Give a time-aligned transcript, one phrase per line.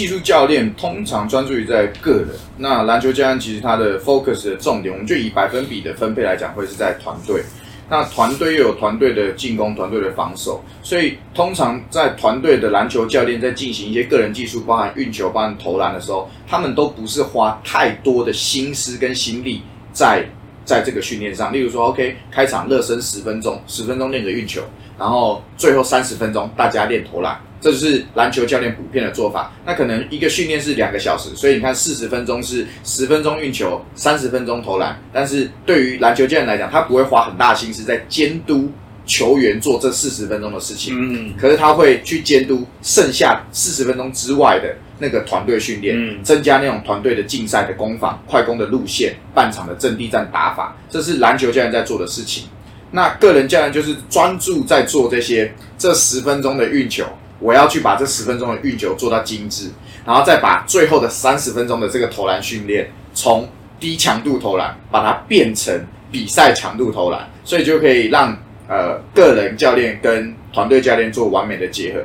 [0.00, 7.42] 技术教练通常专注于在个人，那篮球教练其实他的 focus 的重点，我们就以百分比的分配来讲，会是在团队。
[7.86, 19.60] 那团队又有团队的进攻，团队的防守，所以通常在团队的篮球教练在进行一些个人技术，包含运球、包含投篮的时候，他们都不是花太多的心思跟心力
[19.92, 20.26] 在
[20.64, 21.52] 在这个训练上。
[21.52, 24.62] 例如说，OK，开场热身十分钟，十分钟练个运球，
[24.98, 27.38] 然后最后三十分钟大家练投篮。
[27.60, 29.52] 这就是篮球教练普遍的做法。
[29.66, 34.98] 那可能一个训练是两个小时，所以你看四十分钟是十分钟运球，三十分钟投篮。
[35.12, 38.70] 但是对于篮球教练来讲，他不会花很大心思在监督
[39.04, 40.94] 球员做这四十分钟的事情。
[40.96, 50.76] 嗯，可是他会去监督剩下四十分钟之外的那个团队训练，嗯，增加那种团队的竞赛的攻防、快攻的路线、半场的阵地战打法。
[50.88, 52.44] 这是篮球教练在做的事情。
[52.92, 57.04] 那个人教练就是专注在做这些这十分钟的运球。
[57.42, 59.70] 我要去把这十分钟的运球做到精致，
[60.04, 63.48] 然后再把最后的三十分钟的这个投篮训练，从
[63.80, 68.36] 低强度投篮把它变成比赛强度投篮，所以就可以让
[68.68, 72.00] 呃个人教练跟团队教练做完美的结合。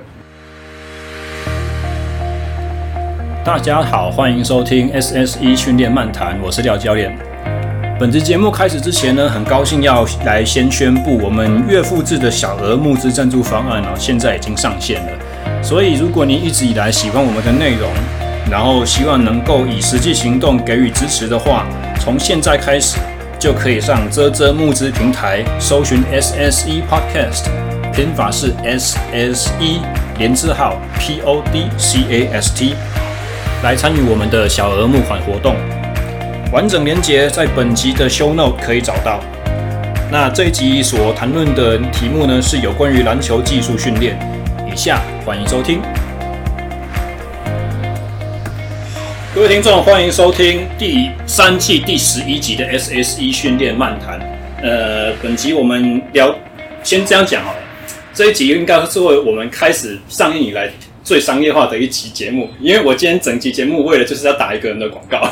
[3.44, 7.14] 大家好，欢迎收听 SSE 训练漫谈，我是廖教练。
[8.00, 15.12] 本集节目开始之前呢，很高兴要来先宣布，我们月付制的小额募资赞助方案哦，现在已经上线了。
[15.66, 17.90] 所以，如果您一直以来喜欢我们的内容，
[18.52, 21.66] 然后希望能够以实际行动给予支持的话，
[22.00, 22.98] 从现在开始
[23.40, 27.46] 就可以上遮遮募资平台搜寻 SSE Podcast，
[27.92, 29.80] 拼法是 S S E
[30.20, 32.76] 连字号 P O D C A S T，
[33.64, 35.56] 来参与我们的小额募款活动。
[36.52, 39.20] 完整连结在本集的 show note 可以找到。
[40.12, 44.16] 那这一集所谈论的题目呢，是有关于篮球技术训练。
[44.76, 45.82] 以下欢迎收听。
[49.34, 54.20] 各位听众，欢迎收听第三季第十一集的 SSE 训练漫谈。
[54.62, 56.38] 呃，本集我们聊，
[56.84, 57.60] 先这样讲好了。
[58.14, 60.70] 这一集应该是为我们开始上映以来。
[61.06, 65.32] 最商业化的一期节目，因为我今天整集节目为了就是要打一个人的广告。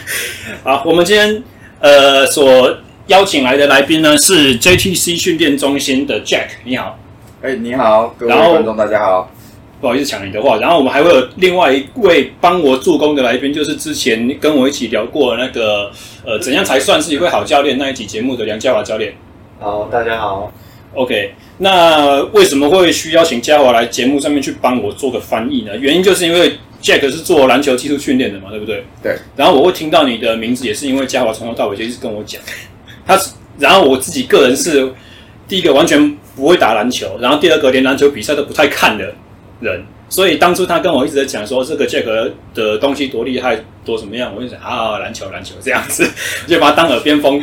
[0.64, 1.42] 好，我们今天
[1.80, 2.74] 呃所
[3.08, 6.98] 邀请来的来宾呢是 JTC 训练中心的 Jack，你好。
[7.40, 9.30] 哎，你好，各位观众大家好。
[9.80, 15.88] 不好意思抢你的话，然后我们还会有另外一位帮我助攻的来宾，就是之前跟我一起聊过那个
[16.24, 19.14] 呃怎样才算是一位好教练那一集节目的梁家华教练。
[19.60, 20.52] 好，大家好。
[20.94, 25.76] OK，那为什么会需要请嘉华来节目上面去帮我做个翻译呢？
[25.76, 28.82] 原因就是因为 Jack 是做篮球技术训练的嘛，对不对？
[29.00, 29.16] 对。
[29.36, 32.42] 然后我会听到你的名字，也是因为嘉华从头到尾就一直跟我讲，
[33.06, 33.16] 他，
[33.60, 34.92] 然后我自己个人是
[35.46, 39.12] 第一个完全不会打篮球，然后第二个连篮球比赛都不太看的
[39.60, 39.82] 人。
[40.10, 46.08] 所以当初他跟我一直在讲说这个 Jack 的东西多厉害多怎么样，我就想啊篮球篮球这样子，
[46.48, 47.42] 就把他当耳边风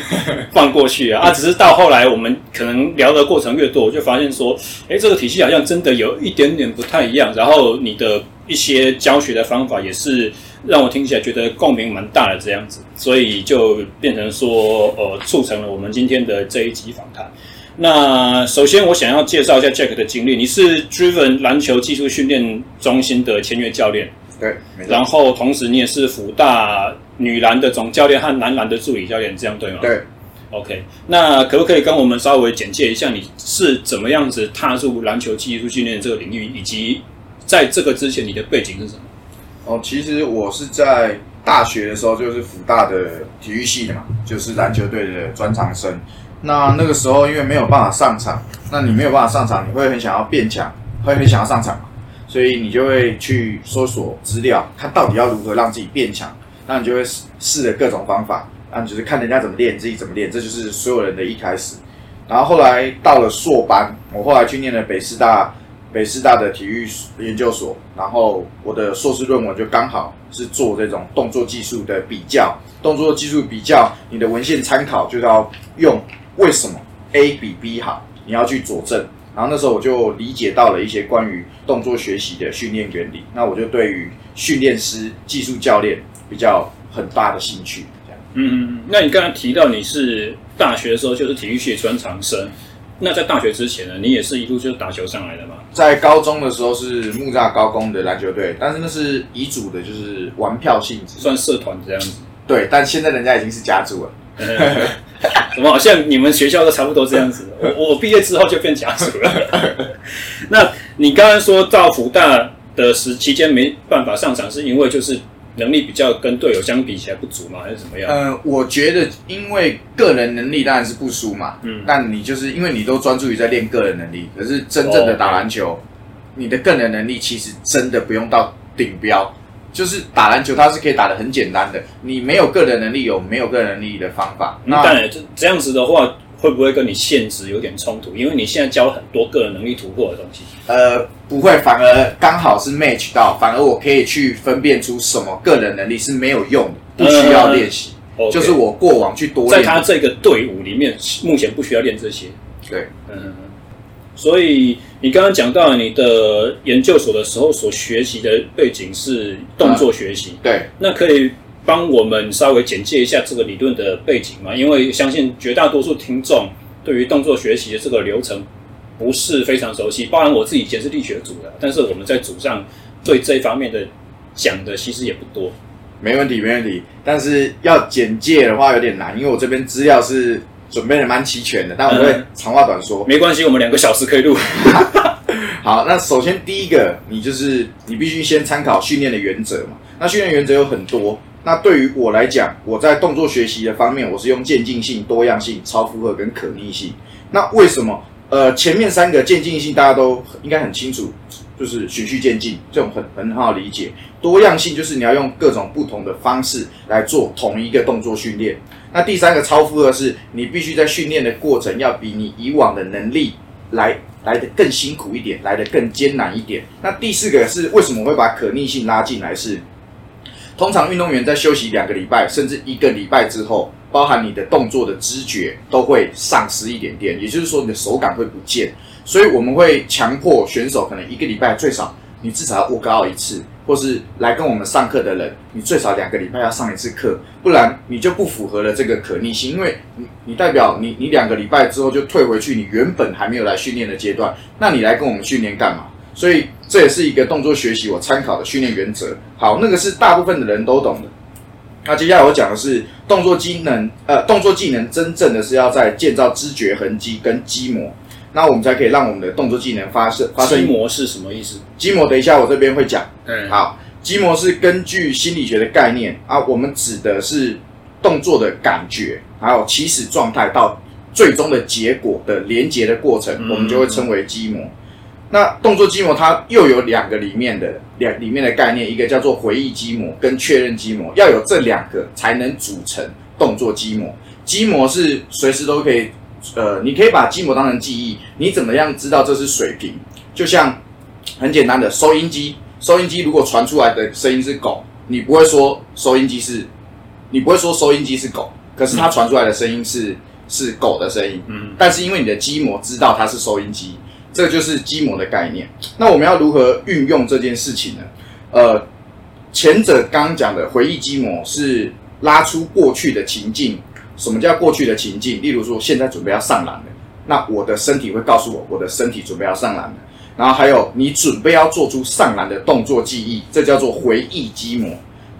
[0.51, 1.22] 放过去啊。
[1.22, 4.57] 啊，只是到后来我们可能聊的过程越多，我就发现说，
[4.88, 7.31] 诶，这个体系好像真的有一点点不太一样。
[7.35, 10.33] 然后你的一些教学的方法也是
[10.66, 17.31] 让我听起来觉得共鸣蛮大的这样子，所以就变成说，呃，促成了我们今天的这一集访谈。
[17.78, 20.38] 那首先，我想要介绍一下 Jack 的经历。
[20.38, 24.09] 你是 Driven 篮球技术训练中心的签约教练，
[24.40, 24.56] 对。
[24.88, 29.80] 然后同时，你也是福大女篮的总教练和男篮的助理教练，这样对吗？
[29.81, 30.03] 对。
[30.52, 37.02] OK，那可不可以跟我们稍微简介一下，你是怎么样子踏入篮球技术训练这个领域，以及
[37.46, 39.02] 在这个之前你的背景是什么？
[39.66, 46.00] 哦，其实我是在大学的时候就是福大的体育系的嘛，就是篮球队的专长生。
[46.45, 48.39] 那那个时候，因为没有办法上场，
[48.72, 50.72] 那你没有办法上场，你会很想要变强，
[51.03, 51.75] 会很想要上场，
[52.28, 56.31] 所以你就会去搜索资料，看到底要如何让自己变强。
[56.67, 61.78] 那你就会试试着各种方法，那你就是看人家怎么练，自己怎么练，这就是所有人的一开始。
[62.28, 65.51] 然后后来到了硕班，我后来去念了北师大，
[65.91, 76.00] 北师大的体育研究所，然后我的硕士论文就刚好是做这种动作技术的比较，动作技术比较，你的文献参考就要用。
[76.38, 76.80] 为什么
[77.14, 78.06] A 比 B 好？
[78.26, 79.06] 你要去佐证。
[79.36, 83.24] 然后那时候我就理解到了一些关于动作学习的训练原理。
[83.34, 87.86] 那我就对于训练师、技术教练比较很大的兴趣。
[88.06, 88.20] 这样。
[88.36, 88.80] 嗯嗯。
[88.88, 92.50] 那你刚才提到你是大学的时候就是体育系专长生，
[93.00, 95.56] 那在大学之前呢，你也是一路就是打球上来的嘛？
[95.74, 102.22] 在高中的时候是木栅高工的篮球队，但是那是乙组的，就是玩票性质，算社团这样子。
[102.48, 104.12] 对，但现在人家已经是甲组了。
[105.56, 107.48] 怎么好像你们学校都差不多这样子？
[107.62, 109.90] 我我毕业之后就变家属了。
[110.50, 115.18] 那你刚刚说到福大的时期间没办法上场，是因为就是
[115.56, 117.62] 能力比较跟队友相比起来不足吗？
[117.64, 118.12] 还是怎么样？
[118.12, 125.80] 呃，我觉得因为个人能力当然是不输嘛，嗯，但你就是因为你都专注于在练个人能力，可是真正的打篮球，哦、
[126.36, 129.34] 你的个人能力其实真的不用到顶标。
[129.75, 131.83] 就是打篮球，它是可以打的很简单的。
[132.01, 134.57] 你没有个人能力，有没有个人能力的方法。
[134.63, 138.16] 那当然，这这样子的话，会不会跟你现职有点冲突？
[138.16, 140.44] 因为你现在教很多个人能力突破的东西。
[140.68, 147.92] 呃，不会，反而刚好是 match 到，反而我可以去分辨出什么个人能力是没有用的，不需要练习。
[148.18, 152.27] 嗯、就是我过往去多练，在他这个队伍里面，目前不需要练这些。
[152.69, 153.33] 对，嗯。
[154.15, 161.29] 所以你刚刚讲到你的研究所的时候所学习的背景是动作学习，嗯，对，那可以
[161.65, 164.56] 帮我们稍微简介一下这个理论的背景吗？
[164.56, 166.47] 因为相信绝大多数听众
[166.83, 168.41] 对于动作学习的这个流程
[168.97, 172.65] 不是非常熟悉，包含我自己以前是力学组的，但是我们在组上
[173.03, 173.85] 对这一方面的
[174.33, 175.51] 讲的其实也不多。
[176.01, 180.41] 没问题，没问题，但是要简介的话有点难，因为我这边资料是。
[180.75, 183.06] 准备的蛮齐全的，但我会长话短说。
[183.06, 184.36] 嗯、没关系，我们两个小时可以录。
[185.63, 189.77] 好，那首先第一个，你就是你必须先参考训练的原则嘛。
[189.98, 191.18] 那训练原则有很多。
[191.45, 196.92] 那对于我来讲，我在动作学习的方面，我是用渐进性、多样性、超负荷跟可逆性。
[197.31, 198.04] 那为什么？
[198.30, 201.13] 呃，前面三个渐进性大家都应该很清楚，
[201.60, 203.92] 就是循序渐进，这种很很好理解。
[204.22, 208.57] 多样性就是你要用各种不同的方式来做同一个动作训练。
[208.92, 213.34] 那第三个超负荷是，你必须在训练的过程要比你以往的能力
[213.72, 216.63] 来来得更辛苦一点，来得更艰难一点。
[216.81, 219.36] 那第四个是为什么会把可逆性拉进来？
[219.36, 219.60] 是
[220.58, 228.74] 通常运动员在休息两个礼拜甚至一个礼拜之后，包含你的动作的知觉都会丧失一点点，也就是说你的手感会不见。
[229.06, 233.42] 所以我们会强迫选手可能一个礼拜最少你至少要 work out 一次。
[233.68, 245.88] 或是来跟我们上课的人，你最少两个礼拜要上一次课，不然你就不符合了这个可逆性，因为你你代表你你两个礼拜之后就退回去你原本还没有来训练的阶段，那你来跟我们训练干嘛？
[246.13, 249.18] 所以这也是一个动作学习我参考的训练原则。
[249.36, 251.10] 好，那个是大部分的人都懂的。
[251.86, 257.92] 那接下来我讲的是动作机能，呃，动作技能真正的是要在建造知觉痕迹跟基模。
[258.36, 260.60] 那我们才可以让我们的动作技能发生发生。
[260.60, 261.58] 基模是什么意思？
[261.78, 263.02] 基模等一下我这边会讲。
[263.26, 267.58] 嗯，好，基模是根据心理学的概念啊，我们指的是
[268.02, 270.78] 动作的感觉，还有起始状态到
[271.14, 274.70] 最终的结果的连接的过程，嗯、我们就会称为基模。
[275.30, 283.02] 那动作基模它又有两个里面的两里面的概念，一个叫做回忆基模跟确认基模，要有这两个才能组成
[283.40, 284.14] 动作基模。
[284.44, 286.10] 基模是随时都可以。
[286.56, 288.18] 呃，你可以把基模当成记忆。
[288.38, 289.95] 你怎么样知道这是水平？
[290.33, 290.81] 就像
[291.39, 296.65] 很简单的收音机，收音机如果传出来的声音是狗，你不会说收音机是，
[297.31, 300.15] 你不会说收音机是狗，可是它传出来的声音是
[300.47, 301.42] 是狗的声音。
[301.47, 303.98] 嗯，但是因为你的基模知道它是收音机，
[304.31, 305.68] 这就是基模的概念。
[305.98, 308.01] 那我们要如何运用这件事情呢？
[308.51, 308.88] 呃，
[309.51, 311.91] 前者刚刚讲的回忆基模是
[312.21, 313.80] 拉出过去的情境。
[314.17, 315.41] 什么叫过去的情境？
[315.41, 316.83] 例如说，现在准备要上篮了，
[317.27, 319.94] 那我的身体会告诉我，我的身体准备要上篮了。
[320.38, 324.89] 然后还有，你准备要做出上篮的动作记忆，这叫做回忆基模。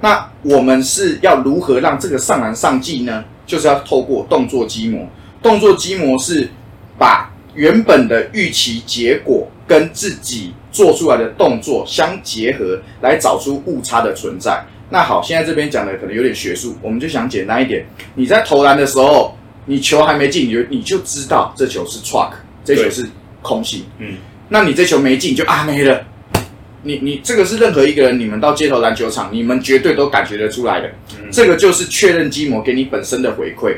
[0.02, 3.24] 那我们是要如何让这个上篮上记呢？
[3.46, 5.08] 就是要透过动作基模。
[5.42, 6.50] 动作基模是
[6.98, 14.66] 把原本的预期结果跟自己做出来的动作相结合，来找出误差的存在。
[14.90, 17.86] 那好，现在这边讲的可能有点学术，我们就想简单一点。
[18.14, 22.32] 你在投篮的时候，你球还没进，你就你就知道这球是 truck，
[22.64, 23.08] 这球是
[23.42, 23.84] 空心。
[23.98, 24.18] 嗯，
[24.50, 26.06] 那你这球没进就啊没了。
[26.84, 30.88] 你你这个是任何一个人，你们到街头篮球场，你们绝对都感觉得出来的。
[31.20, 33.76] 嗯，这个就是确认基模给你本身的回馈。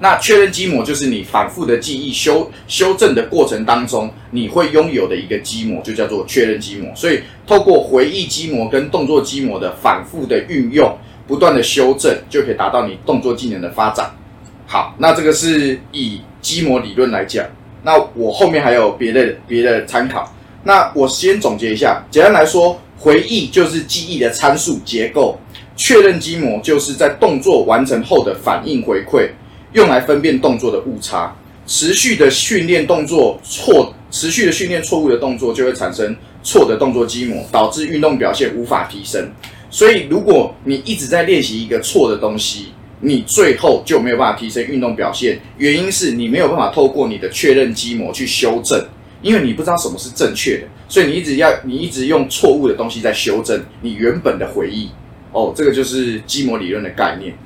[0.00, 6.94] 那确认基模就是你反复的记忆修修正的过程当中，你会拥有的一个基模，就叫做确认基模。
[6.94, 14.08] 所以透过回忆基模跟动作基模的反复的运用，不断的修正，就可以达到你动作技能的发展。
[14.66, 17.44] 好，那这个是以基模理论来讲。
[17.82, 20.32] 那我后面还有别的别的参考。
[20.62, 25.38] 那我先总结一下，简单来说，回忆就是记忆的参数结构，
[25.74, 29.28] 确认基模就是在动作完成后的反应回馈。
[29.72, 31.34] 用来分辨动作的误差，
[31.66, 39.30] 持续的训练动作错，持续的训练错误的动作就会产生错的动作基模，导致运动表现无法提升。
[39.70, 42.68] 所以，如果你一直在练习一个错的东西，
[43.00, 45.38] 你最后就没有办法提升运动表现。
[45.58, 48.82] 原因是你没有办法透过你的确认基模去修正，
[49.20, 54.88] 因为你不知道什么是正确的，所以你一直要你一直用错误的东西在修正你原本的回忆。
[55.32, 57.36] 哦，这个就是基模理论的概念。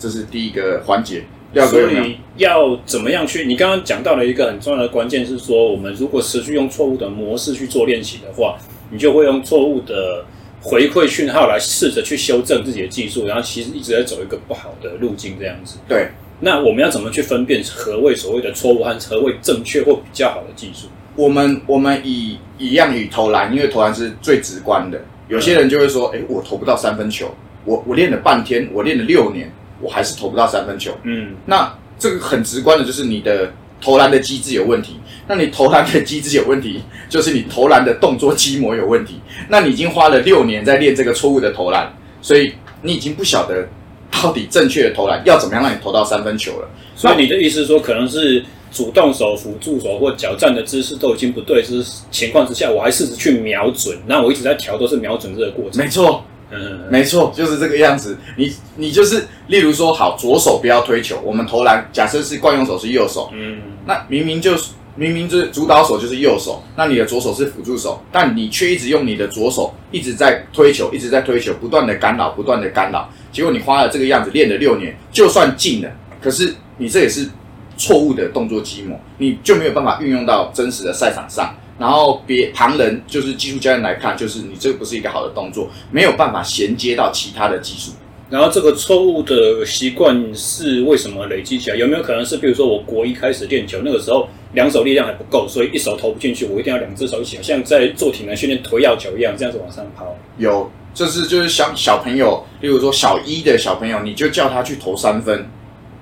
[0.00, 1.24] 对，这是第一个环节。
[1.68, 3.44] 所以要怎么样去？
[3.44, 8.56] 你刚刚讲到了一个很重要的关键，是说我们如果持续用错误的模式去做练习的话，
[8.90, 10.24] 你就会用错误的
[10.60, 15.78] 回馈讯号来试着去修正自己的技术，然后其实一直在走一个不好的路径，这样子。
[15.88, 16.10] 对。
[16.38, 20.86] 那我们要怎么去分辨何谓所谓的错误和何谓正确或比较好的技术？
[21.16, 24.98] 我们我们以一样以投篮，因为投篮是最直观的。
[25.28, 29.50] 有些人就会说：“哎、欸，我投不到三分球，我我练了半天，我练了六年。”
[29.80, 30.92] 我还是投不到三分球。
[31.02, 34.96] 嗯，那这个很直观的就是你的投篮的机制有问题。
[35.26, 39.20] 那你投篮的机制有问题，就是你投篮的动作机模有问题。
[39.48, 43.68] 那你已经花了六年在练这个错误的投篮，所以你已经不晓得
[44.10, 46.68] 到底正确的投篮要怎么样让你投到三分球了。
[46.96, 53.96] 所以你的意思是说，可能是主动手、辅助手或脚站的姿势都已经不对，是情况之下，我还试着去瞄准。
[54.06, 55.82] 那我一直在调，都是瞄准这个过程。
[55.82, 56.24] 没错。
[56.50, 58.16] 嗯，没错，就是这个样子。
[58.36, 61.20] 你你就是，例如说，好，左手不要推球。
[61.24, 73.08] 我们投篮，假设是惯用手是右手，嗯，那明明就是明明就是主导手就是右手，那你的左手是辅助手，但你却一直用你的左手一直在推球，一直在推球，不断的干扰，不断的干扰。
[73.30, 75.90] 结果你花了这个样子练了六年，就算进了，
[76.20, 77.28] 可是你这也是
[77.76, 81.54] 错误的动作积模，你就没有办法运用到真实的赛场上。
[81.80, 87.90] 然后别旁人就是技术教练来看，就是你这个不是一个好的动作，没有办法衔接到其他的技术。
[88.28, 91.76] 然后这个错误的习惯是为什么累积起来？
[91.76, 100.14] 有没有可能是，比如说我国一开始练球，那个时候两手力量还不够，所以一手投不进去，我一定要两只手一起，像在做体能训练推药球一样，这样子往上抛。
[100.36, 105.44] 有，这是就是小小朋友，例如说小一的小朋友，你就叫他去投三分，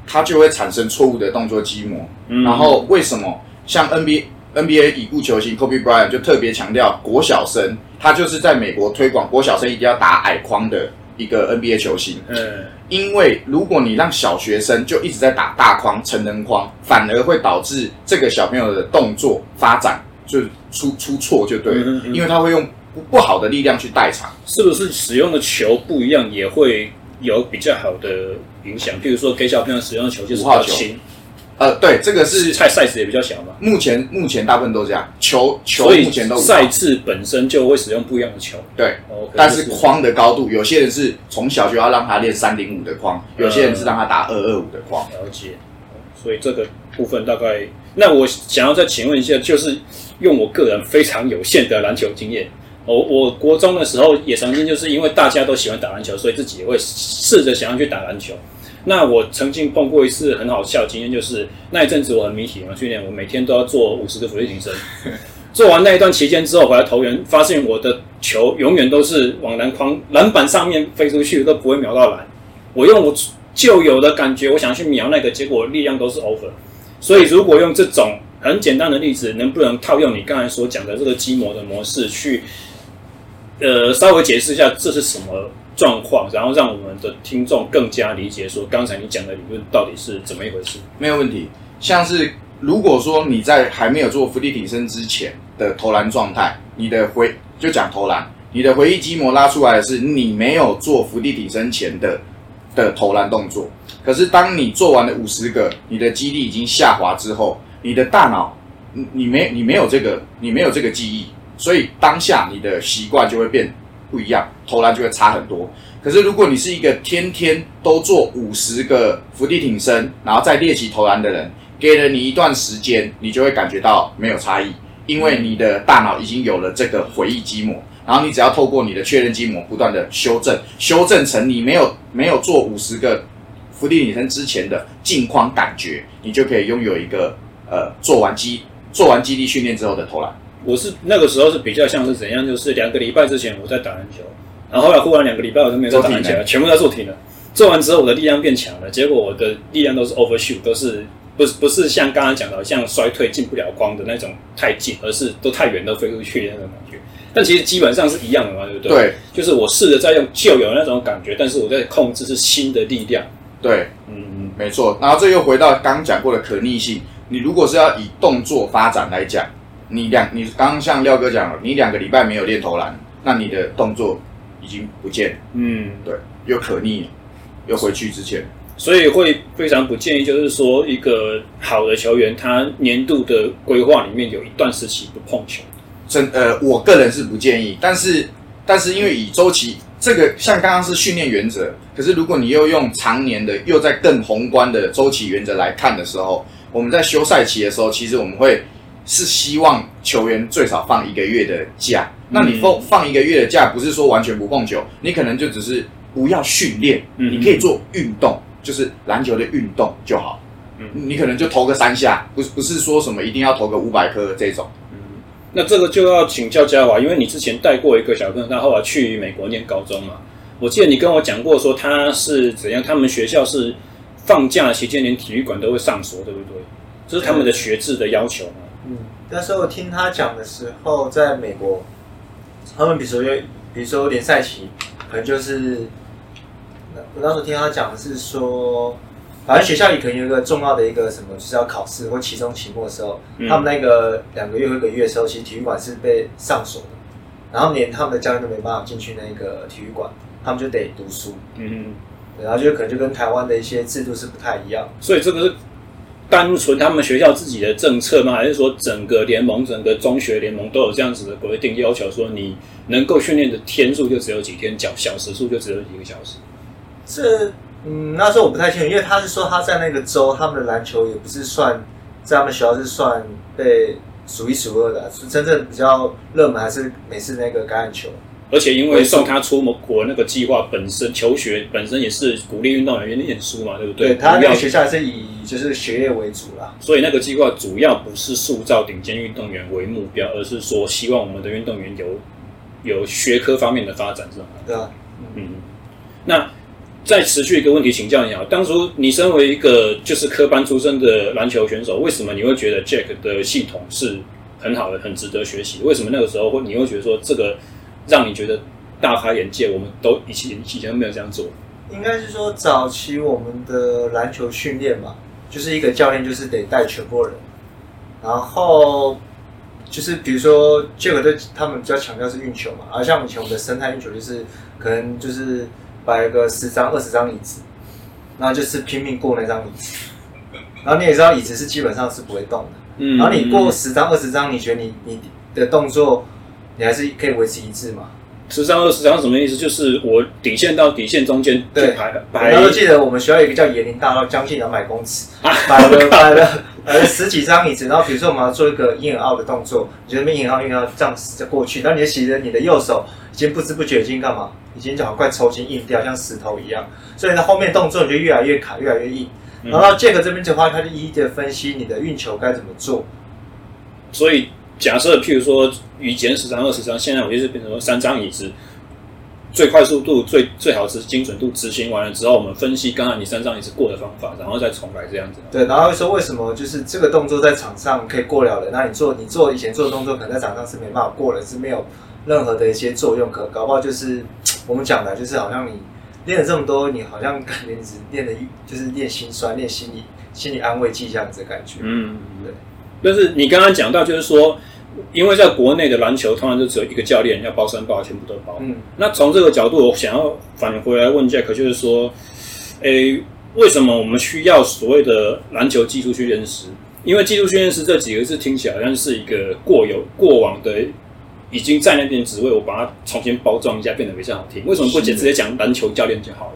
[0.06, 1.98] 他就会产生错误的动作积模。
[2.28, 2.42] 嗯。
[2.42, 3.88] 然后为什么像
[4.58, 12.20] NBA？NBA 已故球星 Kobe Bryant 就特别强调，国小生他就是在美国推广国小生一定要打矮框的一个 NBA 球星。
[12.28, 12.36] 嗯，
[12.88, 24.30] 因为如果你让小学生就一直在打大框、成人框，反而会导致这个小朋友的动作发展就出出错就对了，嗯嗯，因为他会用不不好的力量去代偿。
[24.46, 28.34] 是不是使用的球不一样也会有比较好的
[28.64, 28.94] 影响？
[29.02, 30.98] 譬如说给小朋友使用的球就是比较轻。
[31.58, 33.48] 呃，对，这个是菜 size 也比较小嘛。
[33.58, 38.58] 目前目前大部分都这样，球球目前都赛制本身就会使用不一样的球。
[38.76, 45.04] 对，okay, 但是框的高度，有些人是从小就要让他练三零五的框，有些人是让他打二二五的框。
[45.10, 45.56] 了解，
[46.22, 46.64] 所以这个
[46.96, 49.78] 部分大概，那我想要再请问一下，就是
[50.20, 52.48] 用我个人非常有限的篮球经验，
[52.86, 58.34] 我我国中的时候也曾经就是因为大家都喜欢打篮球，所以自己也会试着想要去打篮球。
[58.88, 64.72] 那我曾经碰过一次很好笑的经验，就是那一阵子我很迷体能训练，我每天都要做五十个俯卧撑。
[65.52, 72.26] 做完那一段期间之后，回来投篮，发现我的球永远都是往篮筐篮板上面飞出去，都不会瞄到篮。
[72.74, 73.14] 我用我
[73.54, 76.50] 旧有的感觉，我想去瞄那个，结果力量都是 over。
[77.00, 82.42] 所以如果用这种很简单的例子，能不能套用你刚才所讲的这个基模的模式去，
[83.60, 85.50] 呃，稍微解释一下这是什么？
[85.78, 90.80] 状况，然后让我们的听众更加理解，说刚才你讲的理论到底是怎么一回事？
[90.98, 91.48] 没有问题。
[91.78, 102.20] 像是如果说你在还没有做伏地挺身之前的投篮状态，你的回就讲投篮，你的回忆基模拉出来的是你没有做伏地挺身前的
[102.74, 103.70] 的投篮动作。
[104.04, 108.56] 可是当你做完了五十个，你的肌力已经下滑之后，你的大脑
[108.94, 113.72] 你你没你没有这个你没有这个记忆，所以当下你的习惯就会变。
[114.10, 115.70] 不一样，投篮就会差很多。
[116.02, 124.72] 可是如果你是一个天天都做五十个伏地挺身，然后再练习投篮的人，给了你一段时间，你就会感觉到没有差异，
[125.06, 133.24] 因为你的大脑已经有了这个回忆基模，然后你只要透过你的确认基模不断的修正，修正成你没有没有做五十个
[133.72, 137.36] 伏地挺身之前的镜框感觉，你就可以拥有一个
[137.68, 138.62] 呃做完肌
[138.92, 140.32] 做完肌力训练之后的投篮。
[140.64, 144.22] 我是那个时候是比较像是怎样，就是两个礼拜之前我在打篮球，
[144.70, 147.14] 然后后来忽然两个礼拜我就没有在打篮球了，全部在做体能。
[147.54, 151.04] 做完之后我的力量变强了，结果我的力量都是 overshoot，都是
[151.36, 156.98] 不是不是像刚刚讲的像衰退进不了光的那种太近，而是都太远都飞出去的那种感觉。
[157.32, 158.90] 但其实基本上是一样的嘛，对不对？
[158.90, 163.24] 对，就是我试着在用旧有的那种感觉，但是我在控制是新的力量。
[163.62, 164.98] 对，嗯嗯，没错。
[165.00, 169.46] 然后这又回到刚刚讲过的可逆性，你如果是要以动作发展来讲。
[169.88, 174.20] 你两，你刚刚像廖哥讲了，你两个礼拜没有练投篮，那你的动作
[174.62, 176.14] 已经不见，嗯，对，
[176.46, 177.06] 又可逆了，
[177.66, 178.44] 又回去之前，
[178.76, 185.62] 所以会非常不建议，就是说一个好的球员，他年度的规划里面有一段时期不碰球。
[186.06, 188.26] 真呃，我个人是不建议，但是
[188.64, 198.62] 但是因为以周期这个，像刚刚是训练原则，可是如果你又用常年的，又在更宏观的周期原则来看的时候，我们在休赛期的时候，其实我们会
[199.08, 202.08] 是希望球员最少放一个月的假。
[202.30, 205.84] 那你放放一个月的假，不是说完全不碰球，你可能就只是
[206.14, 208.40] 不要训练，你可以做运动。
[208.60, 210.42] 就是篮球的运动就好，
[210.78, 214.98] 嗯，你可能就投个三下，不是不是说什么一定要投个五百颗这种，嗯，
[215.54, 220.14] 那这个就要请教嘉华，因为你之前带过一个小朋友，他后来去美国念高中嘛，
[220.58, 223.74] 我记得你跟我讲过说他是怎样，他们学校是
[224.26, 226.60] 放假期间连体育馆都会上锁，对不对？
[227.06, 228.67] 这是他们的学制的要求嘛。
[228.86, 228.96] 嗯，
[229.30, 231.82] 那时候我听他讲的时候，在美国，
[232.76, 233.42] 他们比如说有，
[233.74, 234.68] 比如说联赛期，
[235.10, 235.88] 可能就是。
[237.14, 238.96] 我当时听他讲的是说，
[239.46, 246.88] 反正学校里可能有一个重要的一个什么，就是要考试或期中、期末的时候，嗯、他们那个两个月或一个月的时候，其实体育馆是被上锁的，
[247.52, 250.10] 然后连他们的教练都没办法进去那个体育馆，
[250.44, 251.34] 他们就得读书。
[251.54, 251.94] 嗯，
[252.42, 254.88] 然后就可能就跟台湾的一些制度是不太一样。
[255.00, 255.54] 所以这个是
[256.30, 258.32] 单纯他们学校自己的政策吗？
[258.32, 262.56] 还是说整个联盟、整个中学联盟都有这样子的规定要求，说你
[262.88, 266.36] 能够训练的天数就只有几天，小小时数就只有几个小时？
[267.06, 267.50] 这，
[267.86, 271.82] 嗯，那时候我不太清楚，因为他是说他在那个州，他们的篮球也不是算
[272.22, 278.10] 在他们学校是算被数一数二的，是真正比较热门还是美式那个橄榄球。
[278.50, 284.08] 而且因为送他出国那个计划本身，求学本身也是鼓励运动员念书嘛，对不对？
[284.08, 286.74] 对，他那个学校还是以就是学业为主啦。
[286.80, 292.20] 所以那个计划主要不是塑造顶尖运动员为目标，而是说希望我们的运动员有
[292.82, 294.46] 有学科方面的发展，是吗？
[294.66, 294.90] 对啊，
[295.34, 295.48] 嗯，
[296.24, 296.50] 那。
[297.04, 304.18] 再持续一个问题请教你啊，当初你身为一个就是科班出身的篮球选手，为什么你会觉得 Jack 的系统是
[304.58, 305.78] 很好的，很值得学习？
[305.82, 307.56] 为什么那个时候会你会觉得说这个
[308.08, 308.60] 让你觉得
[309.00, 309.70] 大开眼界？
[309.70, 311.46] 我们都以前以前都没有这样做。
[311.90, 315.14] 应该是说早期我们的篮球训练嘛，
[315.48, 317.34] 就是一个教练就是得带全部人，
[318.22, 319.18] 然后
[319.88, 324.44] 就是比如说 Jack 对他们比较强调是运球嘛，而像以前我们的生态运球就是
[324.78, 325.68] 可能就是。
[326.04, 327.60] 摆个十张、二十张椅子，
[328.38, 330.08] 然后就是拼命过那张椅子，
[330.82, 335.20] 然后你也知道椅子是基本上是不会动的，嗯，然后你过十张、二十张，你觉得你你
[335.54, 336.24] 的动作
[336.78, 338.04] 你还是可以维持一致嘛？
[338.48, 339.56] 十三、二十张什么意思？
[339.56, 342.50] 就是我底线到底线中间对排排。
[342.50, 354.50] 然后记得我们学校有一个叫椰林大道，将近两百公尺，摆了摆了摆了十几张椅子，然后比如说我们要做一个 in and out 的动作，你觉得 in and out in out 这样子过去，然后你的洗着你的右手已经不知不觉已经干嘛？
[354.74, 359.28] 已经就好快抽筋硬掉，像石头一样，所以呢后面动作你就越来越卡，越来越硬。
[359.64, 363.04] 然后 Jack 这边的话，他就一一的分析你的运球该怎么做。
[364.12, 368.50] 所以假设譬如说，以前十张、二十张，现在我就是变成说三张椅子，
[369.52, 375.40] 最快速度、最最好是精准度执行完了之后，我们分析刚才你三张椅子过的方法，然后再重来这样子。
[375.50, 381.84] 对，然后会说为什么就是这个动作在场上可以过了的，那你做你做以前做的动作，可能在场上是没办法过了，是没有
[382.26, 384.24] 任何的一些作用可，搞不好就是。
[384.66, 385.80] 我们讲的，就是好像你
[386.26, 388.34] 练了这么多，你好像感觉你只练的，
[388.66, 390.02] 就是练心酸、练心理、
[390.34, 391.78] 心理安慰剂这样子的感觉。
[391.80, 392.52] 嗯，对。
[393.02, 394.58] 但是你刚刚讲到，就是说，
[395.12, 398.58] 因为在国内的篮球，通常就只有一个教练要包山包，全部都包。
[398.60, 398.76] 嗯。
[398.96, 402.12] 那从这个角度，我想要返回来问 Jack，就是说，
[402.82, 403.22] 诶，
[403.54, 406.68] 为什么我们需要所谓的篮球技术训练师？
[407.04, 410.74] 因为技术训练师这几个字听起来好像是一个过有过往的。
[411.50, 414.62] 已经在那边职位，我把它重新包装一下，变得比较好听。
[414.66, 416.52] 为什么不直接讲篮球教练就好了？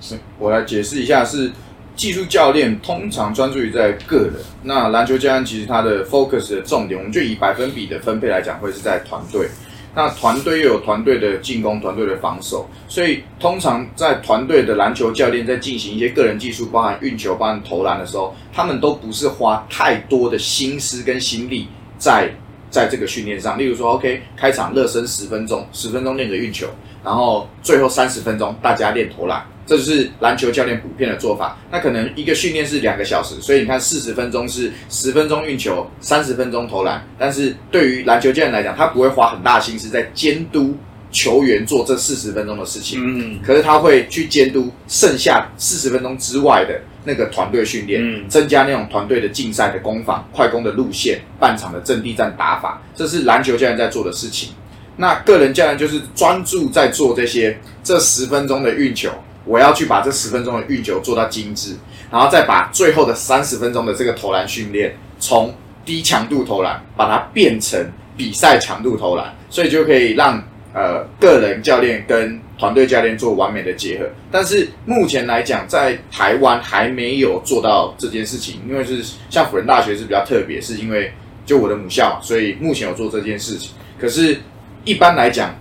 [0.00, 1.52] 是我来解释一下，是
[1.94, 9.48] 技术教练通常专注于在个人，那篮球教练其实他的 focus 的重点，我们就以百分比的分配来讲，会是在团队。
[9.94, 22.30] 那团队又有团队的进攻，团队的防守，所以通常在团队的篮球教练在进行一些个人技术，包含运球、包含投篮的时候，他们都不是花太多的心思跟心力在。
[22.70, 26.66] 在这个训练上，例如说，OK，开场热身十分钟，十分钟练个运球，
[27.04, 31.56] 然后最后三十分钟大家练投篮，这就是篮球教练普遍的做法。
[31.70, 37.02] 那可能一个训练是两个小时，所以你看四十分钟是十分钟运球，三十分钟投篮。
[37.18, 40.76] 但是对于篮球教练来讲，他不会花很大心思在监督
[41.10, 46.78] 球员做这四十分钟的事情，嗯，可是他会去监督剩下四十分钟之外的。
[47.04, 54.50] 那个团队训练，嗯，增加那种团队的竞赛的攻防、快攻的路线、半场的阵地战打法，这是篮球教练在做的事情。
[54.96, 59.10] 那个人教练就是专注在做这些，这十分钟的运球，
[59.44, 61.76] 我要去把这十分钟的运球做到精致，
[62.10, 67.84] 然后再把最后的三十分钟的这个投篮训练，从低强度投篮把它变成
[68.16, 74.06] 比赛强度投篮，所以就可以让呃个人教练跟团队教练做完美的结合。
[74.30, 81.12] 但是目前来讲，在台湾还没有做到这件事情，因为是像辅仁大学是比较特别，是因为
[81.44, 83.72] 就我的母校，所以目前有做这件事情。
[83.98, 84.38] 可是，
[84.84, 85.54] 一般来讲，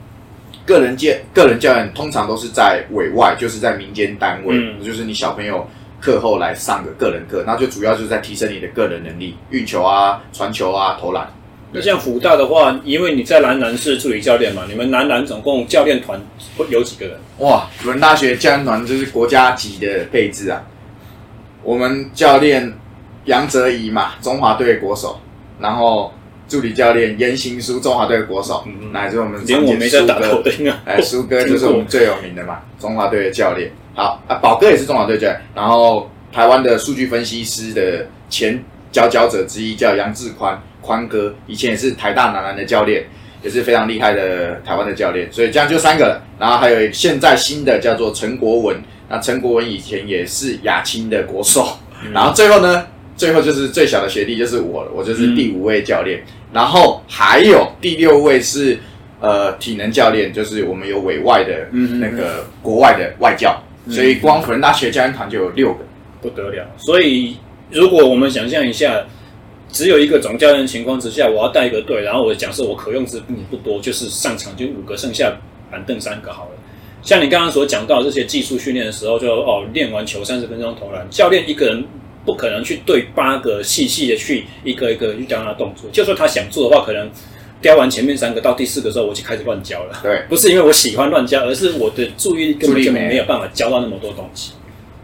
[0.65, 5.67] 个人教个人教练通常都是在委外，就是在民间单位，嗯、就是你小朋友
[5.99, 11.27] 课后来上个个人课，那就主要就是在提升你的个人能力，运球啊、传球啊、投篮。
[11.71, 16.19] 那像辅大的话，因为你在男篮是助理教练嘛，你们男篮总共教练团
[16.57, 17.17] 会有几个人？
[17.39, 20.61] 哇，辅仁大学教练团就是国家级的配置啊。
[21.63, 22.71] 我们教练
[23.25, 25.19] 杨哲仪嘛，中华队国手，
[25.59, 26.13] 然后。
[26.51, 28.61] 助理教练严行书，中华队的国手，
[28.91, 30.51] 乃至、嗯、我们连我没在打头的
[30.83, 33.71] 哎，苏哥就是 我们最有名的嘛，中华队的教练。
[33.95, 35.41] 好啊，宝哥也是中华队教练。
[35.55, 38.61] 然后台湾的数据分析师的前
[38.91, 43.05] 佼佼者之一叫杨志宽，宽哥以前也是台大男篮的教练，
[43.41, 45.31] 也是非常厉害的台湾的教练。
[45.31, 46.21] 所以这样就三个了。
[46.37, 48.75] 然后还有现在新的叫做陈国文，
[49.07, 51.77] 那陈国文以前也是亚青的国手。
[52.03, 52.85] 嗯、然后最后呢，
[53.15, 56.19] 最后就是最小的学弟就是我了，我就是第五位教练。
[56.19, 58.77] 嗯然后还有第六位是
[59.21, 65.79] 呃体能教练，就是我们有委外的那个国外的外教，嗯、所以光辅仁大学教练团就有六个，
[66.21, 66.65] 不得了。
[66.77, 67.37] 所以
[67.69, 69.05] 如果我们想象一下，
[69.69, 75.31] 只有一个总教练的情况之下，我要带一个队，然后我假设我可用之兵不多，就是上场就五个，剩下
[75.71, 76.51] 板凳三个好了。
[77.01, 81.85] 像你刚刚所讲到这些技术训练的时候就，就哦练完球三十分钟投篮，教练一个人。
[82.25, 85.89] 不可能去对八个细细的去一个一个去教他动作。
[85.91, 87.09] 就说他想做的话，可能
[87.61, 89.99] 教完前面三个到第四个时候，我就开始乱教了。
[90.03, 94.53] 对，不是因为我喜欢乱教，而是我的注意力根本就没有办法教到那么多东西。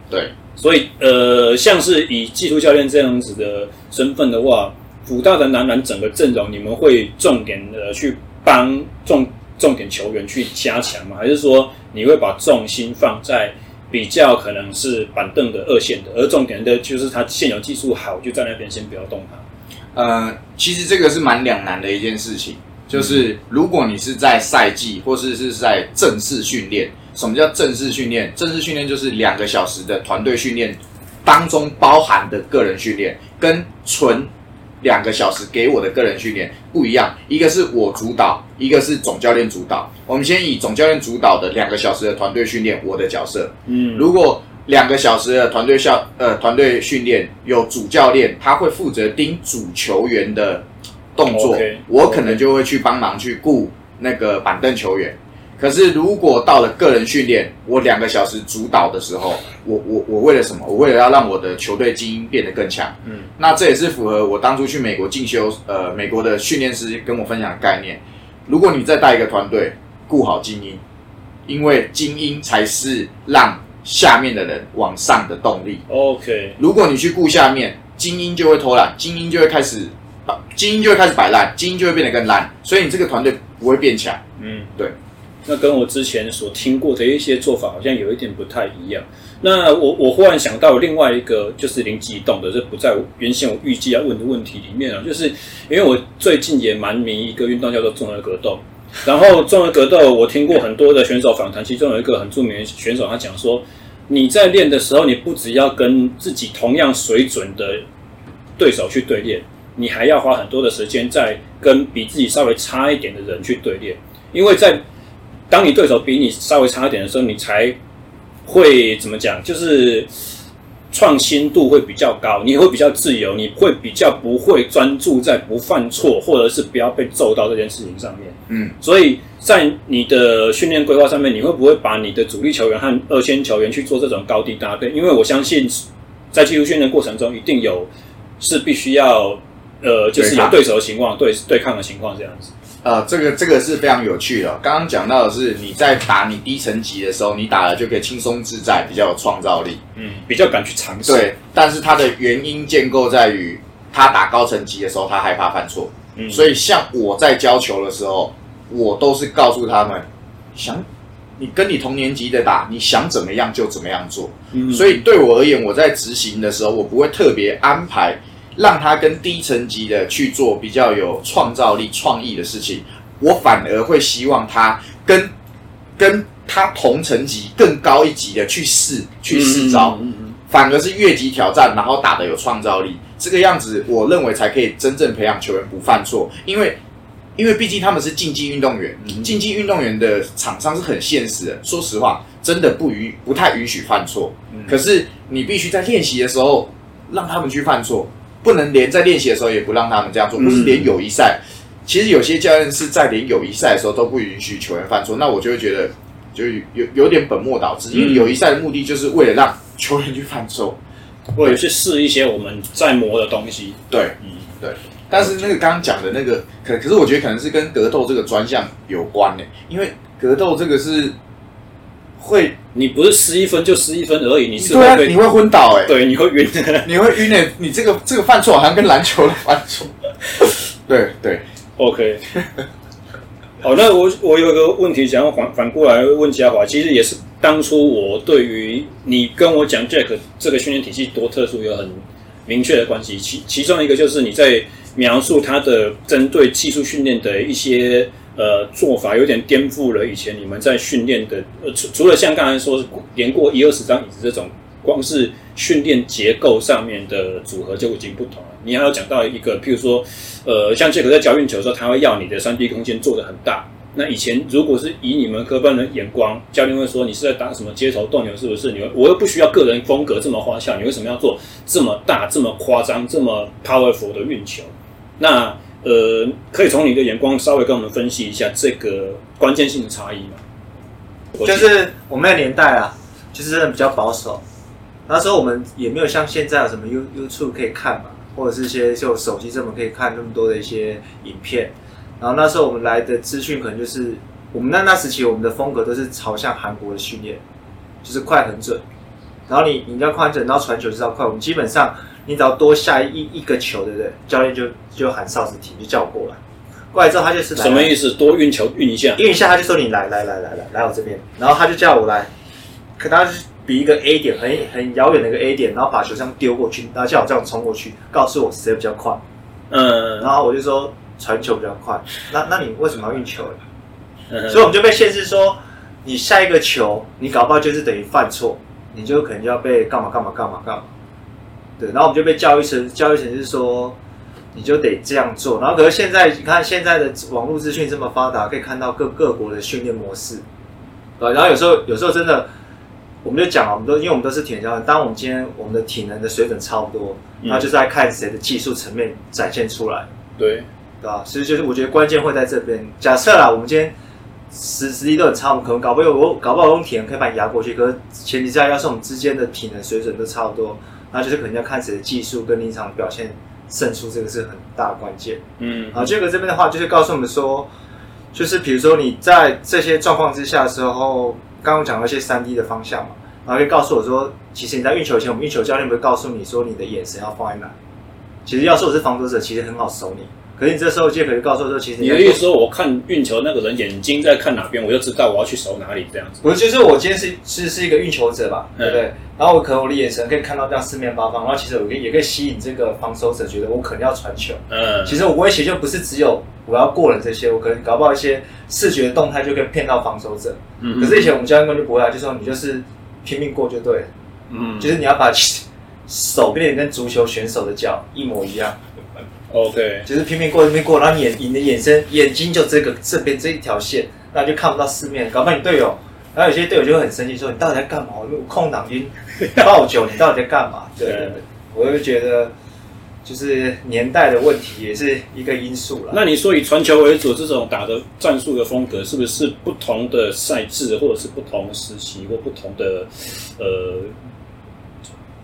[0.09, 9.27] 对，所以呃，像是以技术教练这样子的身份的话，辅大的男篮整个阵容，你们会重点的去帮重
[9.57, 11.17] 重点球员去加强吗？
[11.19, 13.53] 还是说你会把重心放在？
[13.89, 20.01] 比较可能是板凳的二线的，而重点的就是他现有技术好，就在那边先不要动他。
[20.01, 22.55] 呃，其实这个是蛮两难的一件事情，
[22.87, 28.31] 就是如果你是在赛季或是是在正式训练，什么叫正式训练？
[28.35, 30.77] 正式训练就是两个小时的团队训练
[31.25, 34.27] 当中包含的个人训练，跟纯。
[34.81, 39.91] 两个小时给我的个人训练不一样，一个是我主导，一个是总教练主导。
[40.05, 43.51] 我们先以总教练主导的两个小时的团队训练，我的角色。
[43.65, 50.63] 嗯，如果两个小时的团队校呃团队训练有主教练，他会负责盯主球员的
[51.15, 51.77] 动作，Okay.
[51.87, 55.17] 我可能就会去帮忙去顾那个板凳球员。
[55.59, 59.33] 可是，如果到了个人训练，我两个小时主导的时候，
[59.65, 60.63] 我我我为了什么？
[60.67, 62.95] 我为了要让我的球队精英变得更强。
[63.05, 67.99] 嗯，那这也是符合我当初去美国进修，呃，美国的训练师跟我分享的概念。
[68.45, 69.73] 如果你再带一个团队，
[70.07, 70.77] 顾好精英，
[71.47, 75.79] 因为精英才是让下面的人往上的动力。
[75.89, 79.87] OK，如果你去顾下面，精英就会偷懒，精英就会开始，
[80.55, 84.15] 精英就会开始摆烂，精英就会变得更烂，所以你这个团队不会变强。
[84.39, 84.91] 嗯，对。
[85.47, 89.03] 那跟我之前所听过的一些做法好像有一点不太一样。
[89.41, 95.01] 那我我忽然想到另外一个就是灵机一动的，这不在原先我预计要问的问题里面啊。
[95.05, 95.27] 就是
[95.69, 98.59] 因为我最近也蛮迷一个运动叫做综合格斗，
[99.05, 103.61] 然后综合格斗我听过很多的选手访谈，其中有一个很著名的选手，他讲说，
[104.07, 107.79] 你在练的时候，你不只要跟自己同样水准的
[108.57, 109.41] 对手去对练，
[109.75, 113.95] 你还要花很多的时间在跟比自己稍微差一点的人去对练，
[114.33, 114.81] 因为在
[115.49, 117.73] 当你对手比你稍微差一点的时候，你才
[118.45, 119.41] 会怎么讲？
[119.43, 120.05] 就是
[120.91, 128.33] 创新度会比较高，你会比较自由，你会比较不会专注在不犯错或者是不要被揍到这件事情上面。
[128.49, 134.89] 嗯，所以在你的训练规划上面，你会不会把你的主力球员和二线球员去做这种高低搭配？
[134.91, 135.69] 因为我相信
[136.31, 137.87] 在技术训练过程中，一定有
[138.39, 139.37] 是必须要
[139.81, 142.51] 呃，就是有对手的情况，对对抗的情况这样子。
[142.83, 144.59] 呃，这个这个是非常有趣的。
[144.61, 151.11] 刚刚讲到的是你在打你低层级的时候，你打了就可以轻松自在，比较有创造力，嗯，比较敢去尝试。
[151.11, 153.59] 对，但是它的原因建构在于
[153.91, 155.91] 他打高层级的时候，他害怕犯错。
[156.15, 158.33] 嗯，所以像我在教球的时候，
[158.69, 160.01] 我都是告诉他们，
[160.55, 160.81] 想
[161.39, 164.29] 你跟你同年级的打，你想怎么样就怎么样做。
[164.53, 168.17] 嗯，所以对我而言，我在执行的时候，我不会特别安排。
[168.57, 172.83] 让他跟低层级的去做比较有创造力、创意的事情，
[173.19, 175.29] 我反而会希望他跟
[175.97, 186.77] 跟他同层级更高一级的去试去试招，嗯嗯嗯反而是越级挑战，然后打的有创造力，这个样子我认为才可以真正培养球员不犯错，因为
[187.35, 189.23] 因为毕竟他们是竞技运动员，嗯。
[189.23, 194.63] 竞技运动员的场上是很现实的，说实话，真的不允不太允许犯错，嗯。
[194.67, 196.69] 可是你必须在练习的时候
[197.11, 198.09] 让他们去犯错，
[198.47, 201.41] 不能连在练习的时候也不让他们这样做，嗯不是连友谊赛。
[201.85, 205.89] 其实有些教练是在连友谊赛的时候都不允许球员犯错，那我就会觉得
[206.33, 210.77] 就有有点本末倒置，因为友谊赛的目的就是为了让球员去犯错。
[211.35, 213.73] 或者去试一些我们在磨的东西。
[213.89, 214.31] 对嗯，
[214.61, 214.69] 对，
[215.09, 221.11] 但是那个刚刚讲的那个，可可是我觉得可能是跟格斗这个专项有关呢，因为格斗这个是
[222.19, 226.47] 会，你不是失一分就失一分而已，你是对啊，会你会昏倒哎，对，你会晕。
[226.87, 229.87] 你会晕哎，你这个这个犯错好像跟篮球的犯错，
[230.87, 231.39] 对对
[231.77, 232.17] ，OK，
[233.61, 241.89] 好，那我我有一个问题想要反反过来问嘉华，其实也是当初我对于你跟我讲 Jack 这个训练体系多特殊有很
[242.45, 244.63] 明确的关系，其其中一个就是你在
[244.95, 252.81] 描述他的针对技术训练的一些呃做法，有点颠覆了以前你们在训练的呃除除了像刚才说
[253.15, 254.49] 连过一二十张椅子这种，
[254.81, 258.49] 光是训练结构上面的组合就已经不同了。
[258.63, 260.05] 你还要讲到一个，譬如说。
[260.45, 263.69] 呃，像杰克在教运球的时候，他会要你的三 D 空间做得很大。
[263.95, 268.71] 那以前如果是以你们科班的眼光，教练会说你是在打什么街头斗牛，是不是？
[268.71, 274.63] 你我又不需要个人风格这么花俏，你为什么要做这么大、这么夸张、这么 powerful 的运球？
[275.19, 280.33] 那 呃，可以从你的眼光稍微跟我们分析一下这个关键性的差异吗？
[281.45, 282.95] 就是我们那年代啊，
[283.31, 284.41] 就是真的比较保守。
[285.07, 288.11] 那时候我们也没有像现在有什么 You YouTube 可以看嘛。
[288.37, 291.71] 或者是一些就手机这么可以看那么多的一些影片，
[292.21, 294.13] 然后那时候我们来的资讯可能就是
[294.53, 297.39] 我们那那时期我们的风格都是朝向韩国的训练，
[298.03, 298.79] 就是快很准，
[299.49, 301.25] 然后你你要快很准，然后传球就是要快。
[301.25, 301.95] 我们基本上
[302.27, 304.11] 你只要多下一一个球，对不对？
[304.27, 306.35] 教练就就喊哨子停，就叫我过来。
[306.93, 308.11] 过来之后他就是来什么意思？
[308.11, 312.27] 多运球运一下，运一下他就说你来来来来来来我这边，然后他就叫我来，
[312.99, 313.45] 可他是。
[313.67, 319.11] 比一个 A 点很很遥远的一个 A 点，然后把球这样丢过去，然后叫我这样冲过去，告诉我谁比较快。
[319.71, 322.01] 嗯，然后我就说传球比较快。
[322.31, 323.43] 那那你为什么要运球？
[324.29, 325.57] 嗯，所以我们就被限制说，
[326.05, 328.57] 你下一个球你搞不好就是等于犯错，
[328.95, 330.83] 你就可能就要被干嘛干嘛干嘛干嘛。
[331.79, 333.95] 对，然后我们就被教育成教育成是说，
[334.53, 335.59] 你就得这样做。
[335.61, 340.39] 然后可是现在你看现在的网络资讯这么发达，可以看到各各国的训练模式。
[341.19, 342.49] 对，然后有时候有时候真的。
[343.23, 350.63] 我们就讲了，我们都因为我们都是体能教练，当我们今天我们的体能的水准差不多，那、嗯、就是在看谁的技术层面展现出来，对，
[351.01, 351.23] 对吧？
[351.25, 352.87] 其实就是我觉得关键会在这边。
[353.01, 353.93] 假设啦，我们今天
[354.49, 360.77] 实实力都很差，我们可能搞不好我搞不好用体能可以把你压过去，可是前提之下要是我们之间的体能水准都差不多，
[361.11, 363.35] 那就是可能要看谁的技术跟临场表现
[363.69, 365.39] 胜出，这个是很大的关键。
[365.59, 367.67] 嗯，好，这个这边的话就是告诉我们说，
[368.33, 371.35] 就是比如说你在这些状况之下的时候。
[371.63, 373.09] 刚刚讲到一些三 D 的方向嘛，
[373.45, 377.69] 然后可以告诉我说，其实你在运球前，我们运球教练不会告诉你说你的眼神要放在哪。
[378.45, 380.21] 其实要是我是防守者，其实很好守你。
[380.59, 386.41] 可是你这时候就可以告诉我说，其实你，你的意思说，我看运球那个人眼睛在看哪边，我就知道我要去守哪里这样子。
[386.41, 389.11] 不是，就是我今天是是是一个运球者吧，对不对？
[389.37, 394.55] 然后我可能我的眼神可以看到这样四面八方，然后其实我也可以吸引这个防守者觉得我可能要传球。
[394.71, 400.55] 嗯，其实我威胁就不是只有我要过人这些，我可能搞不好一些视觉动态就可以骗到防守者。
[400.81, 402.81] 嗯，可是以前我们教练官就不会啊，就说你就是
[403.23, 404.07] 拼命过就对了。
[404.49, 405.31] 嗯，就是你要把
[406.07, 408.75] 手变成跟足球选手的脚一模一样。
[409.53, 415.97] OK，就是拼命过拼命过，然后你眼你的眼神眼睛就这个这边这一条线，那就看不到四面，搞不好你队友，
[416.35, 418.09] 然后有些队友就会很生气，说你到底在干嘛？
[418.19, 419.09] 我空档军
[419.55, 420.83] 爆酒，你到底在干嘛？
[420.99, 421.31] 对对对，
[421.73, 422.51] 我就觉得
[423.23, 426.11] 就是年代的问题也是一个因素了。
[426.13, 433.05] 那你说以传球为主这种打的战术的风格，是不是不同的赛制或者是不同时期或不同的
[433.59, 433.65] 呃？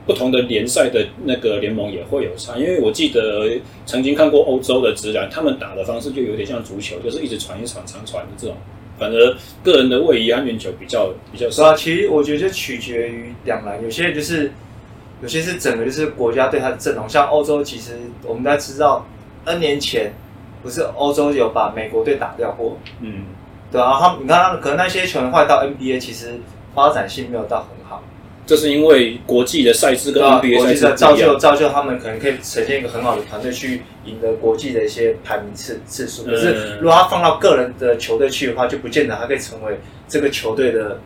[0.06, 3.50] 不同的联赛的那个联盟也会有差，因为我记得
[3.86, 8.56] 曾经看过欧洲的直男，他们打的方式就有点像足球，就是一直传一传长传的这种。
[9.00, 11.66] 反而个人的位移安全球比较比较少。
[11.66, 14.52] 啊，其实我觉得就取决于两篮，有些人就是
[15.22, 19.06] 有些是整个就是国家队他的阵容，像欧洲，其实我们大家知道
[19.46, 20.14] ，N 年前
[20.62, 23.24] 不是欧洲有把美国队打掉过，嗯，
[23.72, 26.40] 对啊，他们你看，可能那些球员换到 NBA，其实
[26.76, 28.04] 发展性没有到很好。
[28.46, 36.24] 这是因为国际的赛事跟 NBA 赛事造就造就他们可能可以呈现一个很好的团队去赢得国际的一些排名次次数。
[36.24, 41.00] 可是如果他放到个人的球队去的话，就不见得他可以成为这个球队的。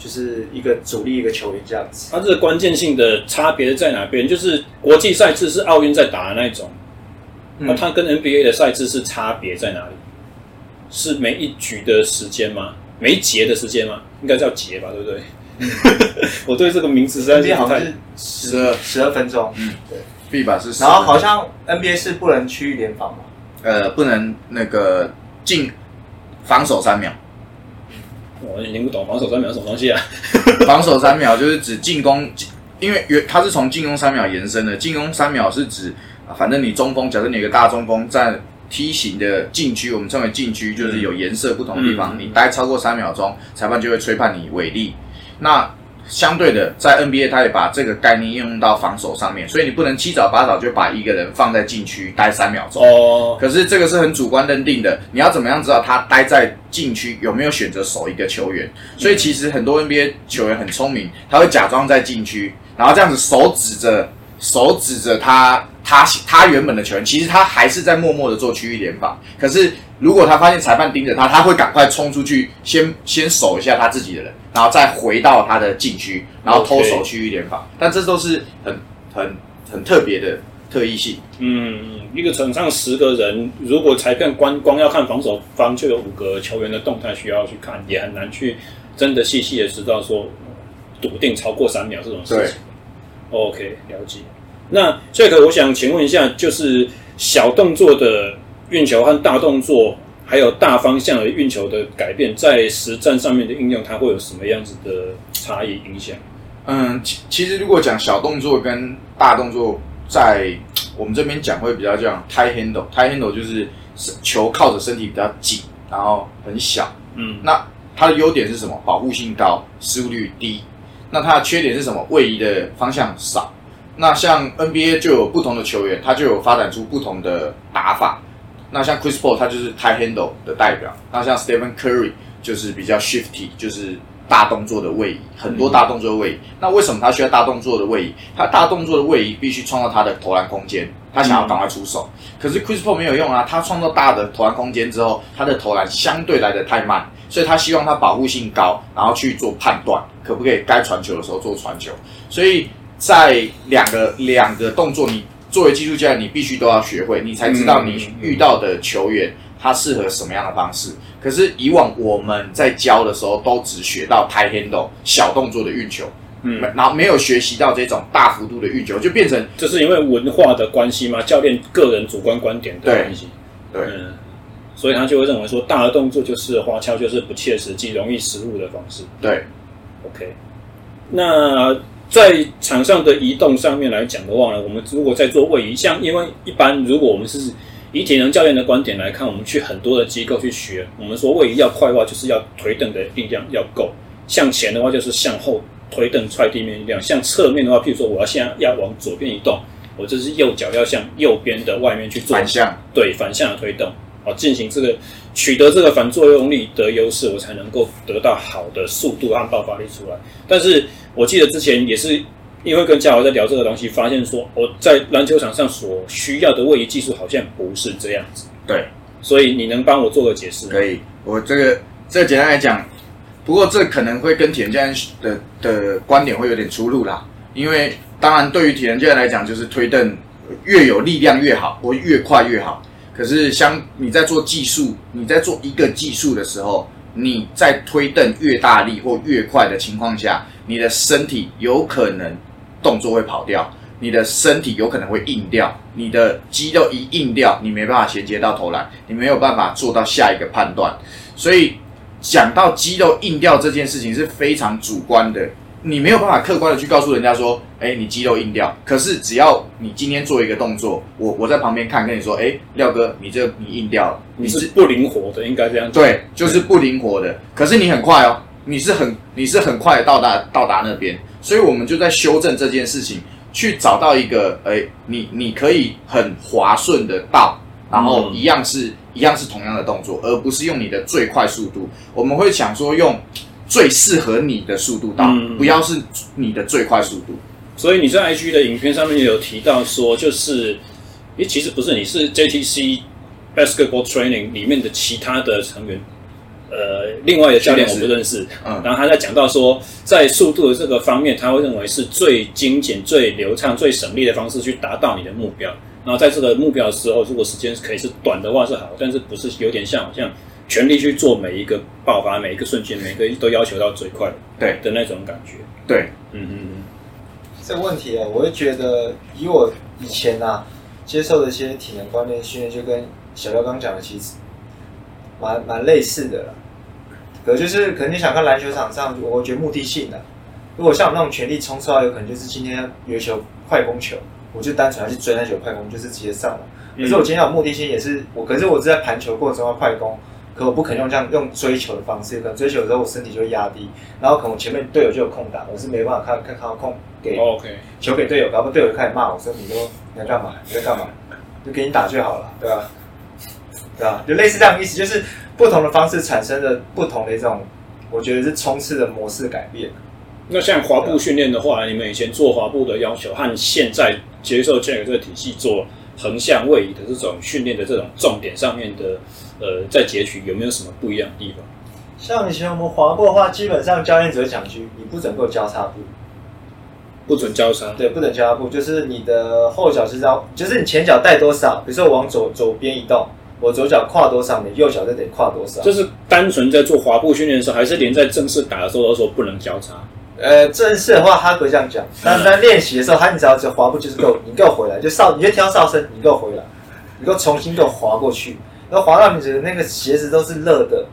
[0.00, 4.28] 就是一个主力一个球员这样子，它这个关键性的差别在哪边？
[4.28, 6.70] 就是国际赛制是奥运在打的那一种，
[7.58, 9.96] 那、嗯、它跟 NBA 的赛制是差别在哪里？
[10.88, 12.76] 是每一局的时间吗？
[13.00, 14.02] 每一节的时间吗？
[14.22, 15.20] 应该叫节吧，对不对？
[15.58, 15.68] 嗯、
[16.46, 17.80] 我对这个名词实在是不太
[18.16, 23.18] 十二十二分钟，嗯，对，FIBA 是，然后好像 NBA 是不能区域联防嘛？
[23.62, 25.12] 呃，不能那个
[25.44, 25.70] 进
[26.44, 27.12] 防守三秒。
[28.40, 30.00] 我已经不懂防守三秒是什么东西啊？
[30.64, 32.30] 防守三秒就是指进攻，
[32.78, 34.76] 因为原它是从进攻三秒延伸的。
[34.76, 35.92] 进攻三秒是指，
[36.36, 38.38] 反正你中锋，假设你有个大中锋在
[38.70, 44.94] 梯形的禁区，我们称为禁区，就是有颜色不同的地方，嗯、你待超过三秒钟，裁判就会吹判你违例。
[45.38, 45.70] 那
[46.08, 52.82] 相对的，在 NBA，他也把这个概念应用到防守上面，所以你不能七早八早就把一个人放在禁区待三秒钟。
[52.82, 53.36] 哦。
[53.38, 58.70] 可是这个是很主观认定的，你要怎么样知道他待在禁区有没有选择守一个球员？
[58.96, 69.20] 所以其实很多 NBA 球员很聪明，他会假装在禁区，然后这样子手指着手指着他他他原本的球员，其实他还是在默默的做区域联防。
[69.38, 74.32] 可是如果他发现裁判盯着他，他会赶快冲出去，先先守一下他自己的人。
[74.54, 78.76] 然后再回到他的禁区，然后偷守区域联防但这都是很
[79.14, 79.36] 很
[79.70, 80.36] 很特别的
[80.68, 81.18] 特异性。
[81.38, 88.56] 嗯，一个场上十个人，如果裁判光光要看防守方，就有五个球员的动态需要去看，也很难去
[88.96, 90.26] 真的细细的知道说
[91.00, 92.56] 笃定超过三秒这种事情。
[93.30, 94.20] 对，OK，了解。
[94.70, 98.36] 那这个我想请问一下，就是小动作的
[98.70, 99.96] 运球和大动作。
[100.30, 106.14] 还有大方向的运球的改变，在实战上面的应用，它会有什么样子的差异影响？
[106.66, 110.52] 嗯，其其实如果讲小动作跟大动作，在
[110.98, 113.66] 我们这边讲会比较像 tight handle，tight handle 就是
[114.20, 116.94] 球靠着身体比较紧，然后很小。
[117.14, 118.78] 嗯，那它的优点是什么？
[118.84, 120.60] 保护性高，失误率低。
[121.10, 122.06] 那它的缺点是什么？
[122.10, 123.52] 位移的方向少。
[123.96, 128.22] 那像 NBA 就有不同的球员，他就有发展出不同的打法。
[128.70, 130.94] 那像 Chris Paul，他就是 tie handle 的代表。
[131.10, 136.34] 那像 Stephen Curry 就是比较 shifty，就是大动作的位移，很多大动作的位移。
[136.34, 138.14] 嗯、那为什么他需要大动作的位移？
[138.36, 142.08] 他大动作的位移必须创造他的投篮空间，他想要赶快出手。
[142.14, 151.92] 嗯、可是 Chris Paul 没有用啊，他创造大的投篮空间之后，他的投篮相对来的太慢，所以他希望他保护性高，然后去做判断，可不可以该传球的时候做传球。
[152.28, 155.24] 所以在两个两个动作你。
[155.50, 160.90] 作为技术教练，你必须都要学会，你才知道你遇到的球员他适合什么样的方式。
[161.20, 166.04] 可是以往我们在教的时候，都只学到 tight handle 小动作的运球，
[166.42, 171.20] 嗯，然后没有学习到这种大幅度的运球，就变成这是因为文化的关系吗？
[171.22, 173.28] 教练个人主观观点的关系，
[173.72, 174.14] 对，对嗯，
[174.74, 179.02] 所以他就会认为说，大的动作就是花俏，就是不切实际、容易失误的方式。
[179.20, 179.44] 对
[180.04, 180.34] ，OK，
[181.10, 181.76] 那。
[182.10, 187.52] 在场上的移动上面来讲的话呢，我们如果在做位移，像因为一般如果我们是
[187.92, 193.90] 以体能教练的观点来看，我们去很多的机构去学，我们说位移要快的话，就是要腿蹬的力量要够；
[194.26, 199.58] 向前的话，就是向后腿蹬踹地面力量；向侧面的话，譬如说我要现在要往左边移动，
[199.96, 203.90] 我就是右脚要向右边的外面去做反向，对反向的推动，
[204.22, 204.94] 好进行这个
[205.32, 210.16] 取得这个反作用力的优势，我才能够得到好的速度和爆发力出来。
[210.46, 212.20] 但是我记得之前也是
[212.68, 218.44] 因为跟嘉豪在聊这个东西，发现说我在篮球场上所需要的位移技术好像不是这样子。
[218.66, 218.84] 对，
[219.22, 220.68] 所以你能帮我做个解释？
[220.68, 222.84] 可以，我这个这个简单来讲，
[223.46, 227.26] 不过这可能会跟体能教练的的观点会有点出入啦。
[227.54, 230.14] 因为当然对于体能教练来讲，就是推蹬
[230.64, 232.82] 越有力量越好，或越快越好。
[233.16, 242.36] 可是像你在做技术，你在做一个技术的时候，你在推蹬越大力或越快的情况下，你的身体有可能
[242.82, 250.96] 动作会跑掉，你的身体有可能会硬掉，你的肌肉一硬掉，你没办法衔接到投篮，你没有办法做到下一个判断。
[251.34, 251.74] 所以
[252.20, 255.48] 讲到肌肉硬掉这件事情是非常主观的。
[255.82, 258.76] 你没有办法客观的去告诉人家说，哎，你肌肉硬掉。
[258.84, 265.88] 可是只要你今天做一个动作，我我在旁边看，跟你说，哎，廖哥，你这你硬掉了，你是不灵活的，应该这样。
[265.92, 267.38] 对，就是不灵活的。
[267.54, 273.20] 可是你很快哦，你是很你是很快到达到达那边，所以我们就在修正这件事情，
[273.52, 277.58] 去找到一个，哎，你你可以很滑顺的到，
[277.90, 281.88] 然后一样是、嗯、一样是同样的动作，而不是用你的最快速度。
[282.14, 283.18] 我们会想说用。
[283.70, 286.00] 最适合你的速度到，嗯不要是
[286.36, 287.38] 你的最快速度。
[287.76, 290.78] 所以你在 IG 的影片上面也有提到说，就是，
[291.36, 293.00] 诶，其实不是，你是 JTC
[293.54, 296.00] Basketball Training 里面的其他的成员，
[296.70, 305.74] 呃，另外的教练我不认识，嗯，然后他在讲到说，在速度的这个方面，他会认为是最精简、最流畅、最省力的方式去达到你的目标。
[306.04, 310.30] 然后在这个目标的时候，如果时间可以是短的话是好，但是不是有点像好像
[310.68, 315.54] 全力去做每一个爆发、每一个瞬间、每个都要求到最快对的那种感觉。
[315.86, 316.82] 对，嗯嗯嗯。
[317.62, 320.66] 这个问题啊，我会觉得以我以前啊
[321.04, 323.04] 接受的一些体能观念训练，就跟
[323.34, 324.32] 小廖刚讲的其实
[325.40, 326.54] 蛮蛮类似的啦。
[327.44, 330.20] 可就是可能你想看篮球场上，我觉得目的性的。
[330.76, 334.16] 如果像我那种全力冲刺的话，有可能就是今天有一球快攻球，
[334.52, 336.60] 我就单纯要去追那球快攻，就是直接上了。
[336.96, 340.18] 可是我今天有目的性也是我，可是我是在盘球过程中要快攻，
[340.54, 343.88] 可我不可能用这样用追求的方式，可能追求的时候我身体就会压低，
[344.20, 347.38] 然后可能我前面队友就有空档，我是没办法看看看到空给。
[347.38, 349.74] OK，球给队友，然后队友就开始骂我说：“你都
[350.14, 350.54] 你在干嘛？
[350.66, 351.06] 你在干嘛？
[351.64, 352.90] 就给你打就好了，对吧？
[353.98, 354.24] 对吧？
[354.26, 355.24] 就类似这样的意思，就是
[355.56, 357.62] 不同的方式产生的不同的这种，
[358.10, 359.90] 我觉得是冲刺的模式改变。
[360.48, 365.84] 那像滑步训练的话，你们以前做滑步的要求和现在接受 Jack 这个体系做
[366.16, 369.18] 横向位移的这种训练的这种重点上面的，
[369.60, 371.64] 呃，在截取有没有什么不一样的地方？
[372.18, 376.00] 像以前我们滑步的话，基本上教练只会讲句：你不准够交叉步。”
[377.28, 383.28] 不准交叉，对，不准交叉步，就是你的后脚是要，就是你前脚带多少，比如说我往左左边移动，
[383.60, 385.80] 我左脚跨多少，你右脚就得跨多少。
[385.82, 389.94] 就是单纯在做滑步训练的时候，还是连在正式打的时候都说不能交叉？
[390.40, 396.62] 呃，正式的话他不会这样讲，但在练习的时候，他你只要只滑步就是够，你够回来，就哨，你就挑哨声，你够回来，
[397.18, 398.56] 你够重新给我滑过去，
[398.88, 401.04] 然后滑到你觉得那个鞋子都是热的。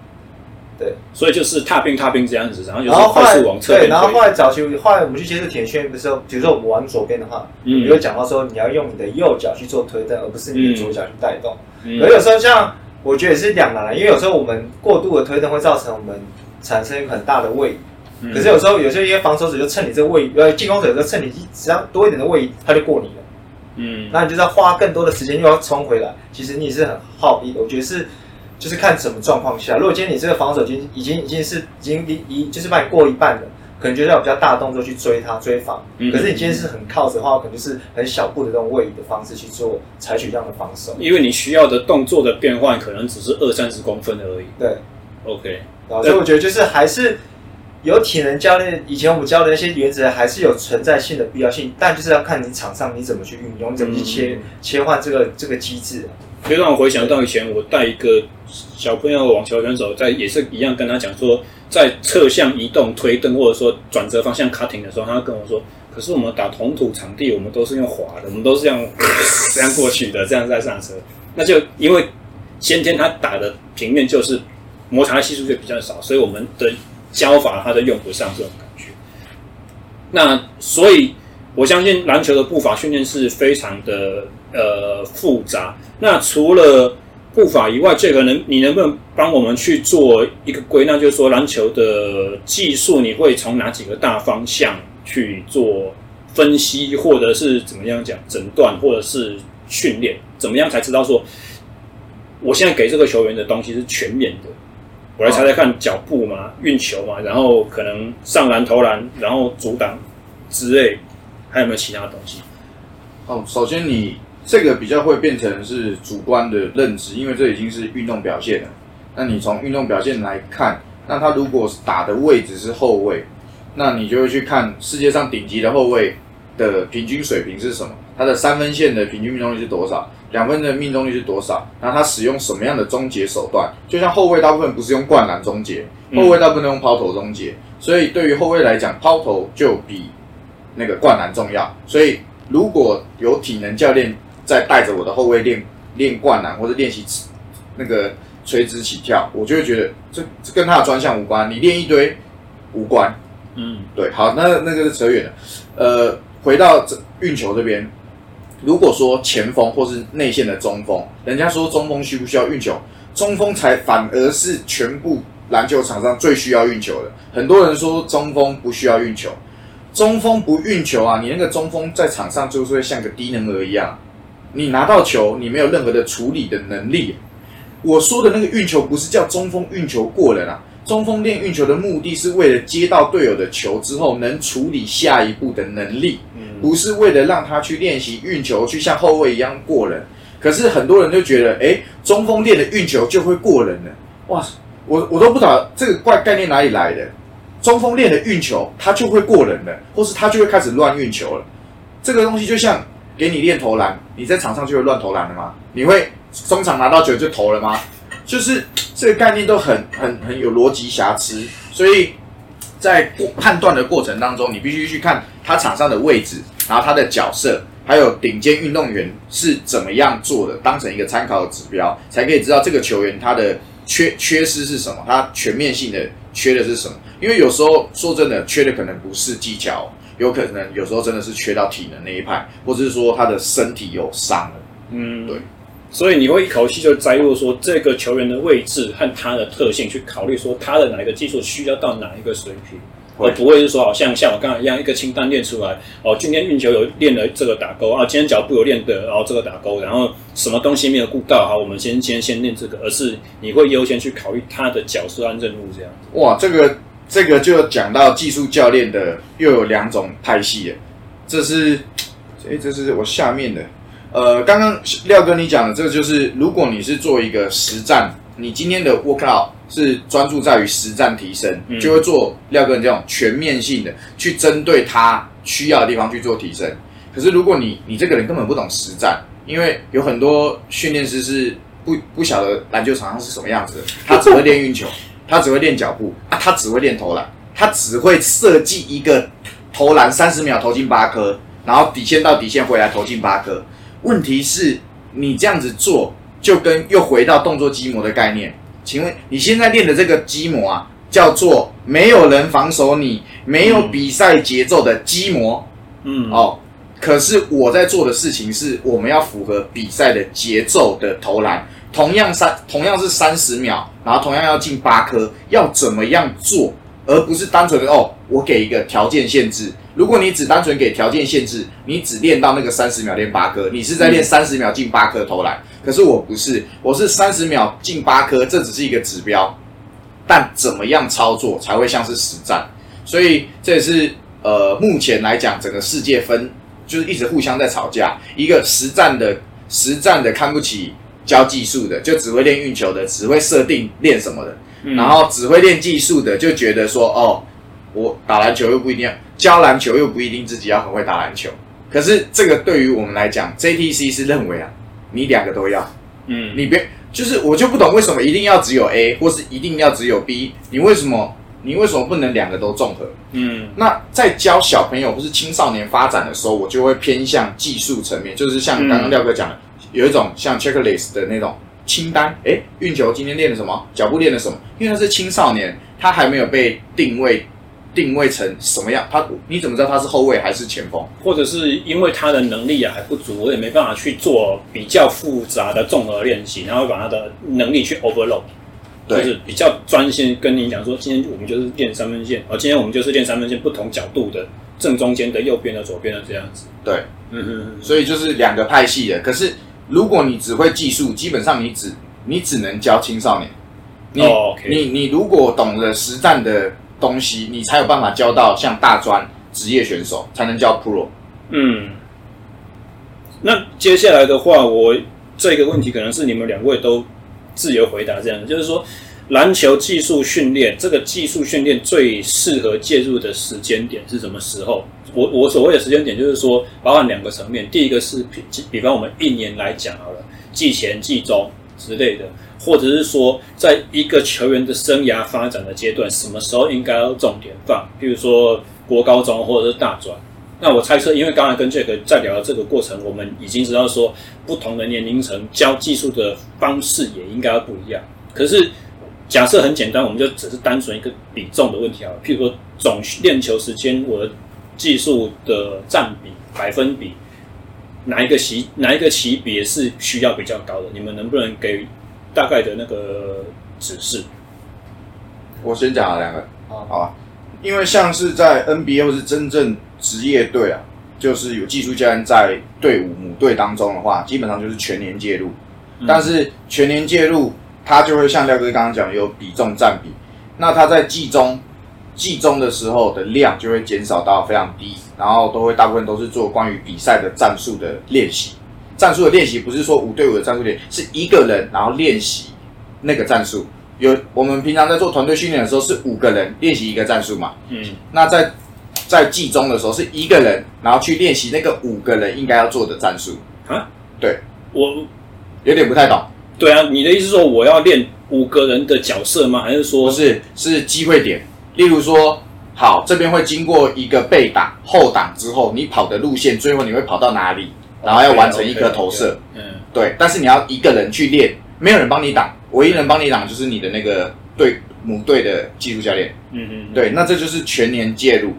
[0.77, 3.85] 对，所以就是踏冰踏冰这样子，然后就是后快速往侧边。
[3.85, 11.55] 对，然后后来早期后来我们去接触铁圈的时候，比如说我们往左边的话，嗯，你会讲到说你要用你的右脚去做推蹬，而不是你的左脚去带动。
[11.85, 16.19] 嗯，而有时候像我觉得也是两难，因为有时候我们过度的推蹬会造成我们
[16.61, 17.77] 产生很大的位移。
[18.21, 23.23] 嗯，可是有时候有些一些防守者就趁你这个位移，呃，进攻者就趁你只要多一点的位移，他就过你了。
[23.77, 27.61] 嗯，那你就是要花更多的时间又要冲回来，其实你是很耗力的。
[27.61, 28.05] 我觉得是。
[28.57, 33.41] 就是看什么状况下，如果今天你这个防守已经已经已经是已经离离，就是把你过一半了，
[33.79, 35.83] 可能就是要比较大动作去追他追防。
[35.97, 40.95] 嗯、可是你今天是很靠着的话，可能就是很小步的这种位移的方式去做，采取这样的防守。
[40.99, 44.45] 因为你需要的动作的变换可能只是二三十公分而已。
[44.57, 44.77] 对
[45.25, 45.61] ，OK。
[45.87, 47.19] 所以我觉得就是还是
[47.85, 56.09] 有体能教练以前我们教的那些原则还是有存在性的必要性，但就是要看你场上你怎么去运用，你怎么去切、嗯、切换这个这个机制。
[56.49, 58.23] 就让我回想到以前我带一个
[58.75, 65.61] 小朋友网球选手，在也是一样跟他讲说，在侧向移动推蹬或者说转折方向 cutting 的时候，他跟我说
[65.93, 68.83] ：“可是我们打同土场地，我们都是用滑的，我们都是这样
[69.53, 70.93] 这样过去的，这样再上车。
[71.35, 72.09] 那就因为
[72.59, 74.39] 先天他打的平面就是
[74.89, 76.71] 摩擦系数就比较少，所以我们的
[77.15, 78.91] 教法他都用不上这种感觉。
[80.11, 81.15] 那所以
[81.55, 85.75] 我相信篮球的步伐训练是非常的。”呃，复杂。
[85.99, 86.95] 那除了
[87.33, 90.97] 步伐以外，这个能你能不能帮我们去做一个归纳？
[90.97, 95.93] 就是说，篮球的技术，你会从哪几个大方向去做
[96.33, 99.35] 分析，或者是怎么样讲诊断，或者是
[99.67, 100.15] 训练？
[100.37, 101.21] 怎么样才知道说，
[102.39, 104.49] 我现在给这个球员的东西是全面的？
[105.17, 109.97] 我来猜猜看，脚步嘛，运球嘛，然后可能上篮、投篮，然后阻挡
[110.49, 110.99] 之类，
[111.49, 112.41] 还有没有其他东西？
[113.27, 114.17] 哦，首先你。
[114.47, 118.69] 这个比较会变成是主观的认知，因为这已经是运动表现了。
[119.15, 123.25] 那你从运动表现来看，那他如果打的位置是后卫，
[123.73, 126.17] 那你就会去看世界上顶级的后卫
[126.59, 127.89] 的平均水平是什么？
[128.15, 130.11] 他的三分线的平均命中率是多少？
[130.31, 131.67] 两分的命中率是多少？
[131.81, 133.71] 然后他使用什么样的终结手段？
[133.87, 137.55] 就像后卫大部分不是用灌篮终结，后卫大部分用抛投终结。
[137.79, 140.09] 所以对于后卫来讲，抛投就比
[140.75, 141.73] 那个灌篮重要。
[141.85, 142.19] 所以
[142.49, 144.15] 如果有体能教练，
[144.45, 145.65] 在带着我的后卫练
[145.95, 147.05] 练灌篮或者练习
[147.77, 148.11] 那个
[148.45, 151.49] 垂直起跳，我就会觉得这这跟他的专项无关。
[151.49, 152.15] 你练一堆
[152.73, 153.13] 无关，
[153.55, 154.11] 嗯，对。
[154.11, 155.33] 好，那那个是扯远了。
[155.75, 157.89] 呃，回到这运球这边，
[158.65, 162.75] 如果说前锋或是内线的中锋，人家说中锋需不需要运球？
[163.13, 167.11] 中锋才反而是全部篮球场上最需要运球的。
[167.31, 169.29] 很多人说中锋不需要运球，
[169.93, 173.97] 中锋不运球啊，你那个中锋在场上就是会像个低能儿一样。
[174.53, 177.15] 你拿到球，你没有任何的处理的能力。
[177.83, 186.19] 我说的那个运球不是叫中锋运球过人啊，中锋练运球的目的是为了接到队友的球之后能处理下一步的能力，
[186.65, 190.03] 不是为了让他去练习运球，去像后卫一样过人。
[190.39, 193.91] 可是很多人就觉得，哎、中锋练的运球就会过人了。
[194.29, 194.43] 哇，
[194.87, 197.07] 我我都不知道这个怪概念哪里来的。
[197.61, 201.45] 中锋练的运球，他就会过人了，或是他就会开始乱运球了。
[202.01, 202.83] 这个东西就像
[203.15, 205.53] 给你练投篮，你在场上就会乱投篮了吗？
[205.73, 206.09] 你会
[206.47, 207.79] 中场拿到球就投了吗？
[208.25, 208.63] 就是
[208.95, 212.13] 这个概念都很很很有逻辑瑕疵，所以
[212.79, 216.37] 在判断的过程当中，你必须去看他场上的位置，
[216.67, 226.95] 然后他的角色，还有顶尖运动员是怎么样做的，当成一个参考的指标，才可以知道这个球员他的缺缺失是什么，他全面性的缺的是什么。
[227.21, 234.55] 因为有时候说真的，缺的可能不是技巧，有可能有时候真的是缺到体能那一派，或者是说他的身体有伤了。
[234.91, 235.37] 嗯，对。
[235.91, 242.77] 所以你会一口气就摘录说这个球员的位置和他的特性，去考虑说他的哪一个技术需要到哪一个水平，
[243.17, 255.91] 而不会是说好像像我刚才一样一个清单练出来哦，今天运球有练了这个打勾啊，今天脚步有练的，然后这个打勾，然后什么东西没有顾到，好，我们先先先练这个，而是你会优先去考虑他的角色和任务这样。
[256.13, 256.75] 哇，这个。
[257.07, 260.75] 这个就讲到技术教练的又有两种派系了，
[261.27, 261.77] 这是，
[262.49, 263.61] 哎，这是我下面的，
[264.11, 276.69] 呃，刚刚廖哥你讲的这个就是，如果你是做一个实战，你今天的 workout 是专注在于实战提升，嗯、就会做廖哥你这种全面性的去针对他需要的地方去做提升。
[277.13, 284.87] 可是如果你你这个人根本不懂实战，因为有很多训练师是不不晓得篮球场上是什么样子的，他只会练运球。
[285.27, 289.27] 他只会练脚步啊，他只会练投篮，他只会设计一个
[289.73, 293.65] 投篮三十秒投进八颗，然后底线到底线回来投进八颗。
[294.03, 294.77] 问题是，
[295.13, 298.53] 你这样子做就跟又回到动作基模的概念。
[298.85, 305.67] 请问你现在练的这个肌膜啊，叫做没有人防守你，没有比赛节奏的肌膜。
[306.03, 306.59] 嗯，哦，
[307.01, 311.67] 可是我在做的事情是，我们要符合比赛的节奏的投篮。
[311.91, 316.73] 同样三，同样是三十秒，然后同样要进八颗，要怎么样做，
[317.05, 319.71] 而不是单纯的哦，我给一个条件限制。
[319.93, 325.63] 如果你只单纯给条件限制，你只练到那个三十秒练八颗，你是在练三十秒进八颗投篮。
[325.83, 329.57] 可是我不是，我是三十秒进八颗，这只是一个指标，
[330.27, 332.67] 但怎么样操作才会像是实战？
[333.05, 336.51] 所以这也是呃，目前来讲，整个世界分
[336.85, 339.37] 就是一直互相在吵架，一个实战的
[339.69, 340.93] 实战的看不起。
[341.25, 344.55] 教技术的就只会练运球的，只会设定练什么的，
[344.85, 347.43] 嗯、然后只会练技术的就觉得说哦，
[347.93, 351.49] 我打篮球又不一定要教篮球，又不一定自己要很会打篮球。
[351.89, 354.69] 可是这个对于我们来讲，JTC 是认为啊，
[355.11, 355.85] 你两个都要，
[356.27, 363.09] 嗯，你别就是我就不懂为什么一定要只有 A，或是一定要只有 B，你为什么你为什么不能两个都综合？
[363.31, 369.55] 嗯，那在教小朋友或是青少年发展的时候，我就会偏向技术层面，就是像刚刚廖哥讲的。
[369.55, 369.59] 嗯
[369.91, 373.87] 有一种像 checklist 的那种清单，诶，运球今天练了什么？
[373.93, 374.57] 脚步练了什么？
[374.79, 377.45] 因为他是青少年，他还没有被定位
[377.93, 381.05] 定位成什么样，他你怎么知道他是后卫还是前锋？
[381.23, 388.41] 或者是因为他的能力啊还不足，我也没办法去做比较复杂的综合练习，然后把他的能力去 overload，
[389.07, 394.45] 对就是比较专心跟你讲说，今天我们就是练三分线，而今天我们就是练三分线不同角度的
[394.79, 396.65] 正中间的、右边的、左边的这样子。
[396.83, 396.95] 对，
[397.31, 399.53] 嗯嗯，所以就是两个派系的，可是。
[399.87, 401.91] 如果你只会技术，基本上你只
[402.25, 403.49] 你只能教青少年。
[404.13, 404.69] 你、oh, okay.
[404.69, 411.07] 你你如果懂了实战的东西，你才有办法教到像大专职业选手，才能教 Pro。
[411.49, 411.89] 嗯，
[413.41, 414.95] 那接下来的话，我
[415.37, 417.03] 这个问题可能是你们两位都
[417.53, 418.83] 自由回答这样的，就是说
[419.29, 424.83] 篮球技术训练这个技术训练最适合介入的时间点是什么时候？
[425.13, 427.67] 我我所谓的时间点，就是说，包含两个层面。
[427.71, 432.25] 第一个是比比方我们一年来讲好了，季前、季中之类的，
[432.59, 437.87] 或者是说，在一个球员的生涯发展的阶段，什么时候应该要重点放？
[437.99, 440.15] 比如说国高中或者是大专。
[440.61, 444.13] 那我猜测，因为刚才跟 Jack 在聊的这个过程，我们已经知道说，
[444.45, 448.03] 不同的年龄层教技术的方式也应该不一样。
[448.33, 448.69] 可是
[449.27, 452.11] 假设很简单，我们就只是单纯一个比重的问题啊。
[452.23, 454.31] 譬如说总练球时间，我的。
[454.77, 457.13] 技术的占比百分比，
[458.07, 460.87] 哪一个级哪一个级别是需要比较高的？
[460.91, 461.87] 你们能不能给
[462.33, 463.45] 大概的那个
[463.79, 464.25] 指示？
[465.63, 467.15] 我先讲了两个，好啊，
[467.63, 470.81] 因为像是在 NBA 或是真正职业队啊，
[471.17, 475.51] 就是有技术教练在队伍母队当中的话，基本上就是全年介入。
[476.05, 477.53] 但是全年介入，
[477.85, 480.09] 他就会像廖哥刚刚讲，有比重占比。
[480.57, 481.59] 那他在季中
[482.15, 488.55] 季中的时候的量就会减少到非常低，然后都会大部分都是做关于比赛的战术的练习。
[488.97, 492.51] 战术的练习不是说五对五的战术练，是一个人然后练习
[493.01, 493.67] 那个战术。
[493.99, 497.53] 有我们平常在做团队训练的时候是五个人练习一个战术嘛？
[497.69, 498.51] 嗯，那在
[499.07, 503.87] 在季中的时候是一个人然后去练习那个五个人应该要做的战术啊？
[504.19, 504.39] 对，
[504.71, 505.05] 我
[505.63, 506.21] 有点不太懂。
[506.57, 509.61] 对啊，你的意思是说我要练五个人的角色吗？
[509.61, 511.45] 还是说不是是机会点？
[511.75, 512.41] 例如说，
[512.73, 517.69] 好，这边会经过一个背挡后挡之后，你跑的路线最后你会跑到哪里？
[518.03, 519.37] 然后要完成一颗投射。
[519.55, 519.61] 嗯，
[519.93, 522.55] 对，但是你要一个人去练，没有人帮你挡。
[522.71, 528.53] 唯一能帮你挡就是你的那个队母队的技术教练，嗯嗯，对，那这就是全年介入。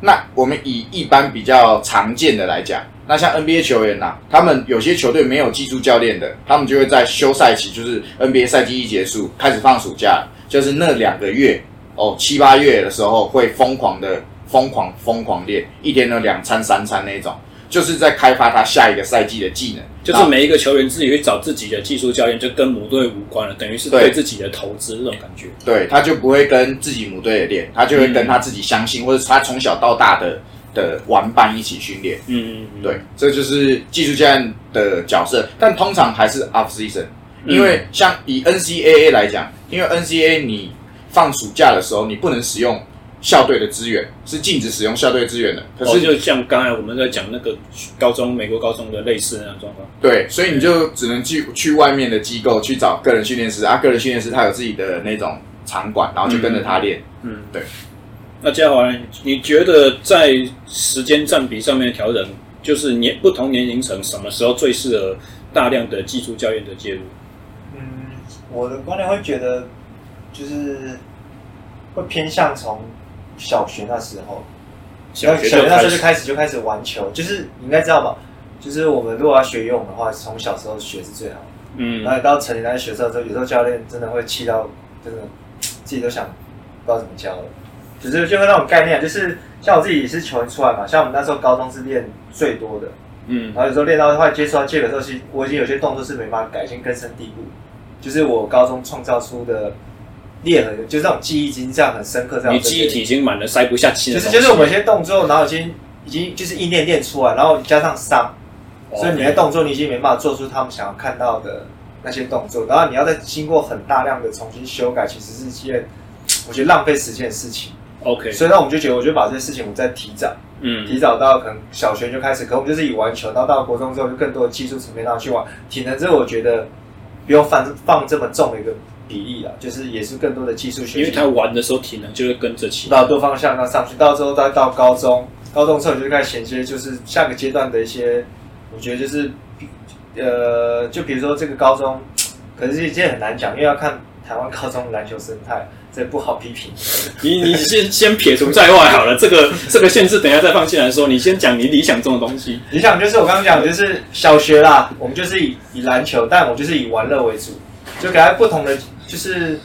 [0.00, 11.62] 那我们以一般比较常见的来讲，那像 NBA 球员呐、啊，他们有些球队没有技术教练的，他们就会在休赛期，就是 NBA 赛季一结束开始放暑假，就是那两个月
[11.96, 17.34] 哦七八月的时候会疯狂的疯狂疯狂练，一天呢两餐三餐那种。
[17.70, 25.46] 就是在开发他下一个赛季的技能，就是每一个球员自己去找自己的技术教练，就跟母队无关了，等于是对自己的投资这种感觉。
[25.64, 30.38] 对，他就不会跟自己母队的练，他就会跟他自己相信、嗯、或者他从小到大的
[30.74, 32.18] 的玩伴一起训练。
[32.26, 37.04] 嗯嗯嗯，对，这就是技术教练的角色，但通常还是 off season，
[37.46, 40.72] 因为像以 NCAA 来讲，因为 NCAA 你
[41.10, 42.80] 放暑假的时候，你不能使用。
[43.24, 47.56] 校队的资源是禁止使用校队资源的，可是、哦、就像刚才我们在讲那个
[47.96, 49.88] 高中美国高中的类似的那种状况。
[50.00, 57.00] 对，所以你就只能去去外面的机构去找个人训练师啊，个人训练师他有自己的那种场馆，然后就跟着他练。
[57.22, 57.62] 嗯，对。
[58.42, 60.34] 那嘉华，你觉得在
[60.66, 62.28] 时间占比上面的调整，
[62.62, 65.16] 就是年不同年龄层什么时候最适合
[65.52, 67.00] 大量的技术教练的介入？
[67.74, 67.80] 嗯，
[68.52, 69.66] 我的观点会觉得
[70.32, 70.98] 就是
[71.94, 72.80] 会偏向从。
[73.38, 74.44] 小学那时候，
[75.14, 78.14] 小学那时候就开始就开始玩球，就是你应该知道吧？
[78.60, 81.46] 就是我们如果要学游泳的话，从小时候学是最好的。
[81.78, 84.68] 嗯，然后到成年来学的时候，有时候教练真的会气到，
[85.02, 85.22] 真的
[85.62, 87.44] 自己都想不知道怎么教了。
[88.02, 92.88] 就是就会那种概念，就是像我自己是球员出来嘛，像我们那时候高中是练最多的，
[93.28, 97.42] 嗯，然后有时候练到后来接触到这个时候，其实我已经有些动作是没办法改，已经根深蒂固，
[98.00, 99.72] 就是我高中创造出的。
[100.44, 102.52] 裂痕，就是那种记忆已经这样很深刻，这样。
[102.52, 104.12] 你记忆体已经满了，塞不下气。
[104.12, 105.72] 就是就是我们一些动作，然后已经
[106.04, 108.34] 已经就是一练练出来，然后加上伤
[108.92, 111.64] 所以你的动作你已经没办法做出他们想要看到的
[112.02, 115.86] 那些动作，然后你要再经过很大量的重新修改，其实是一件
[116.48, 117.70] 我觉得浪费时间的事情。
[118.04, 126.66] OK，所以那我们就觉得，我就把这些事情我们再提早，嗯，提早到可能小学就开始，可我们就是以玩球，然后到国中之后就更多的技术层面上去玩体能，这我觉得
[127.26, 128.72] 不用放放这么重的一个。
[129.08, 138.24] 比例啊，就是也是更多的技术学习，因为他玩的时候体能就会跟着起，到多方向那上去，到之后再到高中，高中之后就开始衔接，就是下个阶段的一些，
[138.74, 139.30] 我觉得就是，
[140.16, 142.00] 呃，就比如说这个高中，
[142.58, 145.68] 可是这件很难讲，因为要看台湾高中篮球生态。
[145.94, 146.70] 这不好批评，
[147.20, 151.06] 你你先先撇除在外好了，这个这个限制等一下再放进来说。
[151.06, 152.58] 你先讲你理想中的东西。
[152.70, 157.52] 理想就是我刚刚讲，就是小学啦，我们就是以以篮球，但我就是以玩乐为主，
[158.00, 158.74] 就给他不同的，
[159.06, 159.60] 就是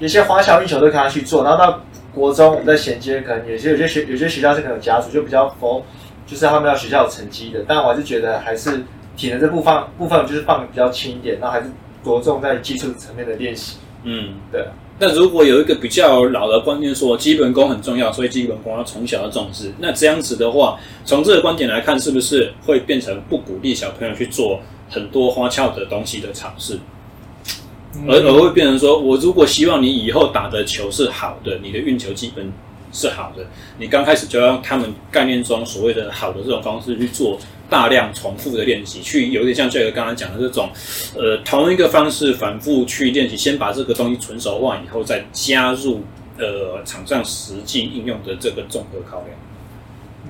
[0.00, 1.44] 有些花巧运球都可以他去做。
[1.44, 1.80] 然后到
[2.12, 5.84] 国中，我们在衔接，可能有些有些学有些学校是可能有甲组，就比较佛，
[6.26, 7.64] 就是他们要学校有成绩的。
[7.68, 8.82] 但我还是觉得还是
[9.16, 11.70] 体能这部分部分就是放比较轻一点，然后还是
[12.04, 13.76] 着重在技术层面的练习。
[14.02, 14.64] 嗯，对。
[15.00, 26.80] 那如果有一个比较老的观念说基本功很重要，所以基本功要从小要重视，那这样子的话，从这个观点来看，是不是会变成不鼓励小朋友去做很多花俏的东西的尝试，
[28.08, 32.52] 而而会变成说，我如果希望你以后打的球是好的，你的运球基本
[32.92, 33.46] 是好的，
[33.78, 37.38] 你刚开始就要他们概念中所谓的好的这种方式去做。
[37.70, 40.70] 大量重复的练习，去有点像这个刚刚讲的这种，
[41.14, 46.02] 呃，同一个方式反复去练习，先把这个东西纯熟化以后，再加入
[46.38, 49.30] 呃场上实际应用的这个综合考量，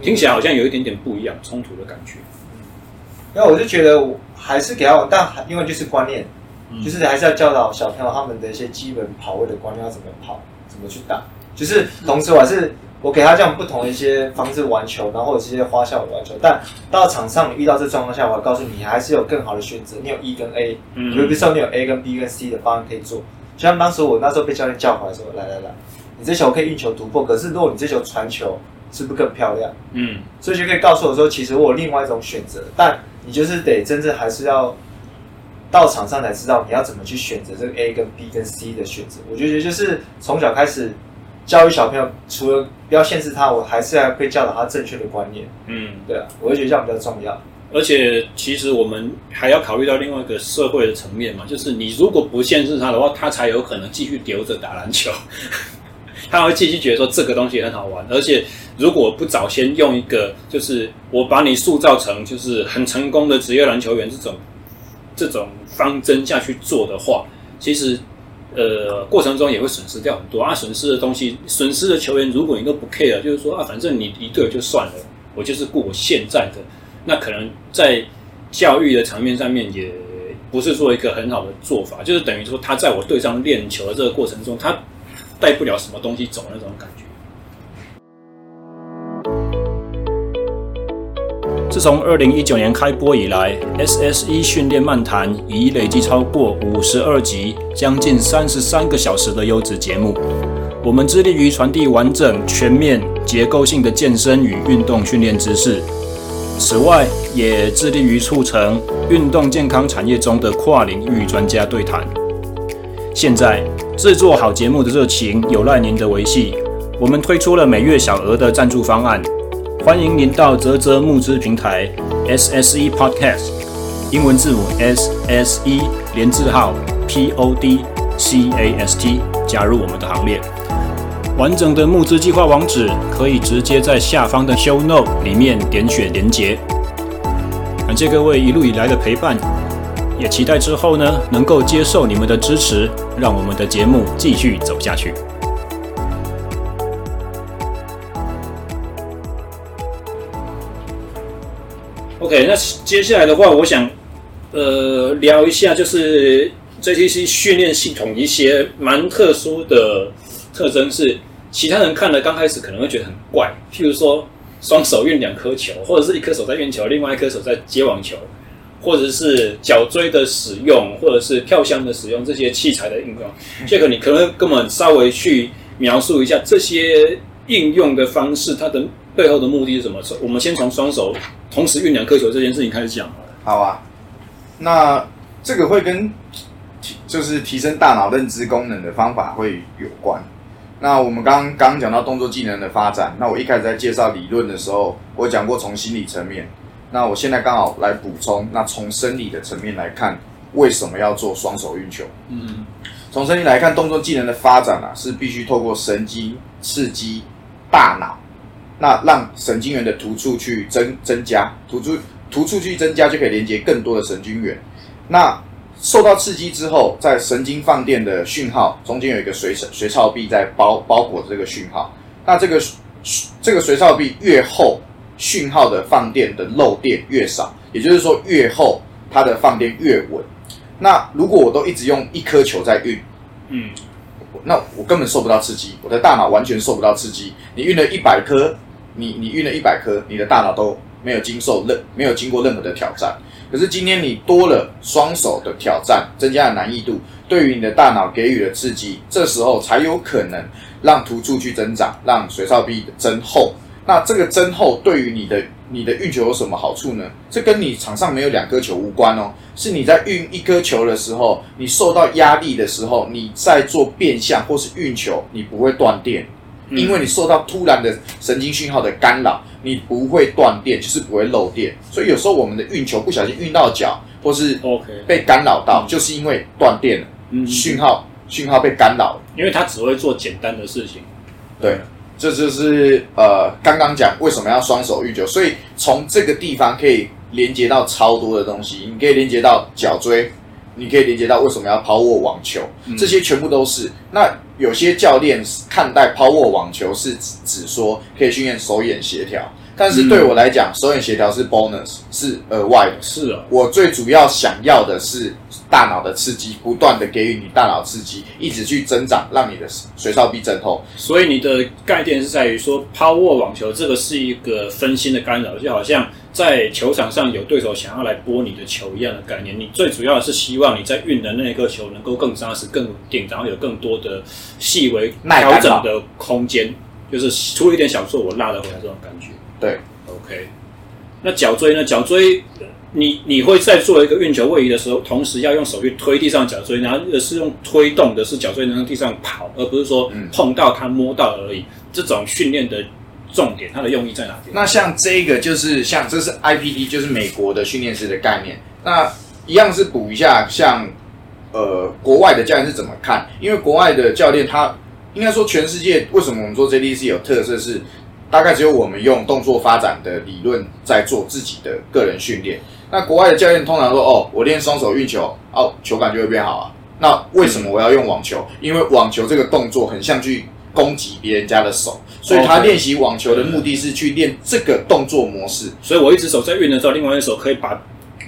[0.03, 2.15] 听起来好像有一点点不一样，冲突的感觉。
[3.35, 6.27] 那我就觉得我还是给他，但因为就是观念，
[6.85, 11.23] 就是还是要教导小朋友他们的一些基本跑位的观念，要怎么跑，怎么去打，
[11.55, 12.75] 就是同时我还是。
[13.01, 19.97] 我给他这样不同的一些方式玩球，然后或者是一些花哨的玩球，但到场上你遇到这状况下，我要告诉你，还是有更好的选择。
[20.03, 23.19] 你有 E 跟 A，嗯，比如说你有 A 跟 B 跟 C 的方案可以做。
[23.57, 25.75] 就像当时我那时候被教练叫回来说：“来来来，
[26.19, 28.59] 你这球可以运球突破，可是如果你这球传球，
[28.93, 34.75] 是不是更漂亮？”嗯，所以就可以告诉我说，其实我有另外一种选择，但你就是得真正还是要
[35.71, 39.21] 到场上才知道你要怎么去选择这个 A 跟 B 跟 C 的选择。
[39.31, 40.93] 我觉得就是从小开始
[41.49, 45.49] 教育小朋友，除了不要限制他，我还是要会教导他正确的观念。
[45.67, 47.41] 嗯，对啊，我会觉得这样比较重要。
[47.73, 55.11] 而且其实我们还要考虑到另外一个社会的层面嘛，就是你如果不限制他的话，他才有可能继续留着打篮球，
[56.31, 58.07] 他会继续觉得说这个东西很好玩。
[58.11, 58.45] 而且
[58.77, 64.35] 如果不早先用一个，就是我把你塑造成就是很成功的职业篮球员这种
[65.17, 67.25] 这种方针下去做的话，
[67.59, 67.99] 其实
[68.55, 74.93] 呃过程中也会损失掉很多啊，损失的东西，损失的球员，如果你都不 care，就是说啊，反正你一队就算了，
[75.35, 76.61] 我就是顾我现在的。
[77.05, 78.05] 那可能在
[78.51, 79.93] 教育的层面上面，也
[80.51, 84.77] 不是说一个很好的做法，就是等于说他在我队上练球的这个过程中，他
[85.39, 87.05] 带不了什么东西走那种感觉。
[91.71, 100.17] 自从二零一九年开播以来，SSE 训练漫谈已累计超过五十二集，将近三十三个小时的优质节目。
[100.83, 105.83] 我们致力于传递完整、全面、结构性的健身与运动训练知识。
[106.59, 112.03] 此外，也致力于促成运动健康产业中的跨领域专家对谈。
[113.15, 113.63] 现在，
[113.95, 116.55] 制作好节目的热情有赖您的维系。
[116.99, 119.23] 我们推出了每月小额的赞助方案，
[119.89, 121.91] 欢迎您到泽泽募资平台
[122.27, 123.53] SSE Podcast
[124.11, 125.81] 英文字母 S S E
[126.15, 126.75] 连字号
[127.07, 127.87] P O D
[128.19, 130.43] C A S T 加入我们的行列。
[131.39, 136.59] 完整的募资计划网址可以直接在下方的 Show Note 里面点选连结。
[137.87, 139.39] 感谢各位一路以来的陪伴，
[140.21, 145.15] 也期待之后呢能够接受你们的支持，让我们的节目继续走下去。
[152.29, 152.55] OK，那
[152.85, 153.89] 接下来的话，我想
[154.53, 156.51] 呃聊一下，就是
[156.83, 160.13] JTC 训练系统一些蛮特殊的
[160.53, 161.17] 特征是。
[161.51, 164.29] 其他人看了刚开始可能会觉得很怪，譬如说
[164.61, 168.19] 双手运两颗球，或者是一颗手在运球，另外一颗手在接网球，
[168.83, 173.67] 或者是脚椎的使用，或者是跳箱的使用，这些器材的应用。
[173.67, 175.49] 杰克，你可能跟我们稍微去
[175.79, 178.85] 描述一下这些应用的方式，它的
[179.17, 179.99] 背后的目的是什么？
[180.21, 181.15] 我们先从双手
[181.59, 183.11] 同时运两颗球这件事情开始讲。
[183.43, 183.83] 好啊，
[184.61, 185.05] 那
[185.43, 186.09] 这个会跟
[187.09, 190.23] 就是提升大脑认知功能的方法会有关。
[190.79, 196.49] 那我们刚刚讲到动作技能的发展，那我一开始在介绍理论的时候，我讲过从心理层面，
[196.93, 200.17] 那我现在刚好来补充，那从生理的层面来看，
[200.53, 202.05] 为什么要做双手运球？
[202.29, 202.65] 嗯，
[203.11, 207.25] 从生理来看，动作技能的发展啊，是必须透过神经刺激
[207.69, 208.17] 大脑，
[208.79, 211.97] 那让神经元的突触去增增加，突触
[212.31, 214.59] 突触去增加，就可以连接更多的神经元，
[215.09, 215.41] 那。
[215.81, 221.95] 受到刺激之后，在神经放电的讯号中间有一个髓髓鞘壁在包包裹着这个讯号。
[222.27, 222.61] 那这个
[223.41, 224.81] 这个髓鞘壁越厚，
[225.17, 230.21] 讯号的放电的漏电越少，也就是说越厚它的放电越稳。
[230.81, 233.01] 那如果我都一直用一颗球在运，
[233.51, 233.71] 嗯，
[234.43, 237.33] 那我根本受不到刺激，我的大脑完全受不到刺激。
[237.55, 238.53] 你运了一百颗，
[238.99, 243.17] 你你运了一百颗，你的大脑都没有经受任没有经过任何的挑战。
[243.51, 250.45] 可是今天你多了双手的挑战，增加了难易度，对于你的大脑给予了刺激，这时候才有可能
[250.83, 253.55] 让突触去增长，让髓鞘壁增厚。
[253.87, 257.05] 那这个增厚对于你的你的运球有什么好处呢？
[257.31, 266.27] 这跟你场上没有两颗球无关哦，是你在运一颗球的时候，你受到压力的时候，你在做变向或是运球，你不会断电。
[266.71, 271.75] 因为你受到突然的神经讯号的干扰，你不会断电，就是不会漏电。
[271.91, 274.61] 所以有时候我们的运球不小心运到脚，或是
[275.07, 279.23] 被干扰到，就是因为断电了，讯号讯号被干扰了。
[279.37, 281.03] 因为它只会做简单的事情。
[281.61, 281.79] 对，
[282.19, 290.31] 这就是呃刚刚讲为什么要双手运球，所以从这个地方可以连接到超多的东西，你可以连接到脚椎。
[290.79, 292.63] 你可以理解到为什么要抛握网球，
[292.97, 293.91] 这些全部都是。
[294.13, 297.15] 那有些教练看待抛握网球是
[297.45, 299.43] 指说可以训练手眼协调，
[299.77, 302.97] 但是对我来讲，手眼协调是 bonus，是额外的。
[303.01, 305.35] 是啊，我最主要想要的是
[305.71, 310.83] 大脑的刺激，不断的给予你大脑刺激，一直去增长，让你的髓鞘壁增厚。
[310.97, 316.07] 所以你的概念是在于说，抛握网球这个是一个分心的干扰，就好像。
[316.33, 324.23] 在球场上有对手想要来拨你的球一样的概念，你最主要的是希望你在运的那一颗球能够更扎实、更稳定，然后有更多的
[324.59, 326.75] 细微调整的空间，
[327.11, 329.29] 就是出了一点小错我拉得回来这种感觉。
[329.59, 330.49] 对，OK。
[331.23, 331.83] 那脚椎呢？
[331.83, 332.45] 脚椎，
[332.93, 341.65] 你你会在做一个运球位移的时候，同时要用手去推地上脚椎，然后是用推动的，是脚椎能在地上跑，而不是说碰到它摸到而已。
[341.93, 342.85] 这种训练的
[343.33, 344.55] 重点，它的用意在哪边？
[344.55, 348.61] 那像这个就是像这是 IPD，就是美国的训练师的概念。
[348.85, 349.11] 那
[349.47, 350.89] 一样是补一下，像
[351.53, 353.29] 呃国外的教练是怎么看？
[353.41, 354.75] 因为国外的教练他
[355.15, 357.81] 应该说全世界为什么我们说 JDC 有特色是？
[358.31, 362.61] 大概只有我们用动作发展的理论在做自己的个人训练。
[362.91, 366.71] 那国外的教练通常说：“哦，我练双手运球，哦，球感就会变好啊。”
[367.01, 368.47] 那为什么我要用网球？
[368.61, 375.71] 因为网球这个动作很像去攻击别人家的手，所以他练习网球的目的是去练这个动作模式。
[375.81, 377.81] 所以我一只手在运的时候，另外一只手可以把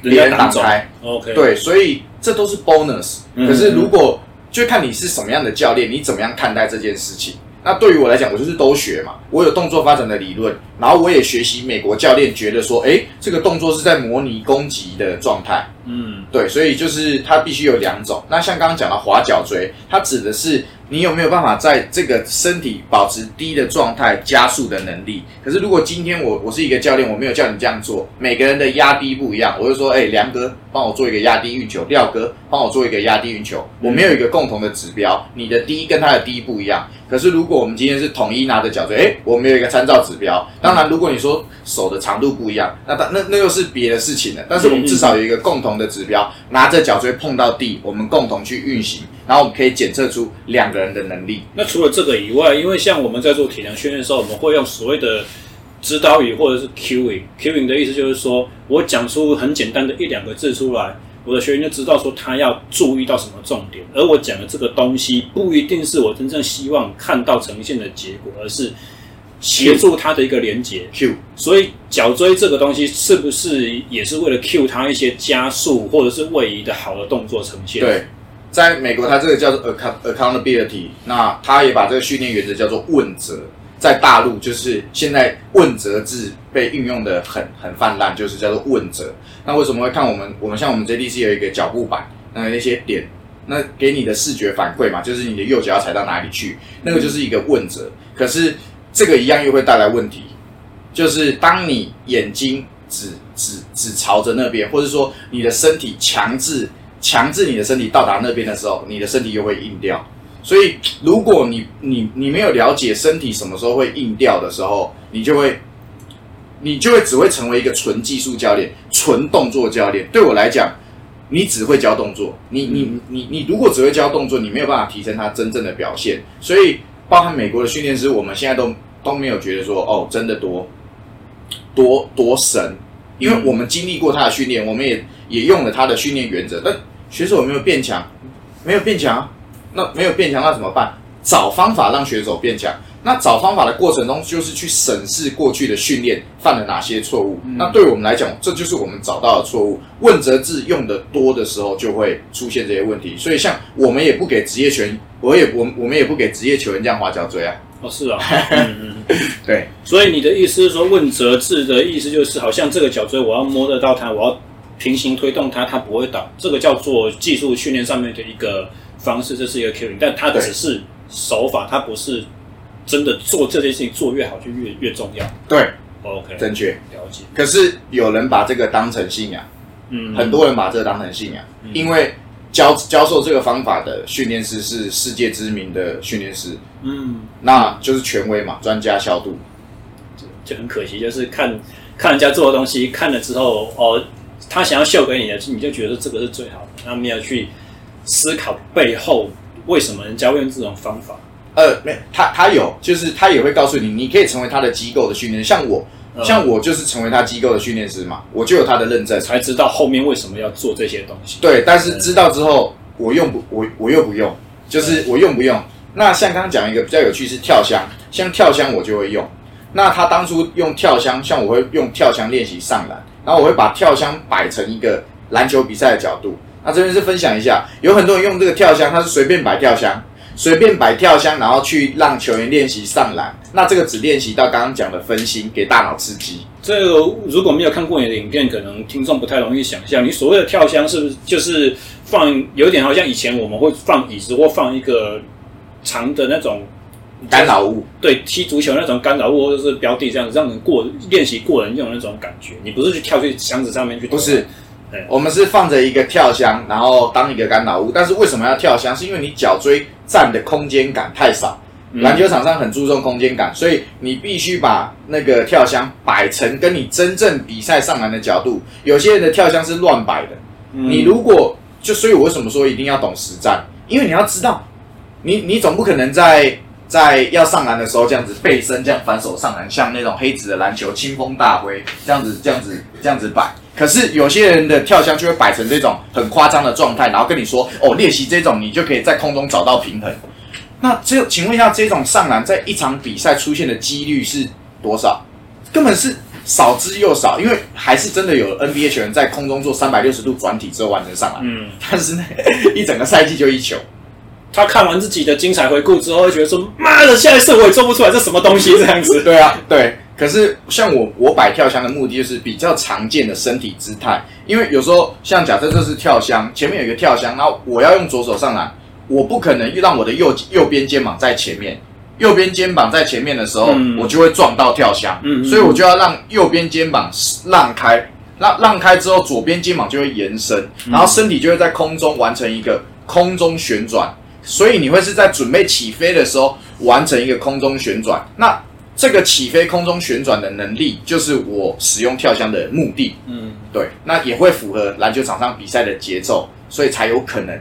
[0.03, 0.89] 别人挡开。
[1.03, 3.19] OK，对，所以这都是 bonus。
[3.37, 4.21] 可是如果
[4.51, 7.35] 就看你是什么样的教练，你怎么样看待这件事情？
[7.63, 9.17] 那对于我来讲，我就是都学嘛。
[9.31, 15.69] 我有动作发展的理论，然后我也学习美国教练觉得说，诶，这个动作是在模拟攻击的状态。
[15.85, 18.25] 嗯，对，所以就是它必须有两种。
[18.31, 20.65] 那像刚刚讲的滑脚锥，它指的是。
[20.93, 25.23] 你有没有办法在这个身体保持低的状态加速的能力？
[25.45, 36.89] 可是如果今天我我是一个教练，我没有叫你这样做，每个人的压低不一样，我就说，哎，梁哥帮我做一个压低运球，廖哥帮我做一个压低运球，我没有一个共同的指标，你的低跟他的低不一样。
[37.09, 40.45] 可是如果我们今天是统一拿着脚椎，哎，我们有一个参照指标。
[40.61, 44.45] 当然，如果你说手的长度不一样，那那那又是别的事情了。
[44.49, 49.05] 但是我们至少有一个共同的指标，拿着脚椎碰到地，我们共同去运行。
[49.31, 51.43] 然后我们可以检测出两个人的能力。
[51.55, 55.25] 那除了这个以外，因为像我们在做体能训练的时候，我们会用所谓的
[55.81, 57.23] 指导语或者是 cueing。
[57.41, 63.85] cueing 的意思就是说我讲出很简单的一两个字出来，我的学员就知道说他要注意到什么重点。
[63.95, 68.73] 而我讲的这个东西不一定是我真正希望看到呈现的结果，而是
[69.39, 71.15] 协助他的一个连接 cue。
[71.37, 77.81] 所以脚椎这个东西是不是也是为了 cue 他一些加速或者是位移的好的动作呈现？
[77.81, 78.05] 对。
[78.51, 83.41] 在美国，它这个叫做 accountability，那它也把这个训练原则叫做问责。
[83.79, 89.15] 在大陆，就是现在问责制被运用的很很泛滥，就是叫做问责。
[89.47, 90.35] 那为什么会看我们？
[90.39, 93.09] 我们像我们 JDC 有一个脚步板，那那些点，
[93.47, 97.91] 那给你的视觉反馈嘛，就是你的右脚要踩到哪里去，那个就是一个问责。
[98.15, 98.55] 可是
[98.93, 100.25] 这个一样又会带来问题，
[100.93, 106.69] 就是当你眼睛只只只朝着那边，或者说你的身体强制。
[107.01, 110.05] 强制你的身体到达那边的时候，你的身体又会硬掉。
[110.43, 115.61] 所以，如果你你你没有了解身体什么时候会硬掉的时候，你就会
[116.63, 120.09] 你就会只会成为一个纯技术教练、纯动作教练。
[120.11, 120.73] 对我来讲，
[121.29, 126.23] 你只会教动作，你你你你如果只会教动作，你没有办法提升他真正的表现。
[126.41, 126.79] 所以，
[127.09, 128.75] 包含美国的训练师，我们现在都
[129.05, 130.67] 都没有觉得说哦，真的多
[131.75, 132.77] 多多神，
[133.21, 136.75] 因为我们经历过他的训练，我们也也用了他的训练原则，但。
[137.11, 138.07] 选手有没有变强？
[138.65, 139.29] 没有变强，
[139.75, 140.95] 那没有变强，那怎么办？
[141.25, 142.73] 找方法让选手变强。
[143.03, 147.41] 那找方法的过程中，就是去审视过去的训练犯了哪些错误。
[147.45, 149.81] 嗯、那对我们来讲，这就是我们找到的错误。
[149.99, 153.17] 问责制用的多的时候，就会出现这些问题。
[153.19, 157.57] 所以，像我们也不给职业球员，我也我我们也不给职业球员这样花脚椎啊。
[157.81, 158.19] 哦，是啊，
[158.51, 158.77] 嗯
[159.09, 159.17] 嗯，
[159.47, 159.69] 对。
[159.85, 164.41] 所以你的意思是说，问责制的意思就是，好像这个脚椎我要摸得到它，我要。
[164.83, 168.67] 平行推动它，它不会倒，这个叫做技术训练上面的一个
[168.97, 172.25] 方式，这是一个 cueing，但它只是手法，它不是
[172.87, 175.27] 真的做这件事情做越好就越越重要。
[175.47, 175.69] 对
[176.03, 177.25] ，OK，正确，了解。
[177.35, 179.45] 可是有人把这个当成信仰，
[179.91, 182.15] 嗯，很多人把这个当成信仰，嗯、因为
[182.53, 189.37] 教教授这个方法的训练师是世界知名的训练师，嗯，那就是权威嘛，专家效度，
[190.17, 191.59] 就就很可惜，就是看
[191.97, 194.03] 看人家做的东西，看了之后哦。
[194.49, 196.83] 他想要秀给你的，你就觉得这个是最好的。
[196.85, 197.47] 那没有去
[198.05, 199.31] 思考背后
[199.67, 201.15] 为什么人家会用这种方法？
[201.55, 205.45] 呃，没，他他有，就是他也会告诉你，你可以成为他的机构的训练。
[205.45, 211.39] 像我，嗯、像我就是成为他机构的训练师嘛，我就有他的认证，才知道后面为什么要做这些东西。
[211.41, 214.35] 对，但是知道之后，我用不，我我又不用，
[214.69, 215.63] 就是我用不用？
[215.95, 219.29] 那像刚刚讲一个比较有趣是跳箱，像跳箱我就会用。
[219.73, 223.03] 那他当初用跳箱，像我会用跳箱练习上篮。
[223.25, 226.37] 然后我会把跳箱摆成一个篮球比赛的角度。
[226.65, 230.03] 那这边是分享一下，有很多人用这个跳箱，他是随便摆跳箱，
[230.41, 233.31] 随便摆跳箱，然后去让球员练习上篮。
[233.53, 236.39] 那这个只练习到刚刚讲的分心，给大脑刺激。
[236.63, 240.03] 这个如果没有看过你的影片，可能听众不太容易想象。
[240.03, 241.77] 你所谓的跳箱是不是就是
[242.07, 245.21] 放有点好像以前我们会放椅子或放一个
[245.85, 246.63] 长的那种
[247.29, 252.55] 干扰物，对，踢足球那种干扰物或者是标的这样子，让人过练习过人用的那种感觉。
[252.65, 254.47] 你不是去跳去箱子上面去，不是，
[255.09, 257.91] 我们是放着一个跳箱，然后当一个干扰物。
[257.93, 258.97] 但是为什么要跳箱？
[258.97, 261.59] 是因为你脚椎占的空间感太少。
[261.95, 268.63] 篮球场上很注重空间感，所以你必须把那个跳箱摆成跟你真正比赛上篮的角度。
[268.85, 270.37] 有些人的跳箱是乱摆的，
[270.73, 273.65] 你如果就，所以我为什么说一定要懂实战？
[273.89, 274.65] 因为你要知道，
[275.23, 276.57] 你你总不可能在
[276.91, 283.49] 在要上篮的时候这样子背身这样反手上篮，像那种黑子的篮球清风大挥这样子这样子这样子摆。
[283.77, 290.13] 可是有些人的跳箱就会摆成这种很夸张的状态，然后跟你说哦，练习这种你就可以在空中找到平衡。
[290.81, 294.45] 那这，请问一下，这种上篮在一场比赛出现的几率是
[294.83, 295.25] 多少？
[295.73, 301.41] 根本是少之又少，因为还是真的有 NBA 球员在空中做三百六十度转体之后完成上篮。
[301.45, 302.25] 嗯，但是那
[302.75, 303.77] 一整个赛季就一球。
[304.53, 309.23] 他看完自己的精彩回顾之后，会觉得说：“妈的，下一次我也做不出来，这什么东西？”这样子。
[309.25, 309.97] 对啊，对。
[310.17, 318.71] 可是像我，我摆跳箱的目的就是比较常见的身体姿态，因为有时候像假设这是跳箱，前面有一个跳箱，然后我要用左手上来。
[319.09, 321.81] 我不可能让我的右右边肩膀在前面，
[322.19, 327.11] 右边肩膀在前面的时候，嗯、我就会撞到跳箱，嗯，所以我就要让右边肩膀
[327.47, 334.15] 让开，让让开之后，左边肩膀就会延伸，然后身体就会在空中完成一个空中旋转，
[334.51, 338.21] 所以你会是在准备起飞的时候完成一个空中旋转。
[338.37, 338.61] 那
[338.97, 347.59] 这个起飞空中旋转的能力，就是我使用跳箱的目的，嗯，对，那也会符合篮球场上比赛的节奏，所以才有可能。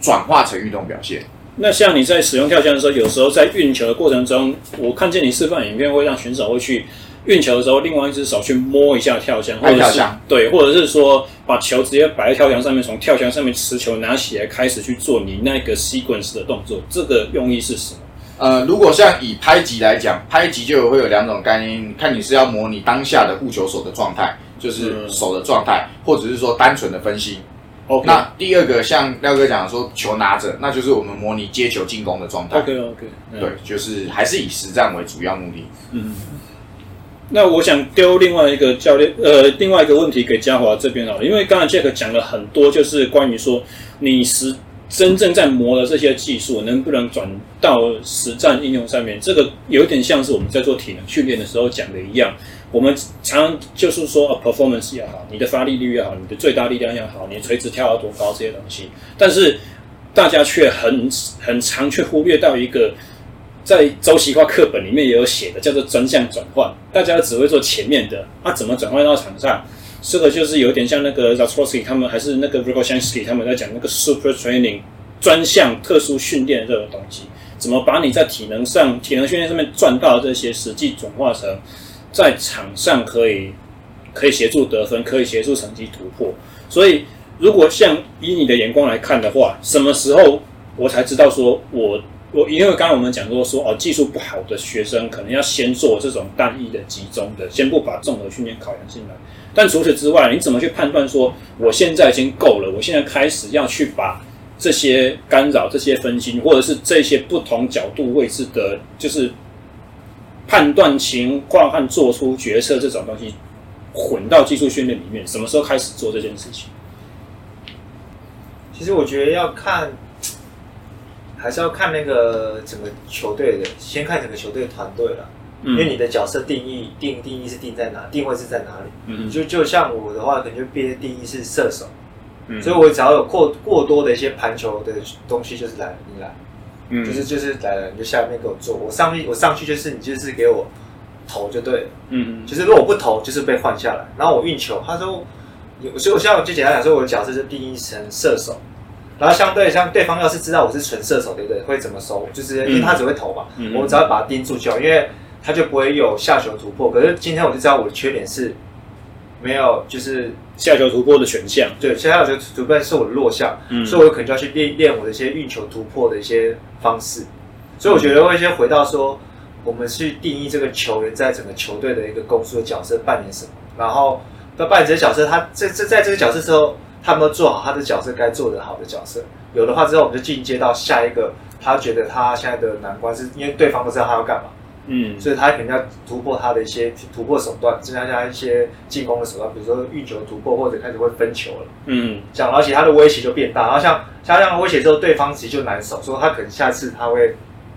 [0.00, 1.22] 转化成运动表现。
[1.54, 6.84] 那像你在使用跳箱的时候，有时候在运球的过程中，我看见你示范影片，会让选手会去
[7.26, 16.80] 运球的时候，另外一只手去摸一下跳箱，或者是对，或者是说把球直接摆在跳箱上面，从跳箱上面持球拿起来，开始去做你那个 sequence 的动作。
[16.90, 18.00] 这个用意是什么？
[18.38, 27.38] 呃，如果像以拍击来讲，拍击就会有两种概念，看你是要模拟当下的护球手的状态，就是手的状态，嗯、或者是说单纯的分析。
[27.88, 28.04] Okay.
[28.04, 32.58] 那第二个像廖哥讲的说，球拿着，那就是我们模拟接球进攻的状态。
[32.58, 33.06] OK OK，
[33.38, 35.66] 对，就是还是以实战为主要目的。
[35.90, 36.14] 嗯，
[37.32, 43.62] 那我想丢另外一个教练，呃，另外一个问题给嘉华这边好了，因为刚才 Jack 讲了很多，就是关于说
[44.00, 44.54] 你实
[44.88, 47.26] 真正在磨的这些技术能不能转
[47.58, 52.36] 到实战应用上面，这个有点像是我们在做体能训练的时候讲的一样。
[52.70, 59.58] 我们常就是说，performance 也好，你的发力率也好，你的最大力量也好，你垂直跳要多高这些东西，但是
[60.14, 61.08] 大家却很
[61.40, 62.92] 很常却忽略到一个，
[63.64, 66.72] 在周期化课本里面也有写的，叫做专项转换。
[66.92, 69.64] 大家只会做前面的，啊，怎么转换到场上？
[70.00, 74.80] 这个就是有点像那个 Zastrowski 他们，还是那个 Verkhoshansky 他们在讲那个 super training
[75.20, 77.22] 专项特殊训练这种东西，
[77.56, 81.48] 怎么把你在体能上、体能训练上面赚到的这些实际转化成。
[82.10, 83.52] 在场上可以
[84.12, 86.34] 可以协助得分，可以协助成绩突破。
[86.68, 87.06] 所以，
[87.38, 90.42] 如果像以你的眼光来看的话，什么时候
[90.76, 91.98] 我才知道说我
[92.32, 99.14] 我因为刚刚我们讲过说哦，技术不好的学生可能要先做这种单一的集中的，先不把综合训练考量进来。
[99.54, 102.72] 但除此之外，你怎么去判断说我现在已经够了？
[102.74, 104.20] 我现在开始要去把
[104.58, 109.30] 这些干扰、这些分心，或者是这些不同角度位置的，就是。
[110.48, 113.32] 判断情况和做出决策这种东西
[113.94, 116.68] 混到技术训练里面，什么时候开始做这件事情？
[118.76, 119.90] 其实我觉得要看，
[121.42, 125.28] 还是要看那个整个球队的，先看整个球队团队了。
[125.64, 128.90] 嗯、因为你的角色定义定定义是定在哪，定位是在哪里？
[129.06, 131.86] 嗯，就就像我的话，可能就变定义是射手。
[132.48, 134.92] 嗯，所以我只要有过过多的一些盘球的
[135.28, 136.34] 东西，就是来你来。
[136.88, 140.66] 嗯、就是就是来了，你就下面给我做，我上面我上去就是你就是给我
[141.28, 141.88] 投就对了。
[142.10, 142.46] 嗯嗯。
[142.46, 144.04] 就是如果我不投，就是被换下来。
[144.18, 145.24] 然后我运球，他说，
[145.96, 148.60] 所以我现在我就简单讲说，我的角色是定义成射手。
[149.22, 151.62] 然后相对像对方要是知道我是纯射手，对不对？
[151.62, 152.28] 会怎么收？
[152.32, 155.08] 就是因为他只会投嘛，嗯、我只要把他盯住就好，因为
[155.42, 156.90] 他就不会有下球突破。
[156.90, 158.54] 可是今天我就知道我的缺点是。
[159.44, 161.68] 没有，就是下球突破的选项。
[161.80, 167.24] 对，下球突破是我的弱项，嗯，所以我可能就要去练练我的一些运球突破的一些方式。
[167.76, 169.18] 所以我觉得会先回到说，
[169.64, 174.22] 我们去定义这个球员在整个球队的一个攻速的角色扮演什么，然后
[174.56, 179.20] 在扮演这个角色，他这这在这个角色之后，他有没有做好他的角色该做的好的角色？
[179.54, 184.50] 有的话之后，我们就进阶到下一个，他觉得他现在的难关是因为对方不知道他要干嘛。
[184.88, 191.66] 嗯，所以他肯定要突破他的一些突破手段，增加加一些进攻的手段，比如说运球突破或者开始会分球了。
[191.86, 197.28] 嗯，这样而且他的威胁就变大，然后像像这样威胁之后，对方其实就难守，说他可能下次他会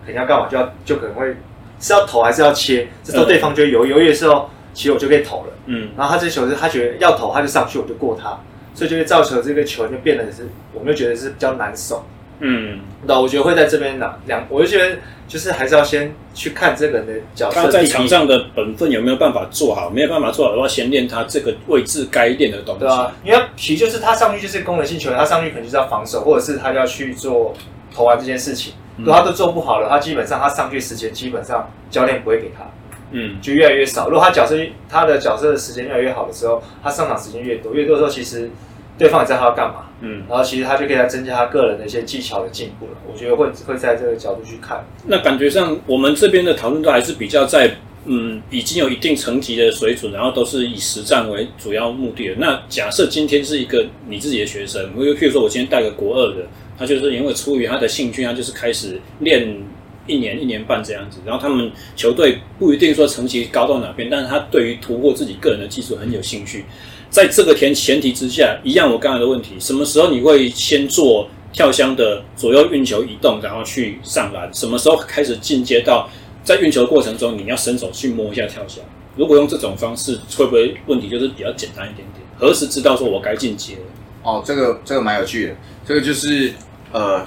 [0.03, 1.35] 可能要干嘛，就要就可能会
[1.79, 5.53] 是要投还是要切，这时候对方就犹豫犹豫的时候，其实我就可以投了。
[5.67, 8.35] 嗯，然后他这球是他觉得要投，他就上去，我就过他，
[8.75, 12.05] 所以就会造成这个球就变得是，我们就觉得是比较难守。
[12.39, 22.81] 嗯，那我觉得会在这边拿两，我就觉得就是还是要先去看这个人的角色，他在场上的本分有没有办法做好，没有办法做好的话，先练他这个位置该练的东西。
[22.81, 27.53] 对啊，因为其实就是他上去就是功能性球员，他上去可能就是要防守，或者是他要去做
[27.95, 28.73] 投篮这件事情。
[28.97, 32.69] 如果他都做不好了，他基本上他上去时间基本上教练不会给他，
[33.15, 34.09] 嗯，就越来越少。
[34.09, 34.55] 如果他角色
[34.87, 38.51] 他的角色的时间越来越好的时候，他上场时间越多，越多的时候其实。
[38.97, 42.91] 对方也知道他要干嘛，嗯，然后其实他就可以来增加他个人的一些技巧的进步了。
[43.05, 44.85] 我觉得会会在这个角度去看。
[45.05, 47.69] 那感觉上，我们这边的讨论都还是比较在，
[48.05, 52.35] 嗯，已经有一定层级的水准，然后都是以实战为主要目的的。
[52.37, 56.47] 那假设今天是一个你自己的学生，因为譬如说我今天带个国二的，
[56.79, 59.61] 他就是因为出于他的兴趣，他就是开始练
[60.07, 66.65] 一年一年半这样子，然后他们球队不一定说成绩高到哪边，但是他对于突破自己个人的技术很有兴趣。
[67.09, 74.53] 在这个前前提之下，一样我刚才的问题，什么时候你会先做跳箱的左右运球移动，然后去上篮？
[74.53, 76.09] 什么时候开始进阶到
[76.43, 78.83] 在运球过程中，你要伸手去摸一下跳箱？
[79.15, 82.21] 如果用这种方式，会不会问题就是比较简单一点点？
[82.37, 83.81] 何时知道说我该进阶了？
[84.23, 85.55] 哦，这个这个蛮有趣的，
[85.87, 86.51] 这个就是
[86.91, 87.25] 呃，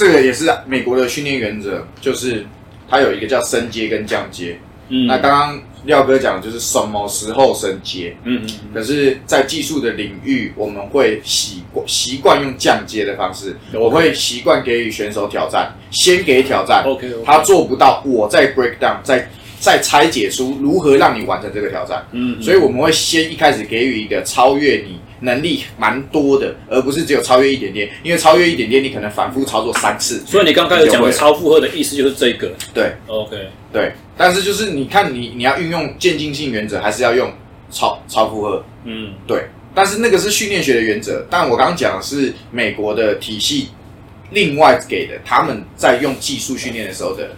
[0.00, 2.46] 这个也是美国的训练原则，就是
[2.88, 4.58] 它有一个叫升阶跟降阶。
[4.88, 5.60] 嗯，那刚刚。
[5.86, 13.56] 廖哥讲的就是什么时候升阶，嗯，嗯嗯，可是，在技术的领域，我们会习惯习惯用降阶的方式。
[13.72, 13.78] Okay.
[13.78, 17.24] 我会习惯给予选手挑战，先给挑战，OK，, okay.
[17.24, 19.26] 他做不到，我再 break down，再
[19.58, 22.06] 再拆解出如何让你完成这个挑战。
[22.12, 30.22] 嗯，嗯，所以我们会先一开始给予一个超越你能力蛮多的，而不是只有超越一点点，因为超越一点点，你可能反复操作三次。
[30.26, 33.36] 所以你刚开始讲的超负荷的意思就是这个，对，OK，
[33.72, 33.92] 对。
[34.16, 37.32] 但是就是你看你你要运用渐进性原则，还是要用
[37.70, 38.64] 超超负荷？
[38.84, 39.44] 嗯，对。
[39.74, 43.68] 但是那个是训练学的原则，但我刚刚讲的是美国的体系
[44.30, 47.30] 另外给的，他们在用技术训练的时候的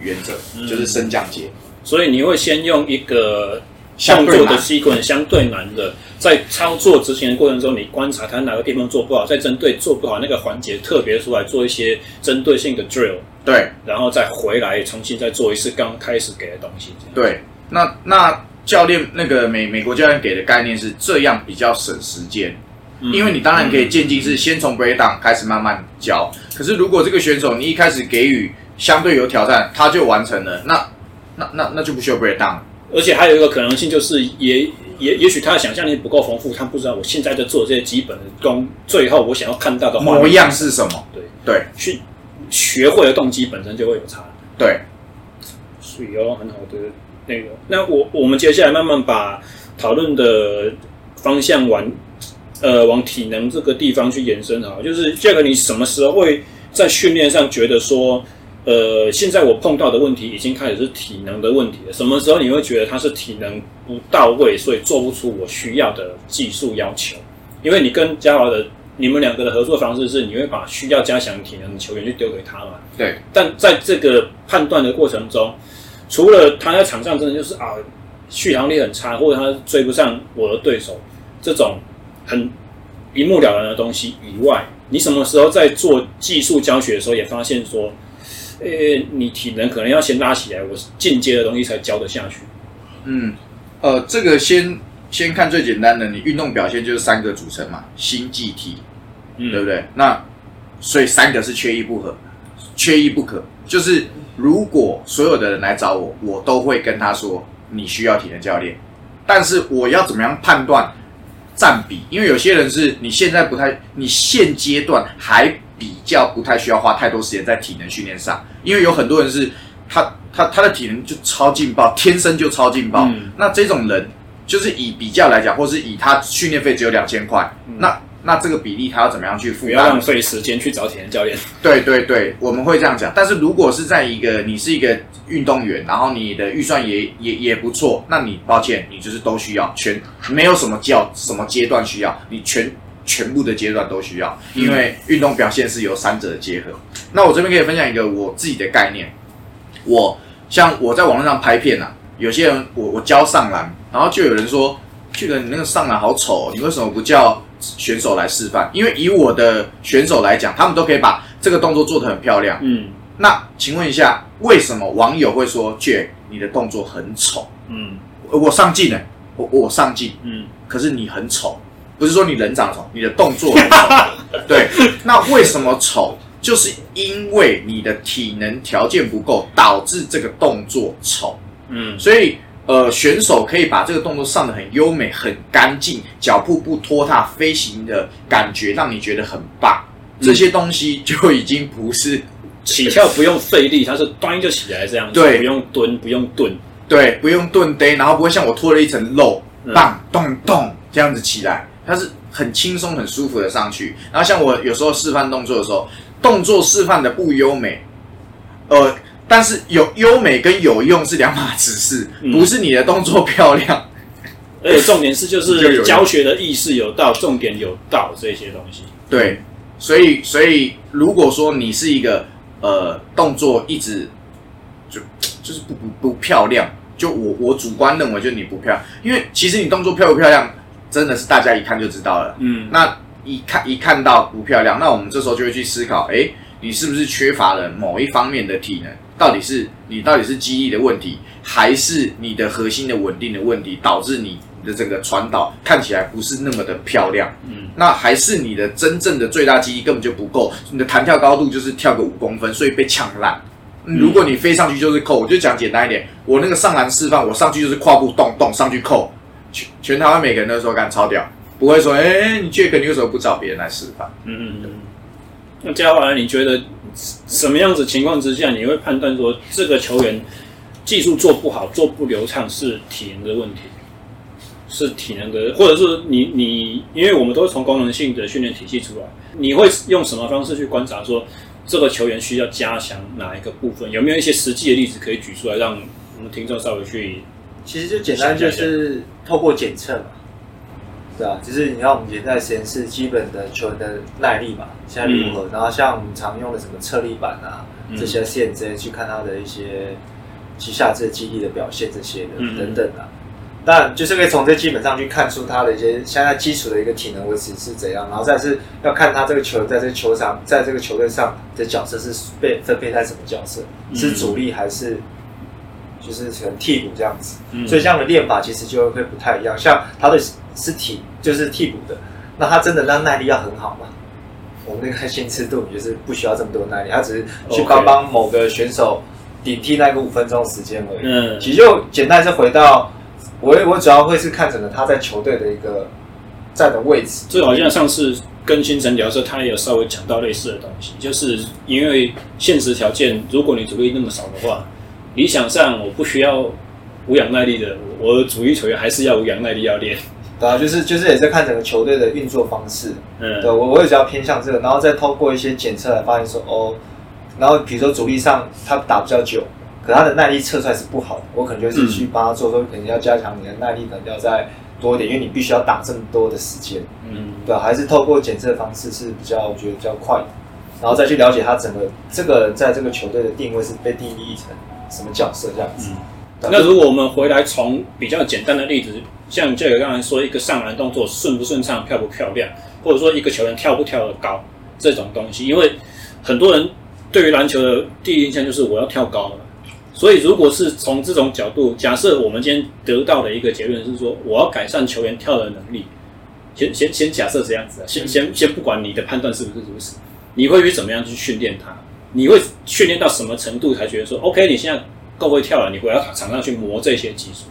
[0.00, 1.50] 原则，嗯、就是升降阶。
[1.82, 3.62] 所以你会先用一个
[4.06, 13.16] 动作的习惯相对难的，在操作执行的过程中，你观察他哪个地方做不好，再针对做不好那个环节特别出来做一些针对性的 drill。
[13.44, 16.92] 对，然后再回来重新再做一次刚开始给的东西。
[17.14, 17.40] 对，
[17.70, 22.54] 那那教练那个美美国教练给的概念是这样比较省时间，
[23.00, 26.30] 嗯、因为你当然可以渐进式先从 breakdown 开始慢慢教。
[26.54, 30.86] 可是如果这个选手你一开始给予相对有挑战，他就完成了，那
[31.34, 32.58] 那那那就不需要 breakdown。
[32.94, 41.06] 而且还有一个可能性就是也，也也也许他的想象力不够丰富，他不知道我现在在做这些基本的功，最后我想要看到的模样是什么？
[41.12, 42.00] 对对，去。
[42.50, 44.24] 学会的动机本身就会有差，
[44.56, 44.80] 对，
[45.82, 46.78] 所以有很好的
[47.26, 47.50] 内容。
[47.66, 49.38] 那我我们接下来慢慢把
[49.76, 50.72] 讨论的
[51.16, 51.92] 方向往
[52.62, 58.24] 呃往体能这个地方去延伸哈，就是 Jack，你什么时候会在训练上觉得说，
[58.64, 61.92] 呃，现在我碰到的问题已经开始是体能的问题了？
[61.92, 67.16] 什么时候你会觉得他是体能不到位，所以做不出我需要的技术要求？
[67.62, 68.66] 因为你跟嘉华的。
[69.00, 72.80] 你们两个的合作方式是，你会把需要加强体能的球员去丢给他嘛？
[72.96, 73.14] 对。
[73.32, 75.54] 但在这个判断的过程中，
[76.08, 77.74] 除了他在场上真的就是啊，
[78.28, 81.00] 续航力很差，或者他追不上我的对手
[81.40, 81.78] 这种
[82.26, 82.50] 很
[83.14, 87.92] 一目了然的东西以外，你什么时候在做技术教学的时候也发现说，
[88.60, 92.40] 诶，你体能可能要先拉起来，我进阶的东西才教得下去。
[93.04, 93.34] 嗯，
[93.80, 94.78] 呃，这个先。
[95.10, 98.76] 先看最简单的，你运动表现就是三个组成嘛，心、技、体，
[99.38, 99.82] 嗯、对不对？
[99.94, 100.22] 那
[100.82, 102.14] 所以三个是缺一不可，
[102.76, 103.42] 缺一不可。
[103.66, 104.04] 就是
[104.36, 108.76] 如果所有的人来找我，我都会跟他说，你需要体能教练。
[109.26, 110.92] 但是我要怎么样判断
[111.56, 112.02] 占比？
[112.10, 119.50] 因为有些人是你现在不太，你现阶段还比较不太需要花太多时间在体能训练上，因为有很多人是
[119.88, 123.04] 他他他的体能就超劲爆，天生就超劲爆。
[123.06, 124.08] 嗯、那这种人。
[124.48, 129.68] 就是以比较来讲，或是以他训练费只有两千块，嗯、那那这个比例他要怎么样去负担？
[129.68, 131.36] 不要浪费时间去找体能教练。
[131.60, 133.12] 对对对，我们会这样讲。
[133.14, 140.00] 但是如果是在一个你是一个运动员，然后你的预算也也也不错，那你抱歉，你就是都需要全，
[140.30, 142.74] 没有什么叫什么阶段需要，你全
[143.08, 146.72] 全部的阶段都需要，因为运动表现是由三者的结合。
[146.72, 149.12] 嗯、那我这边可以分享一个我自己的概念，
[149.84, 150.18] 我
[150.50, 153.74] 像我在网络上拍片啊，有些人我我教上篮。
[153.90, 154.78] 然后就有人说
[155.12, 158.68] ：“这个你那个上篮好丑，你为什么不叫选手来示范？
[158.74, 162.58] 因为以我的选手来讲，他们都可以把这个动作做得很漂亮。
[162.60, 167.48] 嗯，那请问一下，为什么网友会说 Jack 你的动作很丑？
[167.68, 167.96] 嗯，
[168.30, 169.00] 我上镜了，
[169.36, 171.58] 我我上镜，嗯，可是你很丑，
[171.98, 173.76] 不是说你人长得丑，你的动作很丑。
[174.46, 174.68] 对，
[175.04, 176.16] 那为什么丑？
[176.40, 181.38] 就是因为你的体能条件不够，导致这个动作丑。
[181.68, 189.84] 嗯，所以呃，选手可以把这个动作上得很优美、很干净，脚步不拖沓，飞行的感觉让你觉得很棒。
[190.20, 192.20] 这些东西就已经不是
[192.64, 196.56] 起跳不用费力，它是端就起来这样，对，不用蹲，不用蹲，
[196.88, 199.42] 对，不用蹲蹲，然后不会像我拖了一层肉，
[199.74, 203.96] 棒咚咚这样子起来，它是很轻松、很舒服的上去。
[204.12, 205.88] 然后像我有时候示范动作的时候，
[206.20, 207.82] 动作示范的不优美，
[208.68, 208.94] 呃，
[209.26, 213.88] 但是有优美跟有用是两码子事，不是你的动作漂亮，
[214.62, 219.40] 而且重点是就是教学的意识有到，重点有到这些东西，对。
[219.80, 222.26] 所以，所以如果说你是一个
[222.60, 224.08] 呃动作一直
[224.90, 225.00] 就
[225.40, 230.52] 就是不不不漂亮，就我我主观认为就是你不漂亮，因为其实你动作漂不漂亮，
[230.90, 232.36] 真的是大家一看就知道了。
[232.38, 238.92] 嗯，那一看一看到不漂亮，那我们这时候就会去思考，诶，你是不是缺乏了某一方面的体能？
[239.16, 244.38] 到底是你到底是肌力的问题，还是你的核心的稳定的问题，导致你？
[244.66, 253.40] 的这个传导看起来不是那么的漂亮，嗯，那还是你的真正的最大肌力根本就不够，你的弹跳高度就是跳个五公分，所以被抢烂。
[253.84, 259.10] 如果你飞上去就是扣，我就讲简单一点，我那个上篮示范，我上去就是跨步动动上去扣，
[259.52, 261.26] 全全台湾每个人都说干超屌，
[261.58, 264.10] 不会说，哎，你这个你为什么不找别人来示范？
[264.24, 264.70] 嗯嗯嗯。
[265.62, 266.62] 那接下来你觉得
[266.94, 270.20] 什么样子情况之下，你会判断说这个球员
[270.84, 273.62] 技术做不好、做不流畅是体能的问题？
[274.68, 279.04] 是体能的，或者是你你，因为我们都是从功能性的训练体系出来，
[279.38, 281.24] 你会用什么方式去观察说
[281.66, 283.90] 这个球员需要加强哪一个部分？
[283.90, 287.22] 有没有一些实际的例子可以举出来，让我们听众稍微去？
[287.68, 290.06] 其实就简单，就是透过检测嘛，
[291.18, 295.42] 对啊，就是你看我们也在实验室基本的球员的耐力嘛，现在如何？
[295.42, 299.94] 嗯、然后像我们常用的什么侧立板啊，嗯、这些线针去看他的一些
[300.56, 303.04] 膝下肢肌力的表现这些的、嗯、等等啊。
[303.66, 313.60] 但就是可以从这基本上去看出他的一些现在基础的一个体能维持是怎样，然后再是要看他这个球在这个球场，在这个球队上的角色是被分配在什么角色，
[313.94, 314.96] 是主力还是
[316.08, 317.36] 就是成替补这样子。
[317.66, 319.56] 所以这样的练法其实就会不太一样。
[319.56, 320.18] 像他的
[320.56, 321.96] 是体就是替补的，
[322.38, 323.86] 那他真的让耐力要很好嘛？
[324.66, 329.02] 我们那个心吃度就是不需要这么多耐力，他只是去帮帮某个选手
[329.44, 331.00] 顶替那个五分钟时间而已。
[331.02, 332.90] 嗯，其实就简单是回到。
[333.40, 335.86] 我我主要会是看整个他在球队的一个
[336.54, 337.24] 站的位置。
[337.28, 344.66] 这好像上次跟星辰聊的时候，他也有稍微讲到类似的东西，就是因为现实条件，如果你主力那么少的话，
[345.18, 346.44] 理想上我不需要
[347.08, 349.98] 无氧耐力的，我的主力球员还是要无氧耐力要练。
[350.38, 352.92] 对啊，就是就是也是看整个球队的运作方式。
[353.18, 356.76] 嗯，对我我也比较偏向这个，然后再透过一些检测来发现说哦，
[357.40, 359.42] 然后比如说主力上他打比较久。
[359.84, 364.46] 可他的耐力测出来是不好的，我可能就是去帮他做说，肯定要加强你的耐力，可能要再
[364.78, 366.82] 多一点，因为你必须要打这么多的时间。
[367.10, 370.26] 嗯，对，还是透过检测的方式是比较，我觉得比较快的，
[370.82, 374.48] 然后再去了解他整个这个在这个球队的定位是被定义成
[374.90, 375.90] 什么角色这样子。
[376.42, 378.94] 嗯，那如果我们回来从比较简单的例子，
[379.28, 382.48] 像这个刚才说一个上篮动作顺不顺畅、漂不漂亮，
[382.82, 384.44] 或者说一个球员跳不跳得高
[384.78, 385.72] 这种东西，因为
[386.22, 386.70] 很多人
[387.10, 389.36] 对于篮球的第一印象就是我要跳高了。
[389.92, 395.86] 所以，如果是从这种角度，假设我们今天得到的一个结论是说，我要改善球员跳的能力，
[396.54, 399.96] 先先先假设这样子啊，先先先不管你的判断是不是如此，
[400.34, 401.76] 你会去怎么样去训练他？
[402.12, 404.82] 你会训练到什么程度才觉得说，OK，你现在
[405.18, 407.44] 够会跳了，你回到场上去磨这些技术？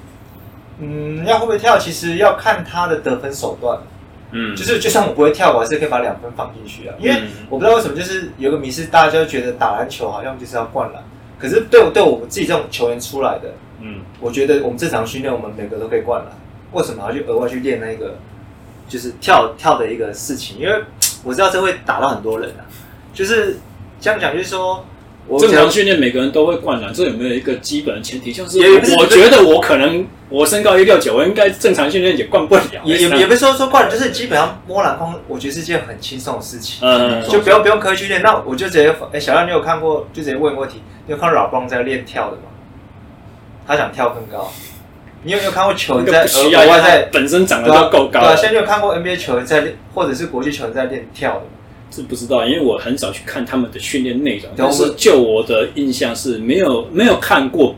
[0.80, 3.80] 嗯，要会不会跳，其实要看他的得分手段。
[4.32, 6.94] 嗯，就是就算我不会跳，我还是可以把两分放进去啊。
[7.00, 11.02] 因为我不知道为什么，就是有个迷思，大家就觉得打篮球好像就是要灌篮。
[11.40, 16.32] 可是对我对我们自己这种球员出来的，嗯，我觉得我们正常训练，我们每个都可以灌篮。
[16.74, 18.18] 为什么要去额外去练那个，
[18.90, 20.58] 就是跳跳的一个事情？
[20.60, 20.84] 因为
[21.24, 22.68] 我知道这会打到很多人啊。
[23.14, 23.58] 就是
[24.00, 24.86] 这样讲，就是说，
[25.28, 28.32] 我正常训练每个人都会灌篮，这有没有一个基本的前提？
[28.32, 28.60] 就是
[28.98, 32.64] 我觉得我可能我身高一六九，我应该正常训练也灌不了。
[32.84, 36.88] 也也也不是说说灌，就是基本上摸篮筐，我觉得是件很轻松的事情。
[36.88, 38.22] 嗯，就不用不用刻意训练。
[38.22, 40.08] 那我就直接，哎，小亮，你有看过？
[40.14, 40.82] 就直接问问题。
[41.06, 42.44] 你有看到老邦在练跳的吗？
[43.66, 44.52] 他想跳更高。
[45.24, 48.22] 你有没有看过球员在额外在本身长得就够高？
[48.22, 51.46] 对啊，现在你有看过 NBA 球员在练，或者是国际球员在练跳的吗？
[51.90, 54.44] 这不知道，因为我很少去看他们的训练内容。
[54.56, 57.76] 对但是就我的印象是没有没有看过，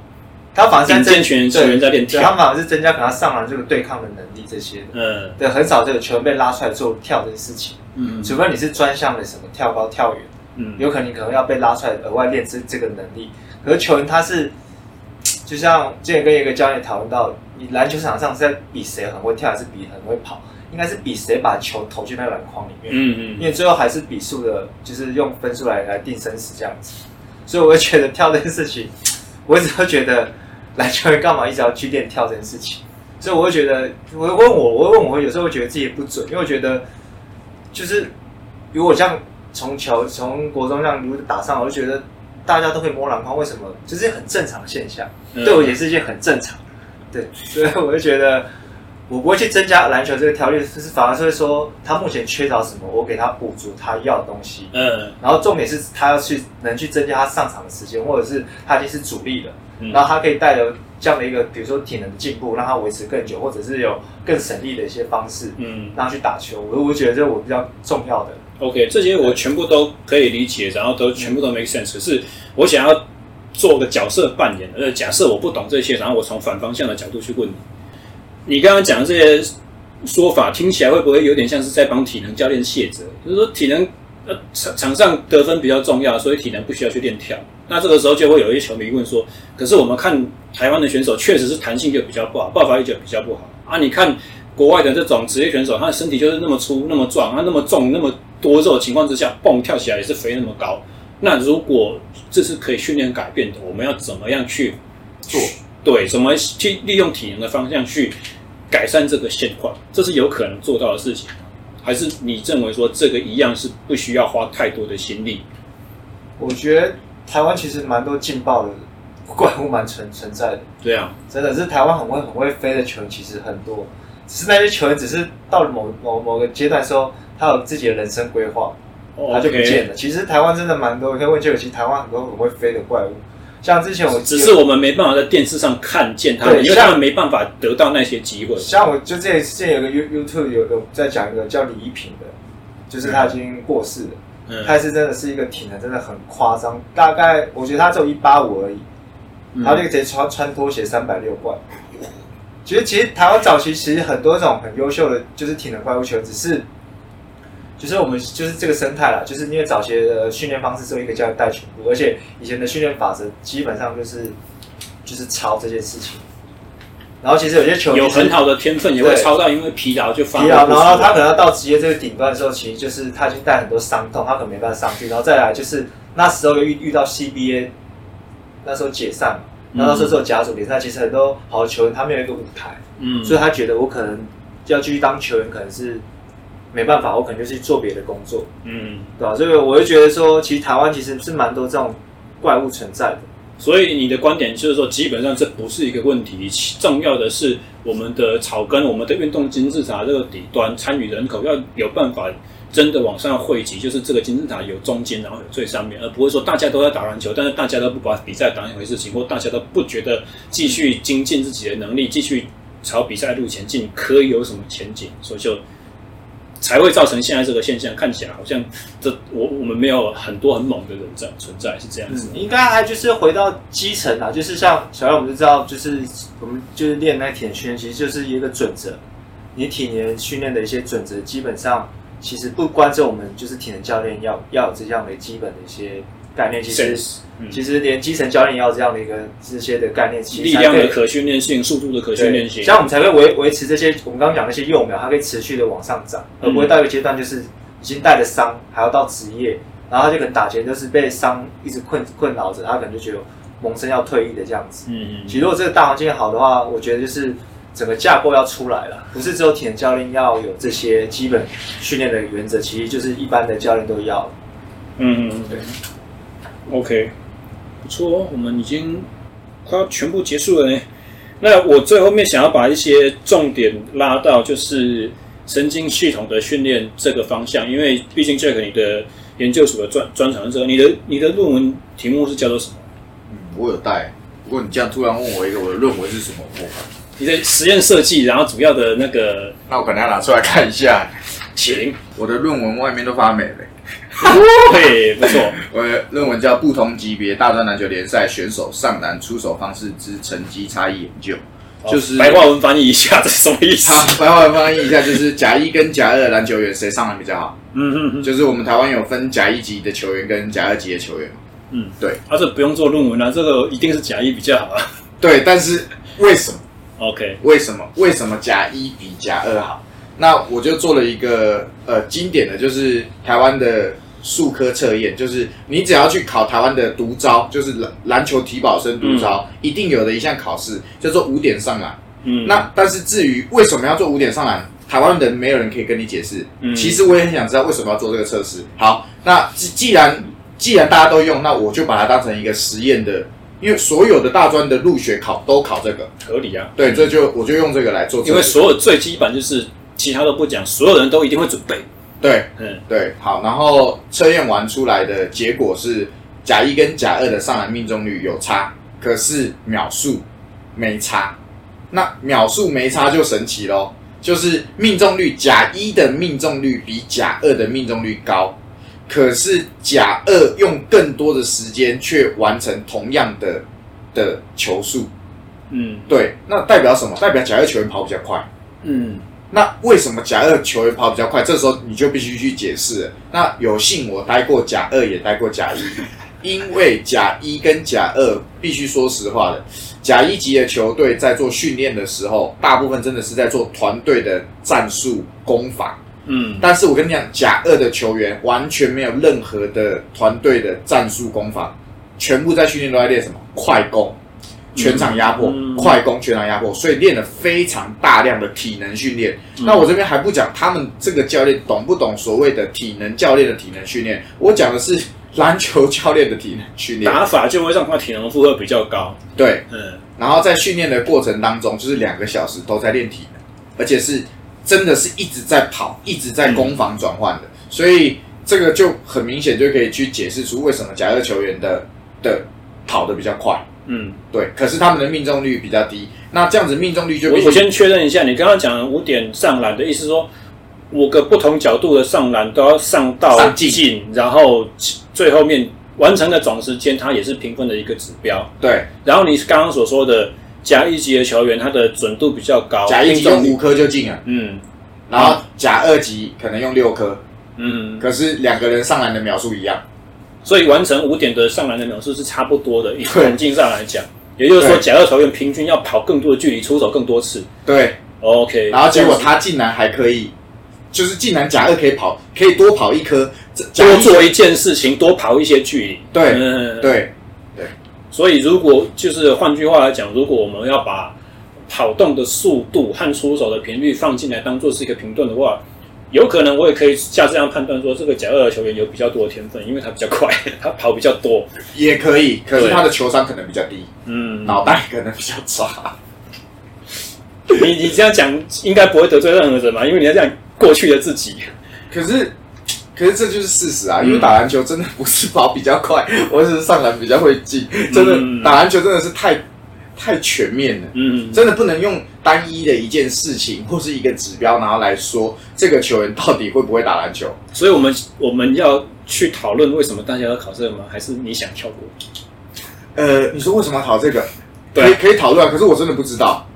[0.54, 4.86] 他反而是增全员球员在练跳，他反而是增加可能上篮这个对抗的能力这些的。
[4.94, 7.78] 嗯，对，很少这个球员被拉出来做跳这些事情。
[7.96, 10.24] 嗯，除非你是专项的什么跳高、跳远，
[10.56, 13.30] 嗯，有可能你可能要被拉出来额外练这这个能力。
[13.64, 14.52] 可是球员他是，
[15.46, 20.42] 就像之前跟一个教练讨论到，你篮球场上是在比谁很会跳，还是比很会跑？
[20.72, 22.94] 应该是比谁把球投进那个篮筐里面。
[22.94, 23.40] 嗯嗯。
[23.40, 27.06] 因为最后还是比数的，就是用分数来来定生死这样子。
[27.46, 28.90] 所以我会觉得跳这件事情，
[29.46, 30.32] 我一直都觉得
[30.76, 32.84] 篮球人干嘛一直要去练跳这件事情？
[33.20, 36.84] 所以我会觉得，我会问我，我会问我，有时候会觉得自己不准，因为我觉得
[37.74, 38.12] 就是
[38.74, 39.20] 如果像
[39.54, 42.02] 从球从国中这样如果打上，我就觉得。
[42.46, 43.72] 大家都可以摸篮筐，为什么？
[43.86, 46.58] 这、就是很正常的现象，嗯、对我也是一件很正常。
[47.12, 48.44] 对，所以我就觉得
[49.10, 54.68] 我不会去增加篮球这个条例，就是反而是会说他目前缺少什么，我给他补足他要的东西。
[54.72, 66.62] 嗯，然后重点是他要去能去增加他上场的时间，或者是他已经是主力了，嗯、然后他可以带着这样的一个，比如说体能的进步，让他维持更久，或者是有更省力的一些方式，嗯，让他去打球。
[66.72, 68.32] 我我觉得这是我比较重要的。
[68.60, 71.94] OK，这些我全部都可以理解，然后都全部都 make sense。
[71.94, 72.22] 可是
[72.56, 73.06] 我想要
[73.54, 77.54] 做个角色扮演，呃，假设我不懂这些，然后我从反方向的角度去问你，
[78.50, 79.54] 你刚刚讲的这些
[80.06, 83.04] 说法听起来会不会有点像是在帮体能教练卸责？
[83.24, 83.88] 就是说体能
[84.26, 87.38] 呃场场上得分比较重要，所以体能不需要去练跳。
[87.68, 89.24] 那这个时候就会有一些球迷问说：
[89.56, 93.78] 可是我们看台湾的选手确实是弹性就比较不好，爆发力就比较不好啊？
[93.78, 94.18] 你看
[94.56, 98.14] 国外的这种职业选手，他的身体就是那么粗、那么壮，他那么重、那么。
[98.42, 100.82] 多肉的情况之下，蹦跳起来也是飞那么高。
[101.20, 102.00] 那如果
[102.32, 104.76] 这是可以训练改变的，我们要怎么样去
[105.20, 105.38] 做？
[105.84, 108.14] 对，怎么去利用体能的方向去
[108.70, 109.76] 改善这个现况？
[109.92, 111.30] 这是有可能做到的事情，
[111.84, 115.42] 还是你认为说这个一样是不需要花太多的心力？
[116.40, 116.94] 我觉得
[117.26, 118.70] 台湾其实蛮多劲爆的
[119.26, 120.60] 怪物蛮存存在的。
[120.84, 123.86] 对啊，真的是台湾很会很会飞的球员其实很多，
[124.28, 127.14] 只是那些球员只是到了某某某个阶段的时候。
[127.42, 128.74] 他有自己的人生规划，
[129.16, 129.94] 他就不见了。
[129.94, 129.98] Okay.
[129.98, 133.14] 其实台湾真的蛮多，可以问就有，其实台湾很多很会飞的怪物，
[133.62, 138.56] 像之前我只是我们没办法在电视上看见他们，因为他们没办法得到那些机会。
[138.58, 142.26] 像我就之前之前有个 You YouTube 有个在讲一个叫李一平的，
[142.88, 144.10] 就是他已经过世了，
[144.48, 148.78] 嗯、他是真的是一个体能真的很夸张，大概我觉得他只有一八五而已，
[149.64, 151.54] 他那个直接穿穿拖鞋三百六怪。
[152.64, 156.62] 其实其实台湾早期其实很多这种很优秀的就是体能怪物球，只是。
[157.80, 164.26] 就是我们就是这个生态了，就是因为早期的训练方式只有一个教练带全部，而且以前的训练法则基本上就是
[165.06, 166.20] 就是抄这件事情。
[167.24, 175.08] 然后其实有些球员有很好的天分，也会抄到，因为疲劳就发疲劳，然后他可能要到职业这个顶端的时候，其实就是他已经带很多伤痛，他可能没办法上去。
[175.08, 177.70] 然后再来就是那时候又遇遇到 CBA，
[178.66, 179.40] 那时候解散，
[179.74, 184.20] 然后那时候只有甲组联赛，其实很多好的球员他没有一个舞台，嗯，所以他觉得我可能
[184.68, 185.98] 要继续当球员，可能是。
[186.72, 189.36] 没办法，我可能就去做别的工作，嗯，对吧？
[189.36, 191.94] 所以我就觉得说，其实台湾其实是蛮多这种
[192.42, 193.20] 怪物存在的。
[193.58, 196.48] 所以你的观点就是说，基本上这不是一个问题，
[196.80, 202.32] 重要的是我们的草根、我们的运动金字塔这个底端参与人口要有办法
[202.72, 212.46] 真的往上汇集，就是这个金字塔有中间，然后有最上面，而不会说大家都在打篮球，但是大家都不把比赛当一回事情，或大家都不觉得继续精进自己的能力，继续
[212.82, 215.58] 朝比赛路前进可以有什么前景，所以就。
[216.62, 218.64] 才会造成现在这个现象，看起来好像
[219.00, 222.30] 这我我们没有很多很猛的人在存在，是这样子。
[222.34, 226.02] 应该还就是回到基层啊，就是像小艾，我们就知道，就是
[226.40, 228.98] 我们就是练那体能训练，其实就是一个准则。
[229.56, 231.90] 你体能训练的一些准则，基本上
[232.22, 236.04] 其实不光是我们就是体能教练要要有这样的基本的一些
[236.40, 237.20] 概念，其实。
[237.50, 249.58] 其实连基层教练也要这样的一个这些的概念，其实力量的可训练性、速度的可训练性，这样我们才会维维持这些我们刚刚讲那些幼苗，它可以持续的往上涨，而不会到一个阶段就是已经带着伤，还要到职业，
[249.90, 253.20] 然后他就可能打拳就是被伤一直困困扰着，他可能就觉得
[253.62, 254.88] 萌生要退役的这样子。
[254.90, 255.16] 嗯嗯。
[255.26, 257.34] 其实如果这个大环境好的话，我觉得就是
[257.74, 261.46] 整个架构要出来了，不是只有体能教练要有这些基本
[261.80, 264.30] 训练的原则，其实就是一般的教练都要。
[264.98, 265.58] 嗯嗯对。
[266.72, 267.12] OK。
[267.82, 269.02] 不错哦，我们已经
[269.64, 270.80] 快要全部结束了呢。
[271.40, 275.10] 那我最后面想要把一些重点拉到，就是
[275.48, 279.06] 神经系统的训练这个方向，因为毕竟 Jack 你的
[279.38, 282.76] 研究所的专专长是这个，你的你的论文题目是叫做什么？
[283.32, 284.14] 嗯，我有带。
[284.44, 286.66] 不过你这样突然问我一个我的论文是什么，我
[287.18, 291.08] 你的实验设计，然后主要的那个，那我可能要拿出来看一下。
[291.56, 293.56] 请，我的论文外面都发霉了。
[294.74, 295.52] 对，不错。
[295.72, 301.36] 我的论文叫《不同级别大专篮球联赛选手上篮出手方式之成绩差异研究》，
[301.92, 303.92] 就是白话文翻译一下，这什么意思？
[303.94, 307.58] 好，白话文翻译一下，就是甲一跟甲二篮球员谁上篮比较好？
[307.74, 311.32] 嗯嗯嗯，就是我们台湾有分甲一级的球员跟甲二级的球员。
[311.72, 312.12] 嗯，对。
[312.28, 314.82] 啊，这不用做论文啊，这个一定是甲一比较好啊。
[315.22, 315.86] 对，但是
[316.18, 316.58] 为什么
[317.00, 317.86] ？OK，为什么？
[317.96, 319.86] 为什么甲一比甲二好？
[320.18, 331.98] 那我就做了一个呃经典的就是台湾的术科测验，就是你只要去考台湾的独招，就是篮篮球体保生独招，嗯、一定有的一项考试叫做五点上篮。
[332.24, 336.46] 嗯，那但是至于为什么要做五点上篮，台湾人没有人可以跟你解释。
[336.62, 338.66] 嗯，其实我也很想知道为什么要做这个测试。
[338.78, 340.24] 好，那既既然
[340.58, 343.26] 既然大家都用，那我就把它当成一个实验的，
[343.62, 346.70] 因为所有的大专的入学考都考这个，合理啊。
[346.76, 349.66] 对，这就我就用这个来做，因为所有最基本就是。
[350.00, 351.76] 其他都不讲，所有人都一定会准备。
[352.22, 356.08] 对，嗯，对，好，然后测验完出来的结果是
[356.44, 360.22] 甲一跟甲二的上篮命中率有差，可是秒数
[360.76, 361.38] 没差。
[361.92, 368.58] 那秒数没差就神奇咯，就是命中率甲一的命中率比甲二的命中率高，
[369.08, 373.62] 可是甲二用更多的时间却完成同样的
[374.14, 375.08] 的球数。
[375.72, 377.16] 嗯，对，那代表什么？
[377.20, 378.44] 代表甲二球员跑比较快。
[378.84, 379.20] 嗯。
[379.52, 381.42] 那为什么甲二球员跑比较快？
[381.42, 383.12] 这时候你就必须去解释了。
[383.32, 385.82] 那有幸我待过甲二，也待过甲一，
[386.42, 389.66] 因为甲一跟甲二必须说实话的，
[390.02, 395.98] 甲一级的球队在做训练的时候，大部分真的是在做团队的战术攻防。
[396.28, 401.76] 嗯，但是我跟你讲，甲二的球员完全没有任何的团队的战术攻防，
[402.20, 403.36] 全部在训练都在练什么？
[403.56, 404.16] 快攻。
[404.76, 409.38] 全场压迫，嗯、快攻，全场压迫，所以练了非常大量的体能训练。
[409.58, 414.98] 嗯、那我这边还不讲他们这个教练懂不懂所谓的体能教练的体能训练，我讲的是
[415.36, 417.12] 篮球教练的体能训练。
[417.12, 419.16] 打法就会让他体能负荷比较高。
[419.36, 419.94] 对，嗯。
[420.18, 423.42] 然后在训练的过程当中，就是两个小时都在练体能，
[423.78, 424.22] 而且是
[424.66, 427.42] 真的是一直在跑，一直在攻防转换的。
[427.44, 431.86] 嗯、所以这个就很明显就可以去解释出为什么甲二球员的
[432.22, 432.42] 的
[432.86, 433.58] 跑得比较快。
[433.92, 437.32] 嗯，对，可是他们的命中率比较低，那这样子命中率就……
[437.32, 440.30] 我我先确认一下，你刚刚讲的五点上篮的意思说，
[440.92, 444.06] 五个不同角度的上篮都要上到进，进。
[444.14, 444.68] 然后
[445.12, 445.68] 最后面
[445.98, 448.48] 完成的总时间，它也是评分的一个指标。
[448.62, 454.60] 对，然后你刚刚所说的甲一级的球员，他的准度比较高，甲一级用五颗就进了，嗯，
[455.10, 457.18] 然后甲二级可能用六颗，
[457.58, 459.82] 嗯，可是两个人上篮的秒数一样。
[460.44, 464.04] 所以完成五点的上篮的秒数是差不多的，以环境上来讲，
[464.38, 467.44] 也就是说，甲二球员平均要跑更多的距离，出手更多次。
[467.66, 468.70] 对，OK。
[468.70, 470.32] 然后结果他竟然还可以，
[470.92, 473.30] 就是竟然甲二可以跑，可以多跑一颗，
[473.76, 475.98] 多做一件事情，多跑一些距离。
[476.14, 477.14] 对，嗯，对，
[477.56, 477.66] 对。
[478.10, 481.14] 所以如果就是换句话来讲，如果我们要把
[481.68, 485.62] 跑动的速度和出手的频率放进来，当做是一个评断的话。
[486.12, 490.28] 有可能我也可以下这样判断说，这个甲二的球员有比较多的天分，因为他比较快，
[490.60, 492.42] 他跑比较多，也可以。
[492.48, 495.96] 可是他的球商可能比较低，嗯，脑袋可能比较差。
[497.62, 498.32] 你你这样讲
[498.64, 499.86] 应该不会得罪任何人嘛？
[499.86, 501.36] 因为你要这样过去的自己。
[501.94, 502.32] 可是，
[502.96, 504.02] 可是这就是事实啊！
[504.04, 509.40] 因为打篮球真的不是跑比较快，我只是上篮比较会进，真的打篮球真的是太。
[510.00, 517.36] 太全面了，嗯嗯，真的不能用单一的一件事情或是一个指标，然后来说这个球员到底会不会打篮球。
[517.52, 520.86] 所以，我们我们要去讨论为什么大家要考这个吗？
[520.90, 521.80] 还是你想跳过？
[522.96, 524.26] 呃，你说为什么要考这个？
[524.74, 525.52] 对，可以可以讨论啊。
[525.52, 526.48] 可是我真的不知道，